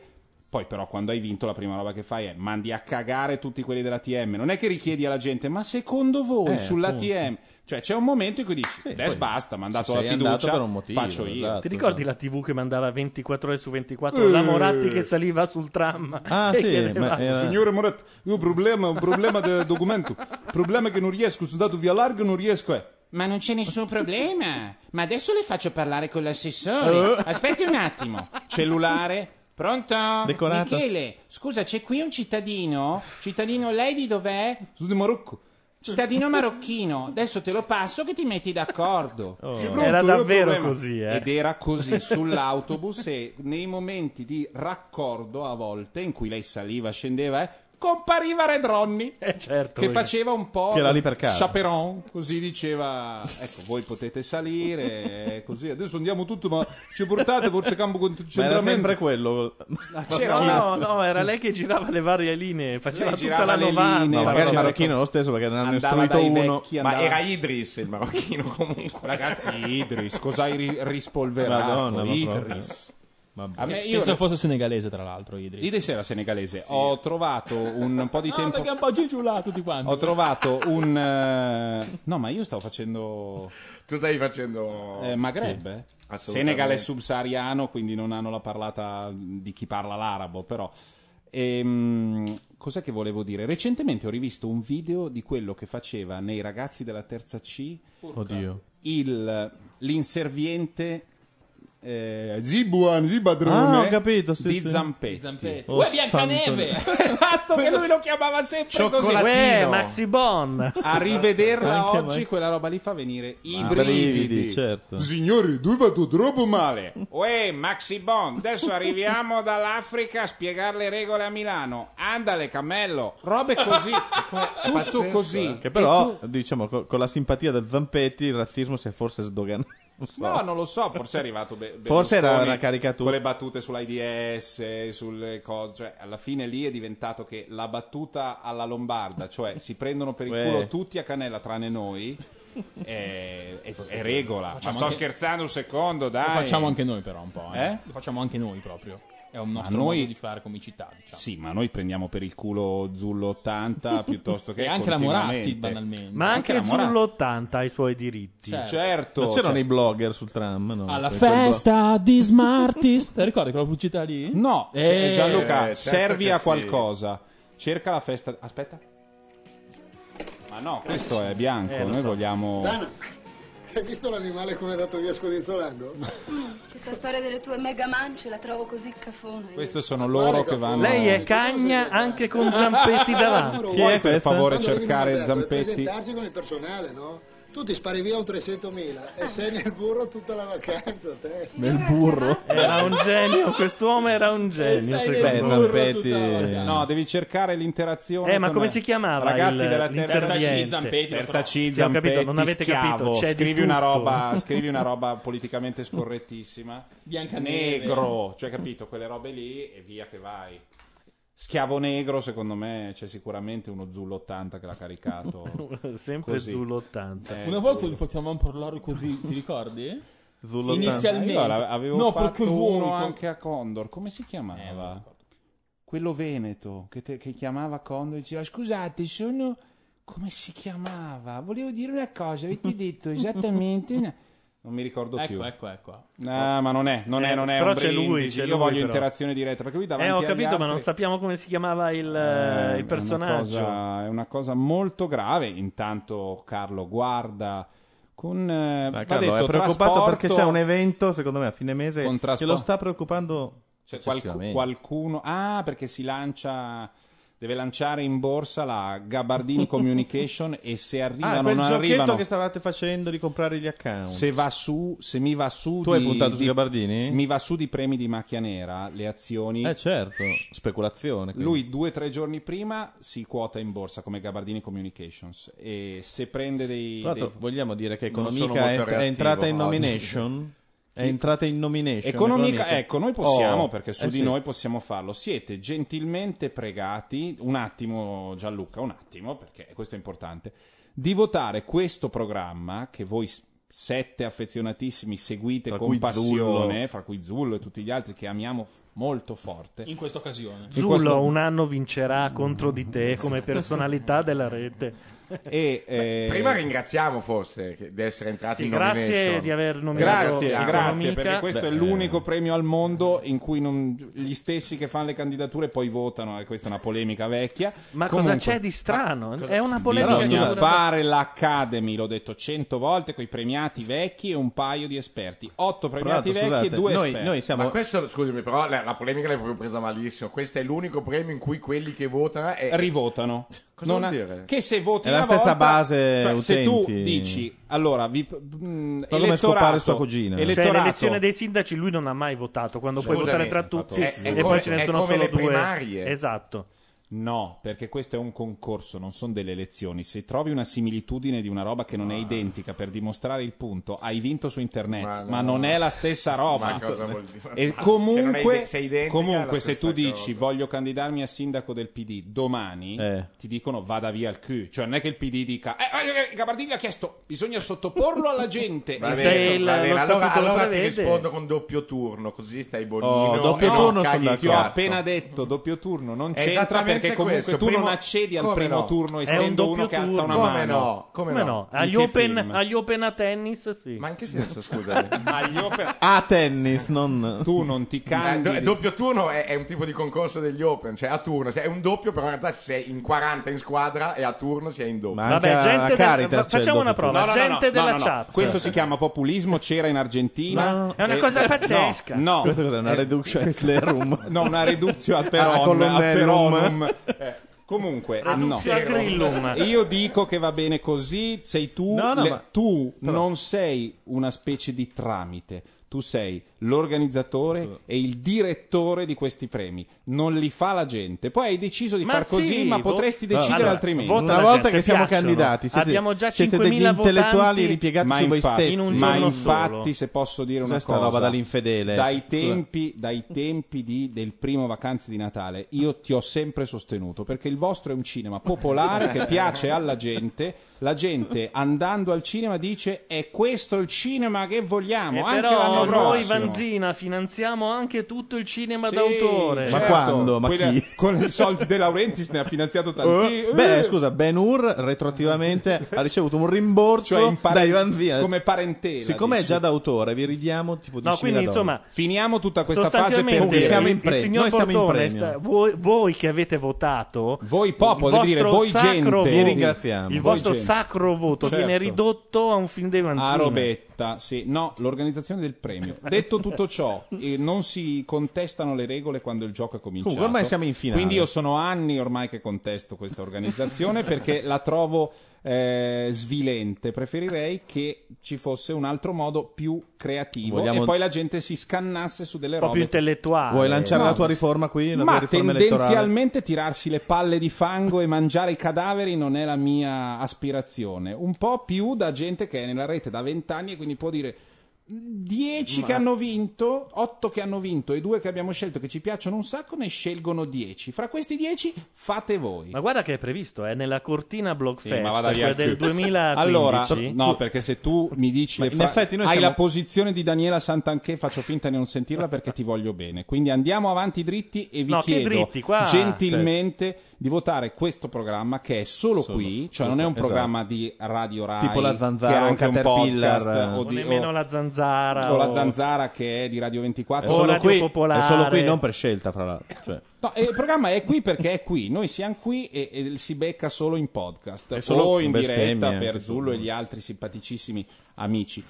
[0.56, 3.62] Poi però quando hai vinto la prima roba che fai è mandi a cagare tutti
[3.62, 4.36] quelli della TM.
[4.36, 7.06] Non è che richiedi alla gente, ma secondo voi Eh, sulla appunto.
[7.08, 7.38] TM...
[7.66, 10.10] Cioè c'è un momento in cui dici, adesso poi basta, mi ha dato ci la
[10.12, 11.34] fiducia, per un motivo, faccio io.
[11.46, 11.60] esatto.
[11.62, 14.24] Ti ricordi la TV che mandava 24 ore su 24?
[14.24, 14.30] Eh.
[14.30, 16.22] La Moratti che saliva sul tram.
[16.26, 20.16] Ah, sì, chiedeva- ma era- Signore Moratti, io ho un problema, un problema del documento.
[20.20, 22.76] Il problema è che non riesco, sono andato via largo e non riesco.
[22.76, 22.86] Eh.
[23.10, 24.74] Ma non c'è nessun problema.
[24.92, 27.16] Ma adesso le faccio parlare con l'assessore.
[27.26, 28.30] Aspetti un attimo.
[28.48, 29.30] Cellulare.
[29.56, 29.96] Pronto?
[30.26, 30.76] Decorato.
[30.76, 33.02] Michele, scusa, c'è qui un cittadino?
[33.22, 34.58] Cittadino, lei di dov'è?
[34.74, 35.40] Sono di Marocco.
[35.80, 39.38] Cittadino marocchino, adesso te lo passo che ti metti d'accordo.
[39.42, 39.56] Oh.
[39.56, 39.82] Pronto?
[39.82, 40.68] Era davvero problema.
[40.68, 41.18] così, eh.
[41.18, 46.90] Ed era così sull'autobus e nei momenti di raccordo a volte in cui lei saliva,
[46.90, 51.16] scendeva, eh, compariva Red Ronnie Eh, certo, che faceva un po' Che era lì per
[51.16, 51.38] caso.
[51.44, 57.76] chaperon, così diceva, ecco, voi potete salire, così, adesso andiamo tutti, ma ci portate forse
[57.76, 58.70] campo Ma era concentramento.
[58.70, 59.56] sempre quello.
[60.10, 60.42] C'era No,
[60.74, 64.00] una- no, era lei che girava le varie linee, faceva Lei tutta la le 90.
[64.00, 66.60] linee, No, magari il marocchino è lo stesso perché ne hanno istruito uno.
[66.60, 69.00] vecchi, Ma era Idris il marocchino comunque.
[69.02, 71.66] Ragazzi, Idris, cosa hai ri- rispolverato?
[71.66, 72.94] Madonna, ma Idris.
[73.38, 73.62] Vabbè.
[73.62, 75.36] A me, io Penso fosse senegalese, tra l'altro.
[75.38, 75.62] Idris.
[75.64, 76.64] Idris era senegalese.
[76.70, 78.52] Ho trovato un po' di No, tempo.
[78.52, 78.92] perché è un po'
[79.44, 79.92] tutti quanti.
[79.92, 80.98] Ho trovato un.
[80.98, 83.52] eh, No, ma io stavo facendo.
[83.86, 85.02] Tu stai facendo...
[85.02, 85.66] Eh, Maghreb.
[85.66, 85.84] eh?
[86.08, 86.54] Assolutamente.
[86.54, 90.72] Senegal è subsahariano, quindi non hanno la parlata di chi parla l'arabo, però.
[91.30, 93.46] Ehm, cos'è che volevo dire?
[93.46, 98.62] Recentemente ho rivisto un video di quello che faceva nei ragazzi della terza C Oddio.
[98.84, 101.06] il, l'inserviente
[101.86, 104.70] eh, Zibuan, Zibadrone Ah, ho capito, sì, di sì.
[104.70, 105.22] Zampetti.
[105.22, 105.70] Zampetti.
[105.70, 106.70] Oh, Uè, Biancaneve!
[106.98, 109.14] esatto, che lui lo chiamava sempre così.
[109.14, 110.74] Uè, Maxi Bon.
[110.82, 114.26] A rivederla oggi, Max- quella roba lì fa venire i Ah, brividi.
[114.28, 114.98] brividi, certo.
[114.98, 116.94] Signori, tu hai fatto troppo male.
[117.10, 121.92] Uè, Maxi Bon, adesso arriviamo dall'Africa a spiegare le regole a Milano.
[121.96, 123.18] Andale, cammello.
[123.22, 123.92] Robe così.
[124.92, 125.58] Tutto così.
[125.62, 129.22] Che però, tu- diciamo, co- con la simpatia del Zampetti, il razzismo si è forse
[129.24, 129.68] sdoganato.
[130.06, 130.22] So.
[130.28, 133.04] No, non lo so, forse è arrivato Be- Forse era una caricatura.
[133.10, 138.42] Con le battute sull'AIDS, sulle cose, cioè alla fine lì è diventato che la battuta
[138.42, 140.44] alla lombarda, cioè si prendono per il Uè.
[140.44, 142.18] culo tutti a canella tranne noi,
[142.84, 144.48] è, è- è regola.
[144.48, 146.26] Ma Facciamo sto anche- scherzando un secondo, Lo dai.
[146.36, 147.52] facciamo anche noi, però, un po'.
[147.54, 147.64] Eh?
[147.66, 147.78] Eh?
[147.84, 149.00] Lo facciamo anche noi proprio.
[149.36, 151.18] È un Ma nostro noi- modo di fare comicità, diciamo.
[151.18, 154.98] Sì, ma noi prendiamo per il culo Zullo 80 piuttosto che E anche la.
[154.98, 156.10] Moratti, banalmente.
[156.14, 156.86] Ma anche, la Moratti.
[156.88, 158.52] Zullo 80 ha i suoi diritti.
[158.52, 159.22] Certo.
[159.24, 160.72] Non c'erano cioè- i blogger sul tram?
[160.72, 163.12] No, Alla quel blo- festa di Smarties.
[163.12, 164.32] Te ricordi quella pubblicità lì?
[164.34, 166.44] No, Eh, Gianluca, certo servi a sì.
[166.44, 167.22] qualcosa.
[167.58, 168.38] Cerca la festa.
[168.40, 168.80] Aspetta.
[170.50, 171.74] Ma no, questo è bianco.
[171.74, 172.08] Eh, Noi so.
[172.08, 172.62] vogliamo.
[172.62, 172.90] Dana,
[173.76, 175.96] hai visto l'animale come è andato via scodinzolando?
[176.70, 179.48] Questa storia delle tue mega mance la trovo così cafona.
[179.54, 180.82] Questi sono loro che vanno.
[180.82, 183.76] Lei è cagna anche con Zampetti davanti.
[183.76, 185.74] Puoi per favore Quando cercare Zampetti?
[185.74, 187.22] presentarsi con il personale, no?
[187.56, 191.58] Tu ti spari via un 300.000 e sei nel burro tutta la vacanza, testa.
[191.58, 192.42] Nel burro.
[192.48, 195.00] Era un genio, quest'uomo era un genio.
[195.00, 196.64] sei secondo nel burro tutta la vacanza.
[196.64, 198.34] No, devi cercare l'interazione.
[198.34, 200.34] Eh, ma come si chiamava Ragazzi il- della terza?
[200.34, 203.14] C, Zampetti, terza C, Sì, ho capito, Zampetti, non avete schiavo.
[203.14, 206.86] capito, scrivi una roba, scrivi una roba politicamente scorrettissima.
[207.04, 207.78] Biancaneve.
[207.78, 210.60] Negro, cioè capito, quelle robe lì e via che vai.
[211.38, 215.44] Schiavo negro, secondo me c'è sicuramente uno Zullo 80 che l'ha caricato.
[216.00, 216.52] Sempre Così.
[216.52, 217.44] Zullo 80.
[217.44, 217.92] Eh, Una volta Zullo.
[217.92, 220.02] li facevamo parlare così, ti ricordi?
[220.46, 221.34] Zullo Inizialmente.
[221.34, 223.90] Io la- avevo no, fatto uno co- anche a Condor.
[223.90, 224.62] Come si Eh, chiamava?
[224.94, 225.14] ricordo.
[225.84, 229.58] Quello veneto che, te- che chiamava Condor e diceva scusate sono...
[230.06, 231.40] Come si chiamava?
[231.42, 233.96] Volevo dire una cosa, avete detto esattamente...
[233.96, 234.14] una-"
[234.66, 235.36] Non mi ricordo più.
[235.44, 236.04] Ecco, ecco, ecco.
[236.16, 238.50] No, ma non è, non è, Eh, non è però un c'è lui, c'è Io
[238.50, 238.86] lui, voglio però.
[238.88, 241.92] interazione diretta perché lui davanti Eh, ho capito, ma altri- non sappiamo come si chiamava
[241.92, 243.58] il, Eh, eh, il personaggio.
[243.58, 245.46] È una, cosa, è una cosa molto grave.
[245.46, 247.68] Intanto Carlo guarda
[248.16, 248.50] con...
[248.50, 251.76] eh, va Carlo, detto, è preoccupato trasporto- perché c'è un evento, secondo me, a fine
[251.76, 254.00] mese che trasporto- lo sta preoccupando Cioè,
[254.52, 255.22] qualcuno.
[255.24, 256.90] Ah, perché si lancia.
[257.38, 262.16] Deve lanciare in borsa la Gabardini Communication e se Ah, arrivano quel non giochetto arrivano.
[262.16, 264.08] che stavate facendo di comprare gli account.
[264.08, 267.04] Se va su, se mi va su Tu di, hai puntato su di- Gabardini?
[267.04, 269.64] se mi va su di premi di macchia nera, le azioni.
[269.66, 271.34] Eh certo, speculazione.
[271.34, 271.44] quindi.
[271.44, 276.28] Lui due o tre giorni prima si quota in borsa come Gabardini Communications e se
[276.28, 277.02] prende dei...
[277.14, 280.54] Dei- vogliamo dire che Economica è, è entrata in reattivo oggi.
[280.98, 282.10] È entrata in nomination.
[282.14, 284.24] Economica, ecco, noi possiamo, Oh, perché su eh di sì.
[284.24, 285.12] noi possiamo farlo.
[285.12, 290.54] Siete gentilmente pregati, un attimo Gianluca, un attimo, perché questo è importante,
[290.94, 293.30] di votare questo programma che voi
[293.68, 296.88] sette affezionatissimi seguite Fra con passione, Zullo.
[296.88, 299.84] fra cui Zullo e tutti gli altri che amiamo molto forte.
[299.88, 300.68] In questa occasione.
[300.68, 304.94] In Zullo questo- un anno vincerà contro di te come personalità della rete.
[305.44, 309.42] E, eh, Prima ringraziamo forse che- di essere entrati Sì, in grazie nomination.
[309.42, 313.60] di aver nominato Grazie, grazie, perché questo Beh, è l'unico premio al mondo in cui
[313.62, 317.72] non- gli stessi che fanno le candidature poi votano, e questa è una polemica vecchia.
[317.92, 319.30] Ma Comunque, cosa c'è di strano?
[319.30, 323.84] cosa- È una polemica Bisogna dura- fare l'Academy, l'ho detto cento volte, con i premiati
[323.84, 325.50] vecchi e un paio di esperti.
[325.56, 327.28] Otto premiati vecchi e due noi, esperti.
[327.28, 327.64] noi siamo...
[327.64, 330.30] Ma questo, scusami, però la, la polemica l'hai proprio presa malissimo.
[330.30, 332.70] Questo è l'unico premio in cui quelli che votano è...
[332.74, 333.48] Rivotano.
[333.76, 334.44] Cosa Non vuol ha- dire?
[334.46, 337.04] Che se voti È la una stessa volta- base cioè, se tu utenti.
[337.04, 340.36] dici allora vi, mh, elettorato, sua cugina.
[340.36, 343.64] Cioè, elettorato- l'elezione dei sindaci lui non ha mai votato quando puoi Scusami, votare tra
[343.64, 345.38] tutti è- è e come- poi ce ne sono solo le due.
[345.46, 346.06] primarie.
[346.10, 346.66] Esatto.
[347.08, 350.04] No, perché questo è un concorso, non sono delle elezioni.
[350.04, 353.98] Se trovi una similitudine di una roba che non è identica per dimostrare il punto,
[353.98, 355.52] hai vinto su internet, Ma ma, no.
[355.52, 356.66] non è la stessa roba.
[356.72, 357.54] Ma cosa vuol dire?
[357.54, 360.46] E comunque, ide- sei identica comunque se tu dici cosa.
[360.46, 363.28] voglio candidarmi a sindaco del PD domani, Eh.
[363.38, 364.70] ti dicono vada via il Q.
[364.70, 368.48] Cioè non è che il PD dica, eh, eh, Gabardini ha chiesto, bisogna sottoporlo alla
[368.48, 368.98] gente.
[368.98, 372.64] Va E bene, se- il- va bene, allora, allora ti rispondo con doppio turno, così
[372.64, 373.12] stai bonino.
[373.14, 377.58] Oh, doppio non turno ti ho appena detto doppio turno, non c'entra perché comunque questo,
[377.58, 378.86] tu non primo- accedi al primo no?
[378.86, 380.74] turno È un essendo doppio uno che alza una Come mano.
[380.80, 381.08] no?
[381.12, 381.52] Come, Come no?
[381.52, 381.68] no?
[381.72, 383.98] Agli open, agli open a tennis, sì.
[383.98, 385.08] Ma in che senso, scusami?
[385.26, 387.42] Agli open- A tennis, non...
[387.44, 388.62] tu non ti Eh, candidi.
[388.62, 391.68] doppio turno è, è un tipo di concorso degli open, cioè a turno, cioè è
[391.68, 394.86] un doppio, però in realtà sei in 40 in squadra e a turno si è
[394.86, 395.22] in doppio.
[395.22, 397.20] Vabbè, a- gente a del- il facciamo una prova.
[397.20, 398.32] No, no, no, gente no, della chat.
[398.32, 400.94] Questo si chiama populismo, c'era in Argentina.
[400.96, 402.16] È una Eh, cosa eh, pazzesca.
[402.16, 402.42] No, no.
[402.42, 402.78] Questo cos'è?
[402.80, 404.26] Una Eh, reduction slerum?
[404.36, 406.85] No, una reduzione ad Ah, peron, colonnellum.
[407.06, 407.34] Eh,
[407.66, 408.60] Comunque, no.
[408.84, 409.56] grillum.
[409.66, 411.42] Io dico che va bene così.
[411.44, 415.64] Sei tu, No, no, le- ma- tu però- non sei una specie di tramite.
[415.96, 419.86] Tu sei l'organizzatore e il direttore di questi premi.
[420.06, 421.32] Non li fa la gente.
[421.32, 424.12] Poi hai deciso di Ma far così, sì, ma vo- potresti decidere Allora, altrimenti.
[424.12, 425.28] vota Una volta gente, che siamo piacciono.
[425.28, 428.74] candidati, siete, Abbiamo già siete degli 5.000 intellettuali ripiegati ma su voi infatti, stessi.
[428.74, 429.94] in un ma infatti, solo.
[429.94, 431.96] se posso dire una cosa, roba dall'infedele?
[431.96, 437.24] Dai tempi, dai tempi di- del primo vacanze di Natale, io ti ho sempre sostenuto
[437.24, 440.56] perché il vostro è un cinema popolare che piace alla gente.
[440.80, 445.20] La gente andando al cinema dice: È questo il cinema che vogliamo.
[445.20, 446.40] Eh, Anche però l'anno No, noi prossimo.
[446.46, 449.64] Vanzina finanziamo anche tutto il cinema Sì, d'autore.
[449.64, 449.86] Ma certo.
[449.88, 450.40] quando?
[450.40, 450.84] Ma Quella- chi?
[450.96, 453.34] Con i soldi De Laurentiis ne ha finanziato tanti.
[453.46, 454.62] Eh, Beh, scusa, Ben Hur
[455.10, 458.20] retroattivamente ha ricevuto un rimborso Cioè, pare- dai Vanzina.
[458.20, 459.48] come parentela, Siccome dici.
[459.48, 463.48] è già d'autore, vi ridiamo tipo 10.000 No, quindi insomma, Finiamo tutta questa fase per
[463.48, 465.18] dire siamo in signor Noi siamo in premio.
[465.18, 469.10] sta- voi, voi che avete votato, Voi popolo, il devi dire vostro voi sacro gente.
[469.10, 470.10] voto- Vi ringraziamo.
[470.10, 470.66] Il vostro gente.
[470.66, 471.66] sacro voto Certo.
[471.66, 473.30] viene ridotto a un film dei Vanzina.
[473.32, 474.44] A robetta, sì.
[474.48, 475.75] No, l'organizzazione del premio.
[476.02, 480.14] Detto tutto ciò, eh, non si contestano le regole quando il gioco è cominciato.
[480.16, 481.00] Comunque ormai siamo in finale.
[481.00, 485.12] Quindi io sono anni ormai che contesto questa organizzazione perché la trovo
[485.48, 486.92] eh, svilente.
[486.92, 491.56] Preferirei che ci fosse un altro modo più creativo Vogliamo- e poi la gente si
[491.56, 493.54] scannasse su delle Un po' robe più intellettuale.
[493.54, 494.08] Vuoi lanciare No.
[494.10, 494.90] la tua riforma qui?
[494.90, 495.78] La tua Ma riforma elettorale?
[495.78, 501.14] tendenzialmente tirarsi le palle di fango e mangiare i cadaveri non è la mia aspirazione.
[501.14, 504.36] Un po' più da gente che è nella rete da vent'anni e quindi può dire
[504.88, 508.88] 10 Ma- che hanno vinto, 8 che hanno vinto e 2 che abbiamo scelto che
[508.88, 510.92] ci piacciono un sacco, ne scelgono 10.
[510.92, 512.70] Fra questi 10 fate voi.
[512.70, 515.88] Ma guarda che è previsto, è nella cortina Sì, vada via quella del qui.
[515.88, 516.40] 2015.
[516.40, 519.48] Allora, no, perché se tu mi dici Ma le in fra- effetti noi hai siamo-
[519.48, 523.26] la posizione di Daniela Santanché, faccio finta di non sentirla perché ti voglio bene.
[523.26, 528.60] Quindi andiamo avanti dritti e vi No, chiedo dritti, qua- gentilmente di votare questo programma
[528.62, 529.34] che è solo, Solo.
[529.38, 530.28] qui, cioè non è un Esatto.
[530.28, 533.84] programma di Radio Rai Tipo la Zanzara che è o anche un podcast o, o
[533.86, 537.30] di, nemmeno la zanzara o la Zanzara che è di Radio 24.
[537.30, 538.24] È solo, Radio qui, Popolare.
[538.24, 539.78] è solo qui, non per scelta, fra l'altro.
[539.84, 543.36] Cioè, No, il programma è qui perché è qui, noi siamo qui e, e si
[543.36, 547.00] becca solo in podcast È solo o in diretta anche, per Zullo e gli altri
[547.00, 547.86] simpaticissimi
[548.16, 548.64] amici.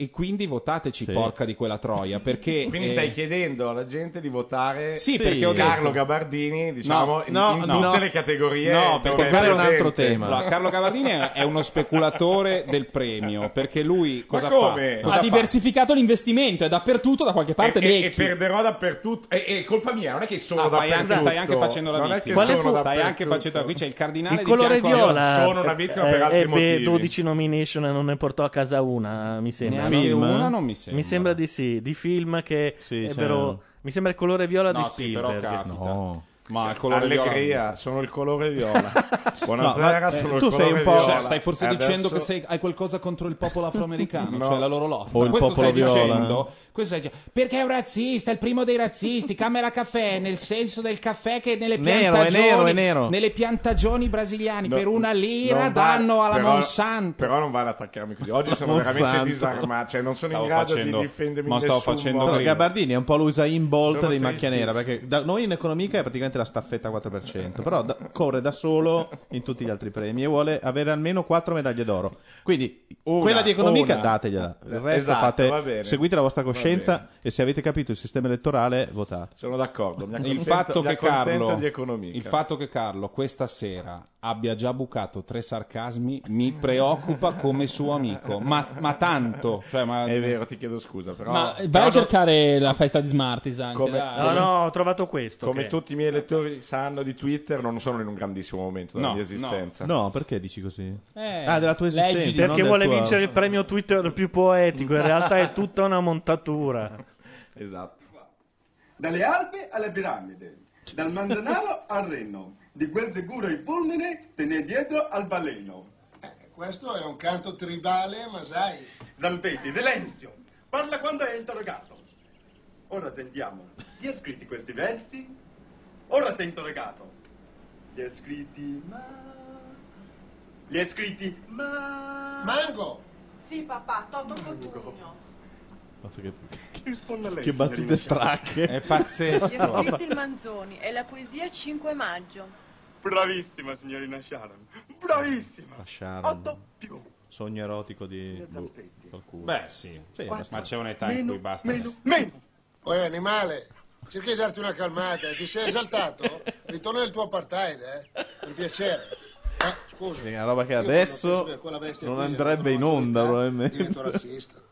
[0.00, 1.12] E quindi votateci, Sì.
[1.12, 2.66] porca di quella troia, perché...
[2.70, 7.16] Quindi eh, stai chiedendo alla gente di votare Sì, perché ho detto- Carlo Gabardini, diciamo,
[7.16, 7.80] No, in- no, in, no.
[7.82, 8.72] tutte le categorie.
[8.72, 10.26] No, perché quello è un altro tema.
[10.26, 14.96] Allora, Carlo Gavardini è è uno speculatore del premio, perché lui cosa come?
[14.96, 15.00] fa?
[15.02, 15.22] Cosa ha fa?
[15.24, 19.28] diversificato l'investimento, è dappertutto, da qualche parte E, e- e perderò dappertutto.
[19.30, 21.00] E colpa mia, non è che sono Ah, dappertutto.
[21.12, 22.44] anche, stai anche facendo la Non è che vittima.
[22.44, 26.22] Stai anche facendo qui c'è il cardinale Il di colore viola sono una vittima per
[26.22, 26.84] altri ebbe motivi.
[26.84, 29.87] 12 nomination e non ne portò a casa una, mi sembra.
[29.88, 30.22] Film?
[30.22, 31.02] una non mi sembra.
[31.02, 33.62] Mi sembra di sì, di film che Sì, ebbero...
[33.82, 35.54] Mi sembra il colore viola No, di sì, però Spielberg.
[35.56, 35.74] capita.
[35.84, 36.24] no.
[36.48, 37.74] Ma il colore Allegria, viola...
[37.74, 38.90] sono il colore viola.
[39.44, 41.00] Buonasera, No, ma, eh, sono il tu colore sei un po'- viola.
[41.12, 44.44] Cioè, stai forse E dicendo adesso- che sei- hai qualcosa contro il popolo afroamericano, No.
[44.44, 45.10] cioè la loro lotta.
[45.12, 45.92] O il questo popolo stai viola.
[46.04, 46.50] dicendo?
[46.72, 47.30] Questo stai dicendo.
[47.32, 51.40] Perché è un razzista, è il primo dei razzisti, camera caffè, nel senso del caffè
[51.40, 53.08] che nelle Nero, è piantagioni, nero, è nero.
[53.10, 57.16] nelle piantagioni brasiliani No, per una lira danno alla però- Monsanto.
[57.24, 58.30] Però non vale attaccarmi così.
[58.30, 59.02] Oggi sono Monsanto.
[59.02, 62.26] veramente disarmato, cioè non sono Stavo in grado facendo- di difendermi ma in stavo facendo.
[62.42, 66.00] Gabardini è un po' l'Usain Bolt Sono dei macchia nera, perché noi in economica è
[66.00, 70.26] praticamente la staffetta 4%, però da- corre da solo in tutti gli altri premi e
[70.26, 72.16] vuole avere almeno 4 medaglie d'oro.
[72.42, 74.02] Quindi Una, quella di economica una.
[74.02, 75.84] dategliela, il resto Esatto, fate, bene.
[75.84, 79.36] seguite la vostra coscienza e se avete capito il sistema elettorale votate.
[79.36, 80.06] Sono d'accordo.
[80.06, 82.16] Mi Il fatto, mi che Carlo, di economica.
[82.16, 87.92] il fatto che Carlo questa sera abbia già bucato tre sarcasmi mi preoccupa come suo
[87.92, 89.62] amico, ma, ma tanto.
[89.68, 90.06] Cioè, ma...
[90.06, 91.30] È vero, ti chiedo scusa, però...
[91.30, 93.76] Ma vai però a no- cercare la festa di Smarties anche.
[93.76, 93.98] Come-.
[93.98, 95.46] No, no, ho trovato questo.
[95.46, 98.96] Come che- tutti i miei lettori sanno di Twitter, non sono in un grandissimo momento
[98.96, 99.86] della No, mia esistenza.
[99.86, 100.92] No, perché dici così?
[101.14, 102.46] Eh, ah, della tua leggi esistenza.
[102.46, 106.00] non Perché vuole tuo- vincere il premio Twitter più poetico, in realtà è tutta una
[106.00, 106.92] montatura.
[107.60, 107.96] Esatto.
[108.96, 110.48] Dalle Alpi alle piramidi,
[110.94, 115.96] dal Manzanaro al Reno, di quel sicuro il fulmine te ne dietro al baleno.
[116.54, 118.86] Questo è un canto tribale, ma sai.
[119.16, 120.36] Zampetti, silenzio!
[120.68, 121.98] Parla quando è interrogato.
[122.88, 123.70] Ora sentiamo.
[123.98, 125.28] Chi ha scritto questi versi?
[126.08, 127.10] Ora sei interrogato.
[127.94, 129.04] Li ha scritti ma...
[130.68, 132.42] Li ha scritti ma...
[132.44, 133.02] Mango!
[133.38, 135.16] Sì, papà, Toto Cotugno.
[136.14, 136.32] Che,
[137.28, 138.66] lei, che battute stracche.
[138.66, 139.48] È pazzesco.
[139.48, 142.66] Gli ha scritto il Manzoni e la poesia 5 maggio.
[143.00, 144.66] Bravissima, signorina Sharon.
[144.98, 145.76] Bravissima.
[145.84, 146.24] Sharon.
[146.24, 147.00] Otto più.
[147.28, 148.72] Sogno erotico di boh,
[149.10, 149.44] qualcuno.
[149.44, 151.68] Beh, sì, Sì, ma c'è un'età in cui basta.
[151.70, 152.40] Meno, meno.
[152.80, 153.68] Poi animale,
[154.08, 155.28] cerca di darti una calmata.
[155.32, 156.42] Ti sei esaltato?
[156.66, 158.08] Ritorna nel tuo apartheid, eh?
[158.40, 159.02] Per piacere.
[159.60, 160.22] Eh, scusa.
[160.22, 161.60] È una roba che adesso
[162.00, 164.02] non andrebbe è in onda, divento probabilmente.
[164.02, 164.66] razzista.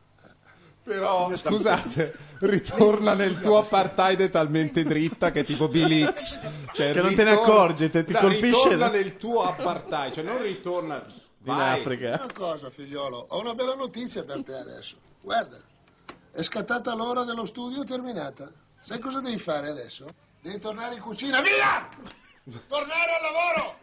[0.87, 6.41] Però, scusate, ritorna nel tuo apartheid talmente dritta che è tipo Bill X.
[6.73, 10.13] Cioè, Che non te ne accorgi, te- ti Dai, colpisce Ritorna la- nel tuo apartheid,
[10.13, 11.05] cioè non ritorna...
[11.41, 11.85] Vai.
[11.85, 14.97] Una cosa, figliolo, ho una bella notizia per te adesso.
[15.23, 15.57] Guarda,
[16.33, 18.51] è scattata l'ora dello studio terminata.
[18.83, 20.07] Sai cosa devi fare adesso?
[20.41, 21.89] Devi tornare in cucina, via!
[22.69, 23.77] Tornare al lavoro!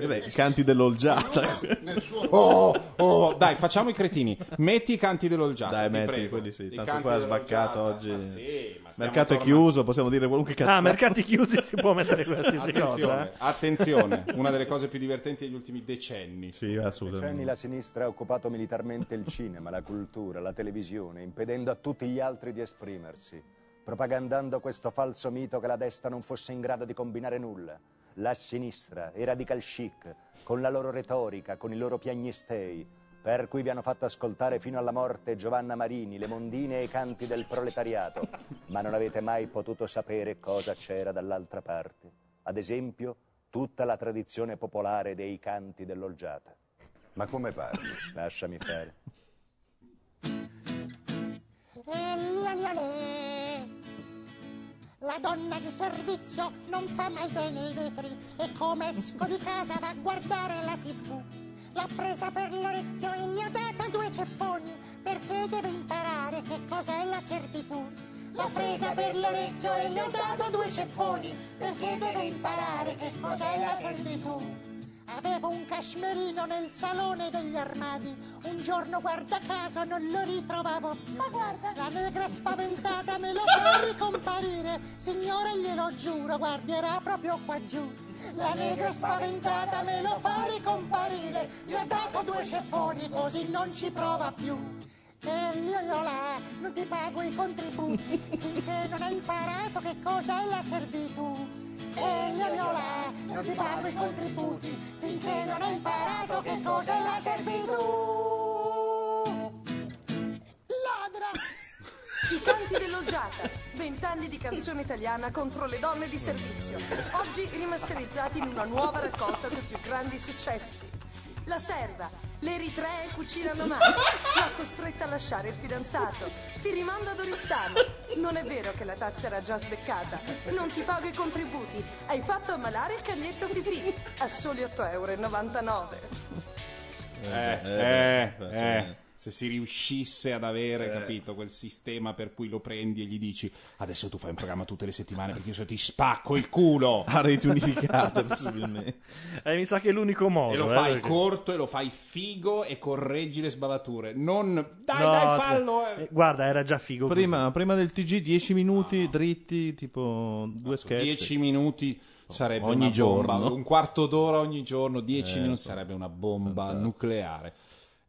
[0.00, 0.24] Cos'è?
[0.26, 1.48] I canti dell'olgiata.
[1.82, 4.36] Nel suo Oh, oh, dai, facciamo i cretini.
[4.58, 5.76] Metti i canti dell'olgiata.
[5.76, 6.28] Dai, ti metti prego.
[6.30, 6.64] quelli sì.
[6.64, 7.24] I Tanto qua è dell'olgiata.
[7.26, 8.10] sbaccato oggi.
[8.10, 9.44] Ma sì, ma stiamo Mercato è tornando.
[9.44, 10.70] chiuso, possiamo dire qualunque cazzo.
[10.70, 13.30] Ah, mercati chiusi si può mettere qualsiasi Attenzione, cosa.
[13.30, 13.34] eh.
[13.38, 16.52] attenzione, una delle cose più divertenti degli ultimi decenni.
[16.52, 17.44] Sì, decenni assolutamente.
[17.44, 22.18] la sinistra ha occupato militarmente il cinema, la cultura, la televisione, impedendo a tutti gli
[22.20, 23.40] altri di esprimersi,
[23.84, 27.78] propagandando questo falso mito che la destra non fosse in grado di combinare nulla.
[28.18, 30.14] La sinistra e i radical chic,
[30.44, 32.86] con la loro retorica, con i loro piagnistei,
[33.20, 36.88] per cui vi hanno fatto ascoltare fino alla morte Giovanna Marini, le mondine e i
[36.88, 38.20] canti del proletariato,
[38.66, 42.12] ma non avete mai potuto sapere cosa c'era dall'altra parte.
[42.42, 43.16] Ad esempio,
[43.48, 46.54] tutta la tradizione popolare dei canti dell'olgiata.
[47.14, 47.88] Ma come parli?
[48.12, 48.94] Lasciami fare.
[55.04, 58.08] La donna di servizio non fa mai bene i vetri
[58.38, 61.20] e come esco di casa va a guardare la tv.
[61.74, 64.72] L'ha presa per l'orecchio e ne ho dato due ceffoni
[65.02, 67.84] perché deve imparare che cos'è la servitù.
[68.32, 73.58] L'ho presa per l'orecchio e le ho dato due ceffoni perché deve imparare che cos'è
[73.58, 74.73] la servitù.
[75.06, 78.16] Avevo un cashmerino nel salone degli armadi.
[78.44, 80.96] Un giorno, guarda caso, non lo ritrovavo.
[81.16, 84.80] Ma guarda, la negra spaventata me lo fa ricomparire.
[84.96, 87.92] Signore, glielo giuro, guarderà proprio qua giù.
[88.34, 91.50] La negra spaventata me lo fa ricomparire.
[91.66, 94.56] Gli ho dato due ceffoni, così non ci prova più.
[95.20, 100.42] E io io là, non ti pago i contributi finché non hai imparato che cosa
[100.42, 101.63] è la servitù.
[101.96, 106.98] E io io là, non ti pago i contributi finché non hai imparato che cosa
[106.98, 107.72] è la servitù.
[110.66, 111.30] Ladra!
[112.30, 116.78] I canti dell'Olgiata, vent'anni di canzone italiana contro le donne di servizio,
[117.12, 120.88] oggi rimasterizzati in una nuova raccolta dei più grandi successi.
[121.44, 122.10] La serva,
[122.44, 123.94] le eritree cucinano male,
[124.36, 126.30] l'ha costretta a lasciare il fidanzato,
[126.60, 127.74] ti rimando ad Oristano.
[128.16, 132.20] Non è vero che la tazza era già sbeccata, non ti pago i contributi, hai
[132.20, 133.94] fatto ammalare il cagnetto pipì.
[134.18, 135.12] A soli 8,99 euro.
[137.22, 143.00] Eh, eh, eh, se si riuscisse ad avere, capito, quel sistema per cui lo prendi
[143.00, 145.78] e gli dici adesso tu fai un programma tutte le settimane perché io se ti
[145.78, 147.04] spacco il culo.
[147.08, 148.98] A reti unificate, possibilmente.
[149.42, 150.52] Eh, mi sa che è l'unico modo.
[150.52, 154.12] E lo eh, fai perché- corto e lo fai figo e correggi le sbavature.
[154.12, 154.52] Non
[154.84, 155.86] dai, No, dai, fallo.
[155.96, 157.06] eh, Guarda, era già figo.
[157.06, 161.02] Prima, prima del TG 10 minuti dritti, tipo due sketch.
[161.02, 163.32] 10 minuti sarebbe Ogni una bomba.
[163.38, 163.54] giorno.
[163.54, 167.54] Un quarto d'ora ogni giorno, 10 Eh, minuti sarebbe una bomba nucleare.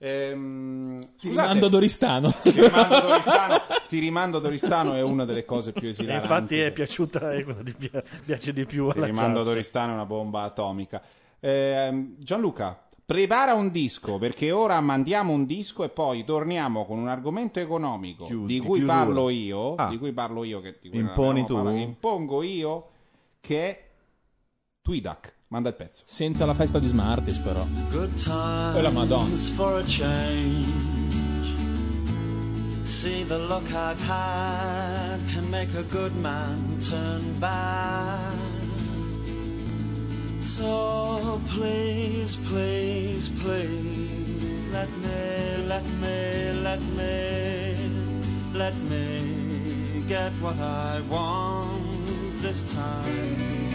[0.05, 2.31] Ehm, Ti rimando ad Oristano.
[2.43, 3.61] Ti rimando ad Oristano.
[3.87, 6.25] Ti rimando ad Oristano è una delle cose più E esilaranti.
[6.27, 7.89] infatti è piaciuta, è quella che pi-
[8.25, 8.89] piace di più.
[8.91, 9.53] Ti rimando ad chat.
[9.55, 11.01] Oristano è una bomba atomica.
[11.39, 17.07] Ehm, Gianluca, prepara un disco perché ora mandiamo un disco e poi torniamo con un
[17.07, 18.99] argomento economico Chiu- di di cui chiusura.
[18.99, 19.73] parlo io.
[19.75, 19.89] Ah.
[19.89, 20.61] Di cui parlo io.
[20.61, 21.55] Che, di cui Imponi tu?
[21.55, 22.89] parlato, Impongo io
[23.39, 23.83] che è
[24.83, 25.33] Twidak.
[25.55, 26.03] Manda il pezzo.
[26.05, 27.65] Senza la festa di Smarties, però.
[27.89, 28.11] Good
[28.75, 29.23] E la Madonna.
[29.23, 30.67] times for a change.
[32.83, 38.35] See the look I've had can make a good man turn bad.
[40.41, 47.77] So please, please, please, let me, let me, let me,
[48.53, 53.74] let me get what I want this time.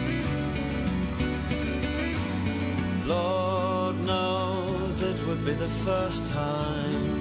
[3.07, 7.20] Lord knows it would be the first time.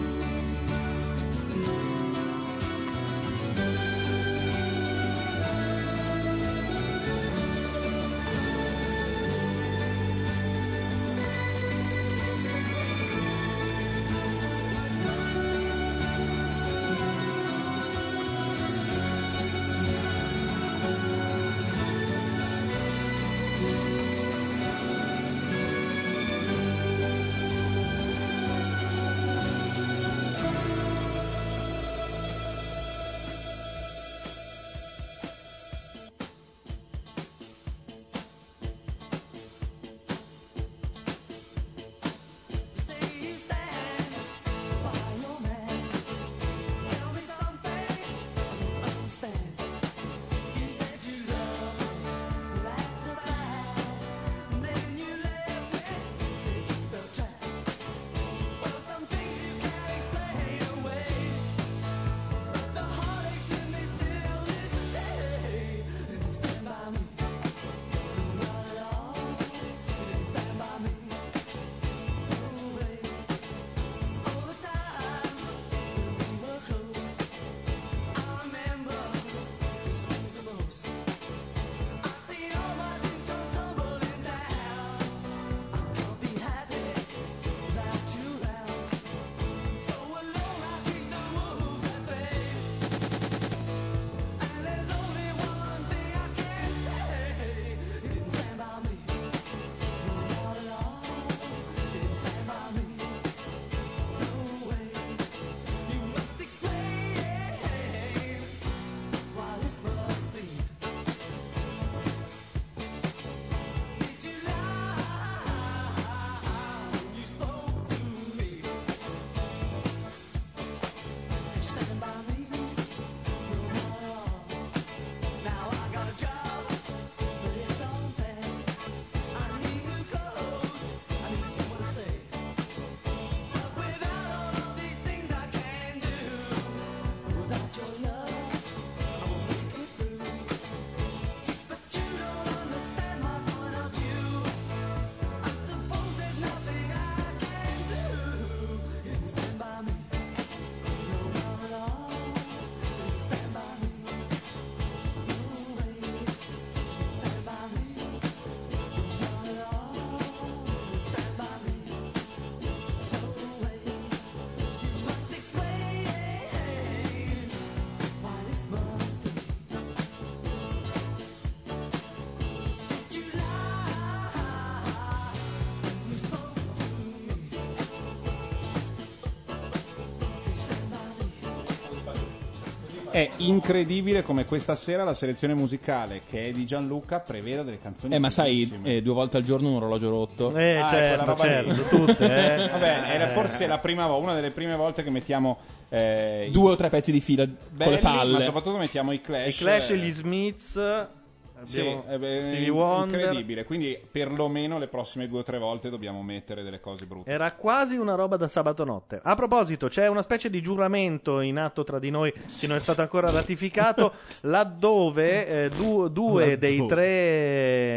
[183.10, 188.14] È incredibile come questa sera la selezione musicale che è di Gianluca preveda delle canzoni
[188.14, 190.54] Eh, ma sai, eh, due volte al giorno un orologio rotto.
[190.54, 191.74] Eh, Ah, è certo, quella roba lì.
[191.76, 192.24] certo, tutte,
[192.54, 192.68] eh.
[192.70, 193.34] Vabbè, era Eh.
[193.34, 195.58] forse la prima vo- una delle prime volte che mettiamo
[195.88, 198.32] eh, Due o tre pezzi di fila con belli, le palle.
[198.34, 199.58] ma soprattutto mettiamo i Clash.
[199.60, 201.08] I Clash e gli Smiths.
[201.62, 203.20] Sì, abbiamo Stevie Wonder.
[203.20, 203.64] incredibile.
[203.64, 207.30] Quindi perlomeno le prossime due o tre volte dobbiamo mettere delle cose brutte.
[207.30, 209.20] Era quasi una roba da sabato notte.
[209.22, 212.80] A proposito, c'è una specie di giuramento in atto tra di noi che non è
[212.80, 214.12] stato ancora ratificato,
[214.42, 216.94] laddove eh, du- due dei Laddove?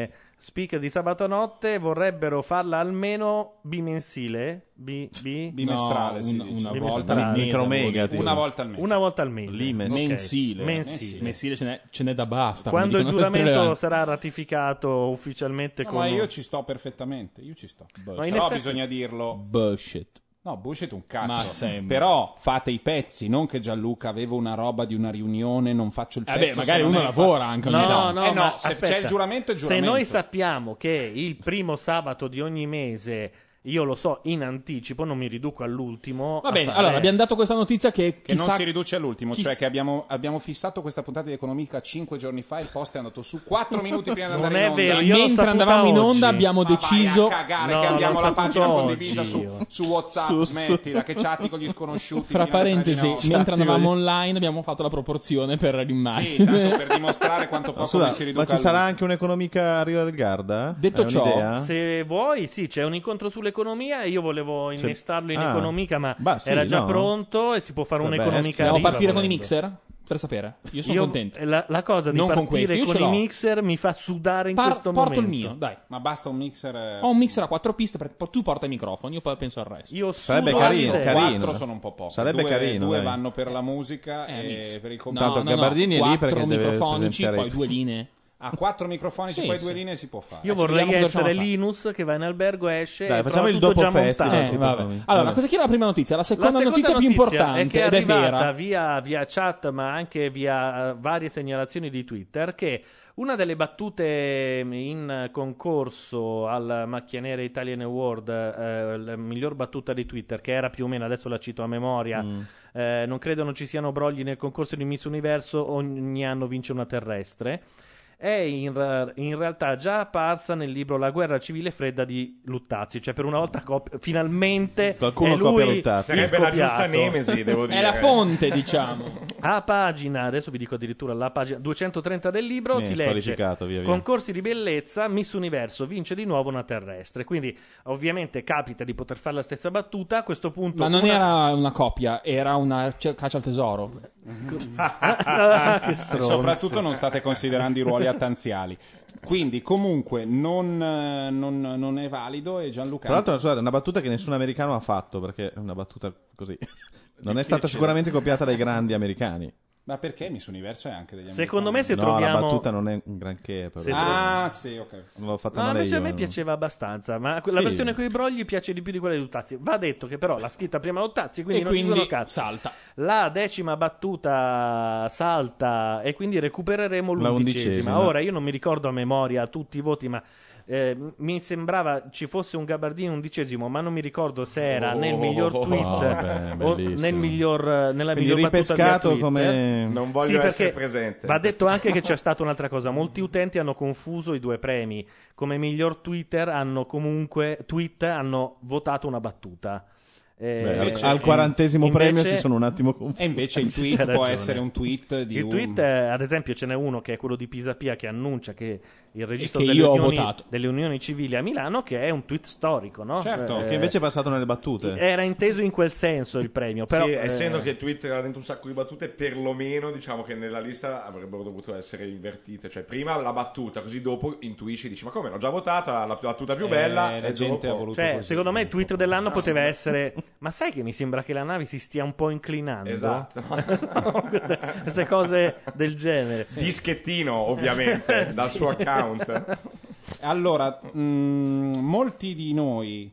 [0.08, 4.68] tre speaker di sabato notte vorrebbero farla almeno bimensile.
[4.74, 6.60] Bi- bi- Bimestrale, No, si una- dice.
[6.68, 6.80] una Bimestrale.
[6.80, 8.22] volta al mese, Micromega, tipo.
[8.22, 8.82] Una volta al mese.
[8.82, 9.52] Una volta al mese.
[9.56, 9.88] Limes.
[9.92, 9.94] Ok.
[9.98, 10.64] Mensile.
[10.64, 11.22] Mensile.
[11.22, 12.70] Mensile ce n'è, ce n'è da basta.
[12.70, 13.76] Quando il giuramento stelle.
[13.76, 17.86] sarà ratificato ufficialmente No, con ma io ci sto perfettamente, io ci sto.
[18.04, 19.36] Ma in Però effetti- bisogna dirlo.
[19.36, 20.22] Bullshit.
[20.46, 21.66] No, bullshit un cazzo.
[21.88, 26.20] Però fate i pezzi, non che Gianluca aveva una roba di una riunione, non faccio
[26.20, 26.48] il Eh pezzo.
[26.48, 27.52] beh, magari se uno lavora fatto.
[27.52, 28.20] anche No, ogni no, tanto.
[28.20, 28.94] no, Eh no, se aspetta.
[28.94, 29.90] c'è il giuramento è Se giuramento.
[29.90, 33.32] noi sappiamo che il primo sabato di ogni mese,
[33.68, 36.42] io lo so in anticipo, non mi riduco all'ultimo.
[36.44, 39.50] Va bene, fare- allora abbiamo dato questa notizia che, Che non si riduce all'ultimo, chissà-
[39.50, 42.98] cioè che abbiamo, abbiamo fissato questa puntata di Economica 5 giorni fa, il post è
[42.98, 44.82] andato su 4 minuti prima di Non andare è in onda.
[44.84, 46.36] vero, io Mentre andavamo in onda oggi.
[46.36, 49.84] abbiamo Ma vai deciso a cagare No, che abbiamo la pagina oggi condivisa su, su
[49.86, 52.26] WhatsApp, Su- su- smettila che chatti con gli sconosciuti.
[52.34, 56.36] Fra parentesi, mentre andavamo online abbiamo fatto la proporzione per l'immagine.
[56.38, 59.04] Sì, tanto per dimostrare quanto Ma poco scusa, mi si ma riduca ci sarà anche
[59.06, 60.76] un'economica a Riva del Garda?
[60.78, 61.62] Detto ciò?
[61.62, 65.50] Se vuoi, sì, c'è un incontro sull'economia e io volevo innestarlo in Ah.
[65.52, 66.86] economica, ma Bah, sì, era già no?
[66.86, 68.50] pronto e si può fare Vabbè, un'economica.
[68.64, 69.42] Dobbiamo arriva, partire con i volendo.
[69.44, 69.78] mixer?
[70.06, 70.56] Per sapere.
[70.72, 71.40] Io sono Io- contento.
[71.46, 74.50] La, la cosa di Non con partire questo, con, ce i mixer mi fa sudare
[74.50, 75.22] in Par- questo porto momento.
[75.22, 75.78] il mio, dai.
[75.88, 76.76] Ma basta un mixer.
[76.76, 79.62] eh, Ho un mixer a quattro piste, per- tu porta i microfoni, io poi penso
[79.62, 79.96] al resto.
[79.96, 81.38] Io Sarebbe carino, carino.
[81.38, 82.12] Quattro sono un po' pochi.
[82.14, 83.06] Sarebbe due, carino, Due dai.
[83.06, 84.80] vanno per la musica Eh, e mix.
[84.80, 85.32] per il No, computer.
[85.32, 88.08] Tanto no, no, Gabardini è lì perché deve microfonici, poi due linee.
[88.46, 89.66] A quattro microfonici, Sì, poi sì.
[89.66, 90.42] due linee si può fare.
[90.46, 91.34] Io Eh, vorrei cosa essere fare.
[91.34, 94.32] Linus che va in albergo, esce Dai, e facciamo trova il tutto dopo già festival,
[94.32, 94.54] montato.
[94.54, 94.82] Eh, vabbè.
[94.82, 96.16] come- Allora, cosa chi era la prima notizia?
[96.16, 98.52] La seconda, La seconda notizia, più è importante che è ed è arrivata vera.
[98.52, 102.84] Via, via chat, ma anche via eh, varie segnalazioni di Twitter, che
[103.16, 109.94] una delle battute mm, in concorso al Macchia Nera Italian Award, eh, la miglior battuta
[109.94, 112.42] di Twitter, che era più o meno, adesso la cito a memoria, Mm.
[112.74, 116.72] eh, non credo non ci siano brogli nel concorso di Miss Universo, ogni anno vince
[116.72, 117.62] una terrestre.
[118.24, 123.14] È in, in realtà già apparsa nel libro La guerra civile fredda di Luttazzi, cioè
[123.14, 126.12] per una volta cop- finalmente Qualcuno è copia Luttazzi.
[126.12, 127.80] Sarebbe la giusta nemesi, devo dire.
[127.80, 129.26] È la fonte, diciamo.
[129.42, 133.56] A pagina, adesso vi dico addirittura la pagina 230 del libro, Viene si legge via,
[133.60, 133.82] via.
[133.84, 137.26] concorsi di bellezza, Miss Universo vince di nuovo una terrestre.
[137.26, 140.20] Quindi ovviamente capita di poter fare la stessa battuta.
[140.20, 143.92] A questo punto Ma non una- era una coppia, era una cioè, caccia al tesoro.
[145.84, 146.26] Che E stronzo.
[146.26, 148.78] soprattutto non state considerando i ruoli attanziali.
[149.26, 152.60] Quindi, comunque, non, eh, non- non è valido.
[152.60, 153.06] E Gianluca.
[153.06, 156.14] Tra l'altro, scusate, è una battuta che nessun americano ha fatto perché è una battuta
[156.36, 156.58] così.
[157.24, 159.54] Non è stata sicuramente copiata dai grandi americani.
[159.86, 162.88] Ma perché Miss Universo è anche degli Secondo me se no, troviamo la battuta non
[162.88, 163.70] è un granché.
[163.70, 163.84] Però.
[163.84, 165.04] Se Ah, sì, ok.
[165.18, 166.00] Non l'ho fatta No, male invece io.
[166.00, 166.14] a me eh.
[166.14, 167.64] piaceva abbastanza, ma la Sì.
[167.64, 169.58] versione con i brogli piace di più di quella di Luttazzi.
[169.60, 172.34] Va detto che però l'ha scritta prima Luttazzi, quindi E non ci quindi sono cazzi.
[172.40, 172.72] salta.
[172.96, 177.36] La decima battuta salta e quindi recupereremo l'undicesima.
[177.36, 178.00] undicesima.
[178.00, 180.22] Ora io non mi ricordo a memoria tutti i voti, ma
[180.66, 184.98] eh, mi sembrava ci fosse un Gabardini undicesimo, ma non mi ricordo se era Oh,
[185.00, 187.02] nel miglior tweet vabbè, o bellissimo.
[187.02, 187.64] nel miglior,
[187.94, 191.28] nella Quindi miglior ripescato come- Non voglio Sì, essere presente.
[191.28, 192.92] Va detto anche che c'è stata un'altra cosa.
[192.92, 195.06] Molti utenti hanno confuso i due premi.
[195.36, 199.86] Come miglior Twitter hanno comunque tweet hanno votato una battuta.
[200.36, 203.22] Eh, Beh, al- invece- al quarantesimo premio invece- si sono un attimo confusi.
[203.22, 204.32] E invece il tweet c'è può ragione.
[204.32, 205.50] essere un tweet di Il un.
[205.52, 208.80] tweet, eh, ad esempio, ce n'è uno che è quello di Pisapia che annuncia che
[209.16, 213.04] il registro che delle, unioni, delle unioni civili a Milano, che è un tweet storico,
[213.04, 213.22] no?
[213.22, 214.98] Certo, Eh, Che invece è passato nelle battute.
[214.98, 216.88] era inteso in quel senso il premio.
[216.88, 220.34] Però, sì, eh, essendo che Twitter era dentro un sacco di battute, perlomeno diciamo che
[220.34, 222.72] nella lista avrebbero dovuto essere invertite.
[222.72, 226.04] Cioè, prima la battuta, così dopo intuisci, dici: Ma come l'ho già votata?
[226.06, 227.20] La battuta più Eh, bella.
[227.20, 228.28] la e gente dopo- ha voluto Cioè, così.
[228.28, 230.14] secondo me il tweet dell'anno poteva essere.
[230.40, 232.90] Ma sai che mi sembra che la nave si stia un po' inclinando?
[232.90, 233.42] Esatto.
[234.28, 236.46] queste, queste cose del genere.
[236.56, 239.58] Dischettino, ovviamente, dal suo account.
[240.22, 241.00] Allora, mh,
[241.80, 243.12] molti di noi,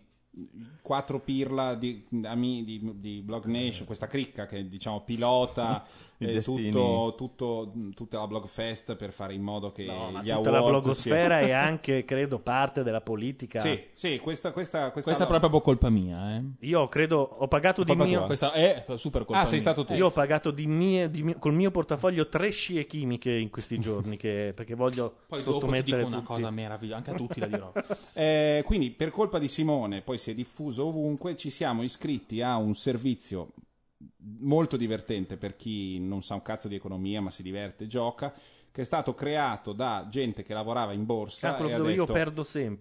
[0.90, 5.86] quattro pirla di, di, di Blog Nation, questa cricca che diciamo pilota
[6.18, 10.50] eh, tutto, tutto- tutta la Blog Fest per fare in modo che Ma gli tutta
[10.50, 13.60] la blogosfera siano- e anche, credo, parte della politica.
[13.60, 16.42] Sì, sì, questa, questa, questa, Questa è proprio colpa mia, eh.
[16.66, 18.24] Io credo, ho pagato di mio.
[18.26, 19.70] Questa è super colpa Ah, sei mia.
[19.72, 19.92] stato tu.
[19.94, 23.78] Io ho pagato di mie, di mio- col mio portafoglio tre scie chimiche in questi
[23.78, 27.38] giorni che- perché voglio Poi dopo ti sottomettere dico una cosa meravigliosa, anche a tutti
[27.38, 27.72] la dirò.
[28.12, 32.56] Eh, quindi per colpa di Simone, poi si è diffuso ovunque, ci siamo iscritti a
[32.56, 33.52] un servizio
[34.38, 38.32] molto divertente per chi non sa un cazzo di economia ma si diverte gioca,
[38.72, 42.12] che è stato creato da gente che lavorava in borsa Cavolo, e ha detto,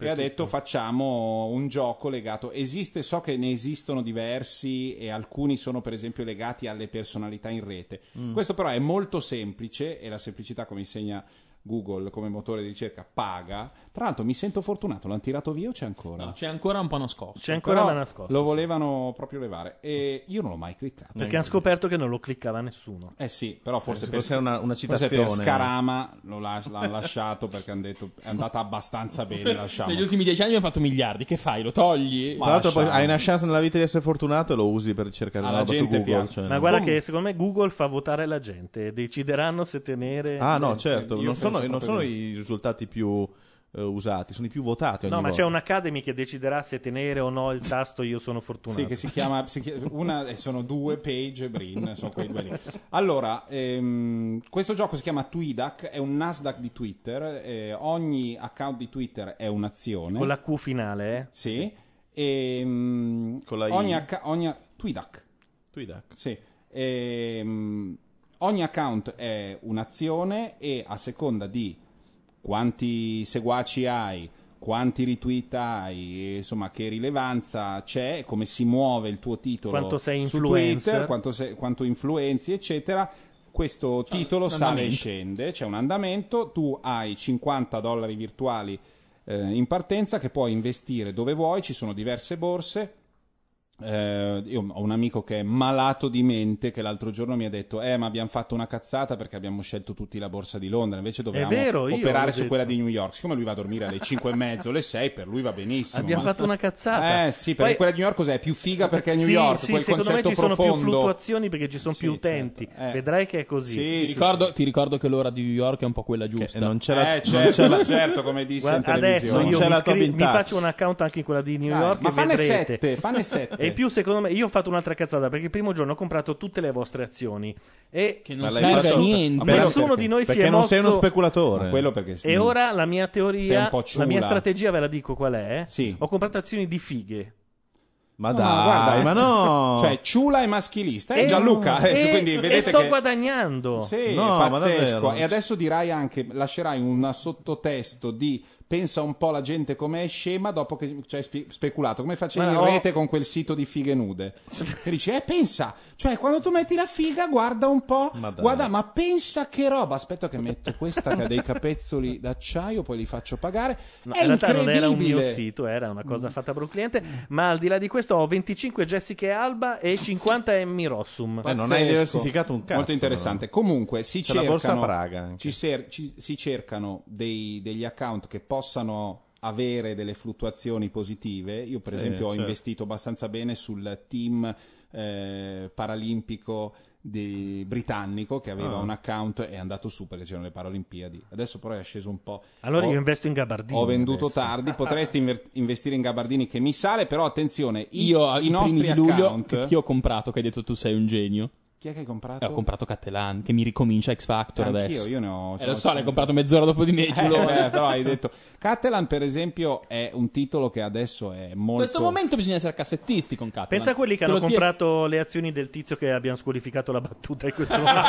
[0.06, 5.58] e ha detto facciamo un gioco legato, esiste, so che ne esistono diversi e alcuni
[5.58, 8.34] sono per esempio legati alle personalità in rete, Mm.
[8.34, 11.26] questo però è molto semplice e la semplicità come insegna
[11.62, 13.72] Google come motore di ricerca paga.
[14.00, 16.24] Tra l'altro mi sento fortunato, l'hanno tirato via o c'è ancora?
[16.24, 17.40] No, c'è ancora un po' nascosto.
[17.40, 18.32] C'è ancora Però da nascosto.
[18.32, 21.12] Lo volevano proprio levare e io non l'ho mai cliccato.
[21.18, 23.14] Perché hanno scoperto che non lo cliccava nessuno.
[23.18, 25.30] Eh sì, però forse, Eh, per, fosse una- una forse per citazione.
[25.44, 29.92] Scarama lo las- l'hanno lasciato perché hanno detto è andata abbastanza bene, lasciamo.
[29.92, 31.26] Negli ultimi dieci anni abbiamo fatto miliardi.
[31.26, 31.62] Che fai?
[31.62, 32.38] Lo togli?
[32.38, 35.10] Tra l'altro, poi hai una chance nella vita di essere fortunato e lo usi per
[35.12, 36.30] cercare una roba su gente Google.
[36.30, 36.48] cioè.
[36.48, 40.40] Ma guarda che secondo me Google fa votare la gente decideranno se tenere.
[40.40, 41.22] Ah, no, certo.
[41.22, 43.28] Non sono, non sono i risultati più
[43.72, 45.06] eh, usati, sono i più votati.
[45.06, 45.44] Ogni No, ma volta.
[45.44, 48.82] c'è un'Academy che deciderà se tenere o no il tasto Io sono fortunato.
[48.82, 52.28] Sì, che si chiama, si chia- una, eh, sono due Page e Brin, sono quei
[52.28, 52.52] due lì.
[52.90, 58.78] Allora, ehm, questo gioco si chiama Twidak, è un Nasdaq di Twitter, eh, ogni account
[58.78, 60.18] di Twitter è un'azione.
[60.18, 61.28] Con la Q finale, eh?
[61.32, 61.72] Sì,
[62.12, 63.72] e mm, Con la I?
[63.72, 65.24] ogni, acca- ogni Twidak.
[65.72, 66.04] Twidak.
[66.16, 66.38] Sì.
[66.72, 67.98] Ehm,
[68.40, 71.78] ogni account è un'azione e a seconda di
[72.42, 79.40] quanti seguaci hai, quanti retweet hai, insomma che rilevanza c'è, come si muove il tuo
[79.40, 80.40] titolo Quanto sei su.
[80.40, 83.10] Twitter, quanto, sei- quanto influenzi, eccetera.
[83.52, 88.80] Questo titolo un sale e scende, c'è un andamento, tu hai 50 dollari virtuali
[89.26, 92.94] eh, in partenza che puoi investire dove vuoi, ci sono diverse borse.
[93.82, 97.50] Eh, io ho un amico che è malato di mente che l'altro giorno mi ha
[97.50, 100.98] detto: Eh, ma abbiamo fatto una cazzata perché abbiamo scelto tutti la borsa di Londra.
[100.98, 102.50] Invece dovevamo vero, operare su detto.
[102.50, 103.14] quella di New York.
[103.14, 106.02] Siccome lui va a dormire alle 5 e mezzo, le 6, per lui va benissimo.
[106.02, 106.30] Abbiamo ma...
[106.30, 107.28] fatto una cazzata.
[107.28, 107.76] Eh, sì, perché Poi...
[107.76, 108.34] quella di New York cos'è?
[108.34, 109.60] È più figa perché è New sì, York.
[109.60, 110.64] Sì, quel secondo concetto me ci profondo.
[110.64, 112.28] sono più fluttuazioni perché ci sono sì, più certo.
[112.28, 112.66] utenti.
[112.66, 112.82] Certo.
[112.82, 112.92] Eh.
[112.92, 113.72] Vedrai che è così.
[113.72, 116.60] Sì, ti, ricordo, ti, ricordo, che l'ora di New York è un po' quella giusta.
[116.60, 117.16] Non c'è la...
[117.16, 117.76] eh, certo, non c'è certo.
[117.76, 117.84] la...
[117.84, 119.44] certo, come disse Guarda, in televisione.
[119.44, 119.58] Adesso
[119.96, 122.02] io mi, faccio un account anche in quella di New York.
[122.02, 123.68] Ma fanne 7, fanne 7.
[123.70, 126.38] in più secondo me io ho fatto un'altra cazzata perché il primo giorno ho comprato
[126.38, 127.56] tutte le vostre azioni
[127.90, 129.44] e Che non serve a fatto- niente.
[129.44, 130.02] Ma nessuno perché?
[130.02, 131.64] di noi si Perché è non mosso sei uno speculatore.
[131.66, 135.34] Ma quello perché e ora la mia teoria la mia strategia ve la dico qual
[135.34, 135.96] è Sì.
[135.98, 137.34] ho comprato azioni di fighe
[138.20, 139.78] Ma No, dai, ma guarda, ma no.
[139.82, 141.14] Cioè, ciula e maschilista.
[141.16, 142.88] Eh, E- Gianluca, eh, e- quindi e vedete sto che...
[142.90, 145.14] guadagnando Sì, No, pazzesco.
[145.14, 150.52] E adesso dirai anche, lascerai un sottotesto di pensa un po' la gente com'è scema
[150.52, 153.66] dopo che ci hai spe- speculato, come facevi Ma in rete con quel sito di
[153.66, 154.34] fighe nude.
[154.84, 158.68] E dici, eh, pensa, cioè quando tu metti la figa, guarda un po', Ma guarda,
[158.68, 163.06] ma pensa che roba, aspetta che metto questa che ha dei capezzoli d'acciaio, poi li
[163.08, 163.78] faccio pagare.
[164.04, 166.70] No, è in realtà non era un mio sito, era una cosa fatta per un
[166.70, 167.04] cliente.
[167.30, 171.42] Ma al di là di questo, ho 25 Jessica Alba e 50 Emmy Rossum.
[171.44, 172.76] Eh, non hai diversificato un cazzo.
[172.76, 173.50] Molto interessante.
[173.50, 178.40] Comunque si C'è la borsa cercano, ci ser- ci- si cercano dei- degli account che
[178.60, 181.62] possano avere delle fluttuazioni positive.
[181.62, 182.42] Io, per esempio, ho certo.
[182.42, 184.54] investito abbastanza bene sul team
[184.92, 188.80] eh, paralimpico di- britannico che aveva Ah.
[188.82, 191.24] un account e è andato su perché c'erano le Paralimpiadi.
[191.30, 192.44] Adesso però è sceso un po'.
[192.62, 193.80] Allora Ho- io investo in Gabardini.
[193.80, 194.40] Ho venduto adesso.
[194.42, 198.50] tardi, potresti inver- investire in Gabardini che mi sale, però attenzione, i, Io i primi
[198.50, 199.48] nostri di luglio account...
[199.62, 201.50] che, che ho comprato, che hai detto tu sei un genio.
[201.80, 202.44] Chi è che hai comprato?
[202.44, 205.08] Eh, ho comprato Cattelan, che mi ricomincia X Factor Anch'io, adesso.
[205.08, 207.46] io ne ho- Eh, lo so, l'hai comprato mezz'ora dopo di me, Eh, Giulone.
[207.46, 211.78] beh, però hai detto Catalan per esempio è un titolo che adesso è In molto
[211.84, 213.70] questo momento bisogna essere cassettisti con Cattelan.
[213.70, 216.92] Pensa a quelli che hanno Quello ti- comprato le azioni del tizio che abbiamo squalificato
[216.92, 218.02] la battuta in questo momento.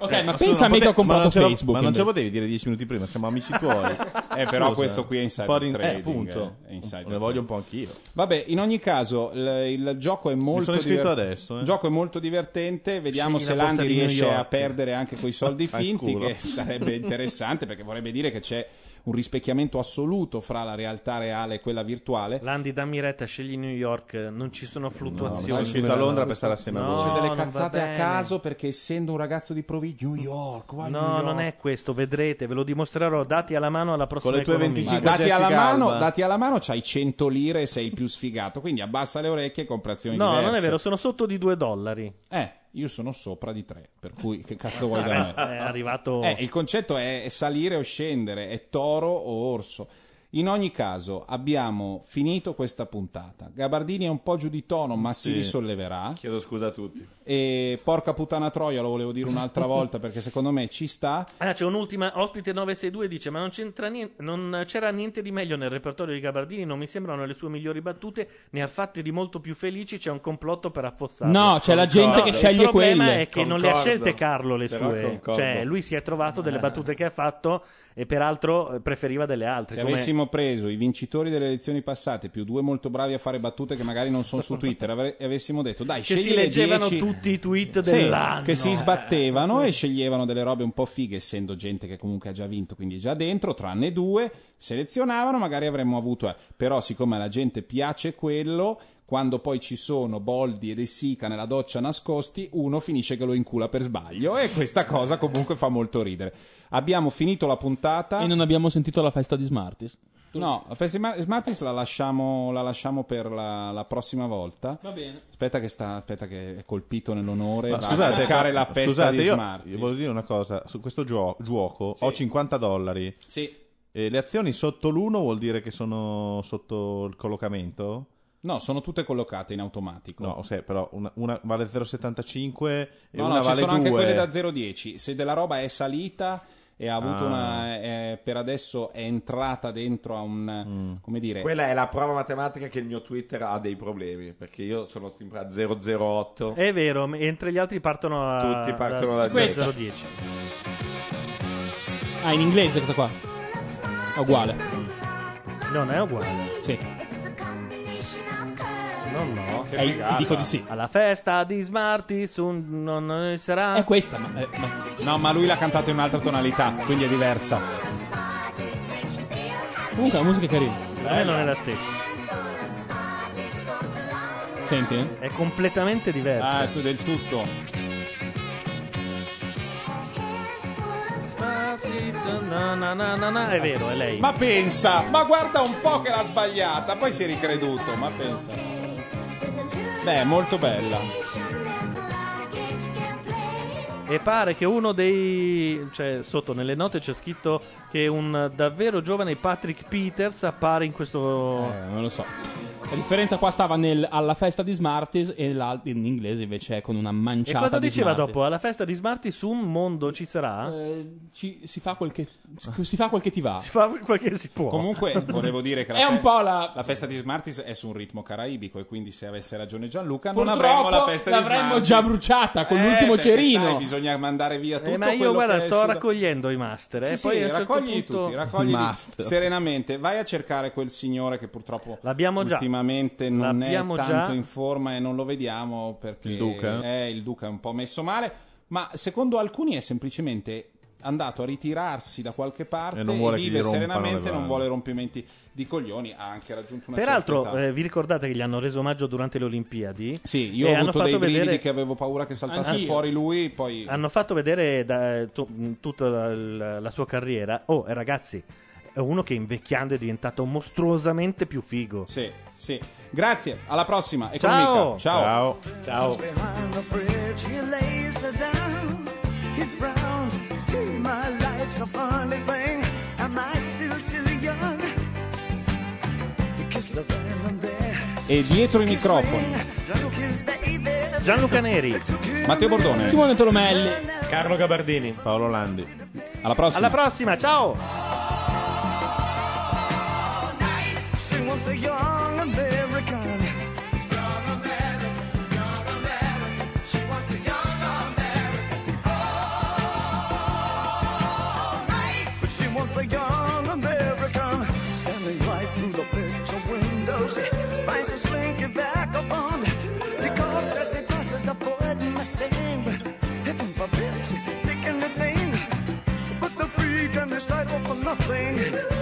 [0.00, 1.76] Ok, Eh, ma ma pensa a me che ho pote- comprato Facebook.
[1.76, 3.96] Ma non ce lo potevi dire dieci minuti prima, siamo amici tuoi.
[4.38, 4.74] Eh, però Scusa.
[4.76, 5.32] questo qui è di-
[5.72, 6.56] trading, Eh, appunto.
[6.68, 7.88] eh, è insider Ne voglio un po' anch'io.
[8.12, 11.58] Vabbè, in ogni caso il, il gioco è molto sono iscritto diver- adesso, eh.
[11.58, 14.44] Il gioco è molto divertente, vediamo Scegli se la borsa Landi di New riesce a
[14.44, 18.64] perdere anche quei soldi finti che sarebbe interessante perché vorrebbe dire che c'è
[19.04, 22.38] un rispecchiamento assoluto fra la realtà reale e quella virtuale.
[22.42, 25.50] Landi, dammi retta, scegli New York, non ci sono fluttuazioni.
[25.52, 27.04] sono scritto a Londra per stare assieme a no, voi.
[27.12, 30.88] C'è delle cazzate a caso perché essendo un ragazzo di provincia New York, vai a
[30.90, 31.24] New No, York.
[31.24, 34.74] non è questo, vedrete, ve lo dimostrerò dati alla mano alla prossima le tue economia.
[34.82, 35.98] 25 Ma dati alla, mano, Alba.
[35.98, 39.62] dati alla mano c'hai 100 lire e sei il più sfigato, quindi abbassa le orecchie
[39.64, 40.46] e compra azioni No, diverse.
[40.46, 42.12] non è vero, sono sotto di 2 dollari.
[42.28, 45.34] Eh, io sono sopra di 3, per cui che cazzo vuoi da me?
[45.34, 46.22] È arrivato...
[46.22, 49.88] Eh, il concetto è salire o scendere, è toro o orso.
[50.32, 53.50] In ogni caso, abbiamo finito questa puntata.
[53.50, 55.36] Gabardini è un po' giù di tono, ma si Sì.
[55.36, 56.12] risolleverà.
[56.16, 57.06] Chiedo scusa a tutti.
[57.24, 61.26] E porca puttana troia, lo volevo dire un'altra volta perché secondo me ci sta.
[61.38, 65.56] Ah, c'è un'ultima ospite 962 dice: Ma non, c'entra niente, non c'era niente di meglio
[65.56, 66.66] nel repertorio di Gabardini.
[66.66, 68.28] Non mi sembrano le sue migliori battute.
[68.50, 69.96] Ne ha fatte di molto più felici.
[69.96, 71.32] C'è un complotto per affossarle.
[71.32, 73.22] No, c'è la gente che sceglie Il problema quelle.
[73.22, 73.90] è che non le ha Concordo.
[73.90, 75.00] scelte Carlo le Però sue.
[75.02, 75.40] concordo.
[75.40, 77.62] Cioè, lui si è trovato delle battute che ha fatto
[78.00, 79.74] e peraltro eh, preferiva delle altre.
[79.74, 83.40] Se come- avessimo preso i vincitori delle elezioni passate più due molto bravi a fare
[83.40, 86.28] battute che magari non sono su Twitter avre- e avessimo detto dai, Che scegli si
[86.30, 88.44] le leggevano 10 tutti i tweet Sì, dell'anno.
[88.44, 92.32] che si sbattevano e sceglievano delle robe un po' fighe, essendo gente che comunque ha
[92.32, 96.28] già vinto, quindi è già dentro, tranne due, selezionavano, magari avremmo avuto...
[96.28, 101.28] eh, Però siccome alla gente piace quello, quando poi ci sono Boldi e De Sica
[101.28, 105.70] nella doccia nascosti, uno finisce che lo incula per sbaglio e questa cosa comunque fa
[105.70, 106.34] molto ridere.
[106.68, 108.20] Abbiamo finito la puntata.
[108.20, 109.96] E non abbiamo sentito la festa di Smarties.
[110.32, 114.78] No, la festa di Mar- Smarties la lasciamo, la lasciamo per la, la prossima volta.
[114.82, 115.22] Va bene.
[115.30, 117.70] Aspetta che, sta, aspetta che è colpito nell'onore.
[117.70, 119.74] Ma va scusate, a cercare la festa scusate, di io, Smarties.
[119.74, 120.64] io voglio dire una cosa.
[120.66, 123.16] Su questo gio- gioco ho 50 dollari.
[123.26, 123.50] Sì.
[123.90, 128.08] E le azioni sotto l'uno vuol dire che sono sotto il collocamento?
[128.40, 130.24] No, sono tutte collocate in automatico.
[130.24, 133.88] No, sì, però una, una vale 0,75 e No, una no, ci vale sono anche
[133.88, 133.98] 2.
[133.98, 134.94] quelle da 0,10.
[134.96, 136.44] Se della roba è salita
[136.76, 137.26] e ha avuto Ah.
[137.26, 137.74] una.
[137.80, 140.64] è- per adesso è entrata dentro a un.
[140.68, 140.94] Mm.
[141.00, 141.40] come dire.
[141.40, 144.32] Quella è la prova matematica che il mio Twitter ha dei problemi.
[144.32, 146.54] Perché io sono sempre a 008.
[146.54, 148.62] È vero, mentre gli altri partono a.
[148.62, 149.62] Tutti partono da questo.
[149.64, 149.78] questo.
[149.80, 150.04] 10.
[152.22, 153.08] Ah, in inglese questa qua.
[154.14, 154.54] È uguale.
[155.72, 156.60] Non è uguale.
[156.60, 156.78] Sì.
[159.24, 159.64] No, no.
[159.68, 160.64] Che Eh, ti dico di sì.
[160.68, 163.74] Alla festa di Smarties un- non non sarà.
[163.74, 167.08] È questa, ma, eh, ma- No, ma lui l'ha cantato in un'altra tonalità, quindi è
[167.08, 167.60] diversa.
[169.94, 170.74] Comunque la musica è carina.
[171.02, 172.06] Per me non è la stessa.
[174.62, 175.18] Senti, eh?
[175.18, 176.48] È completamente diversa.
[176.58, 177.76] Ah, tu del tutto.
[182.48, 183.50] Na, na, na, na, na.
[183.50, 184.18] È vero, è lei.
[184.20, 188.77] Ma pensa, ma guarda un po' che l'ha sbagliata, poi si è ricreduto, ma pensa.
[190.08, 190.98] Beh, molto bella.
[194.08, 195.86] E pare che uno dei.
[195.92, 197.60] cioè, sotto nelle note c'è scritto
[197.90, 201.70] che un davvero giovane Patrick Peters appare in questo.
[201.70, 202.24] Eh, non lo so.
[202.90, 206.80] La differenza qua stava nel, alla festa di Smarties e l'al- in inglese invece è
[206.80, 208.34] con una E manciata cosa di diceva Smarties.
[208.34, 208.44] dopo?
[208.46, 210.72] Alla festa di Smarty su un mondo ci sarà?
[210.74, 212.26] Eh, ci- si, fa quel che,
[212.80, 213.58] si fa quel che ti va.
[213.60, 214.68] Si fa quel che si può.
[214.68, 217.74] Comunque, volevo dire che la, È un fe- po' la- la festa di Smarties è
[217.74, 221.30] su un ritmo caraibico e quindi se avesse ragione Gianluca non Purtroppo avremmo la festa
[221.30, 221.88] di l'avremmo Smarties.
[221.88, 223.64] già bruciata con Eh, l'ultimo cerino.
[223.64, 227.04] sai, bisogna mandare via tutto Eh, ma io guarda, che sto raccogliendo i master.
[227.04, 228.22] Sì, eh, sì, poi un certo raccogli punto...
[228.24, 229.24] tutti, raccogli Master.
[229.26, 229.98] serenamente.
[229.98, 232.56] Vai a cercare quel signore che purtroppo L'abbiamo già.
[232.78, 234.32] Ultimamente non L'abbiamo è tanto già.
[234.32, 236.82] in forma e non lo vediamo perché Il Duca?
[236.82, 238.46] eh, il Duca è un po' messo male.
[238.68, 240.70] Ma secondo alcuni è semplicemente
[241.02, 245.24] andato a ritirarsi da qualche parte E non vuole che vive serenamente, non vuole rompimenti
[245.52, 246.12] di coglioni.
[246.16, 249.44] Ha anche raggiunto una Peraltro, eh, vi ricordate che gli hanno reso omaggio durante le
[249.46, 250.20] Olimpiadi?
[250.22, 252.70] Sì, io E ho hanno avuto fatto dei brividi vedere- che avevo paura che saltasse
[252.70, 252.86] Anch'io.
[252.86, 257.62] fuori lui, poi Hanno fatto vedere da, tu- tutta la, la- la sua carriera.
[257.66, 258.42] Oh, eh, ragazzi,
[258.98, 262.04] è uno che invecchiando è diventato mostruosamente più figo.
[262.08, 262.80] Sì, sì.
[263.10, 264.32] Grazie, alla prossima.
[264.32, 264.98] Economica.
[264.98, 264.98] Ciao.
[264.98, 265.58] Ciao.
[265.84, 266.18] Ciao.
[278.26, 279.56] E dietro i microfoni.
[281.20, 282.02] Gianluca Neri.
[282.48, 283.08] Matteo Bordone.
[283.08, 283.90] Simone Tolomelli.
[284.28, 285.12] Carlo Gabardini.
[285.12, 285.86] Paolo Landi.
[286.42, 286.86] Alla prossima.
[286.86, 288.47] Alla prossima, ciao.
[291.38, 293.28] She was a young American.
[294.10, 295.14] Young American,
[295.54, 296.68] young American.
[296.84, 298.98] She was the young American.
[299.04, 299.12] All
[301.94, 302.26] right.
[302.40, 304.64] But she the young American.
[304.92, 307.28] Standing right through the picture window.
[307.28, 307.42] She
[307.86, 309.62] finds a slinky vagabond.
[310.20, 312.82] Because as she passes a poet Mustang.
[313.44, 314.12] a forbid
[314.64, 315.54] taking the blame,
[316.40, 318.97] But the freedom is title for nothing.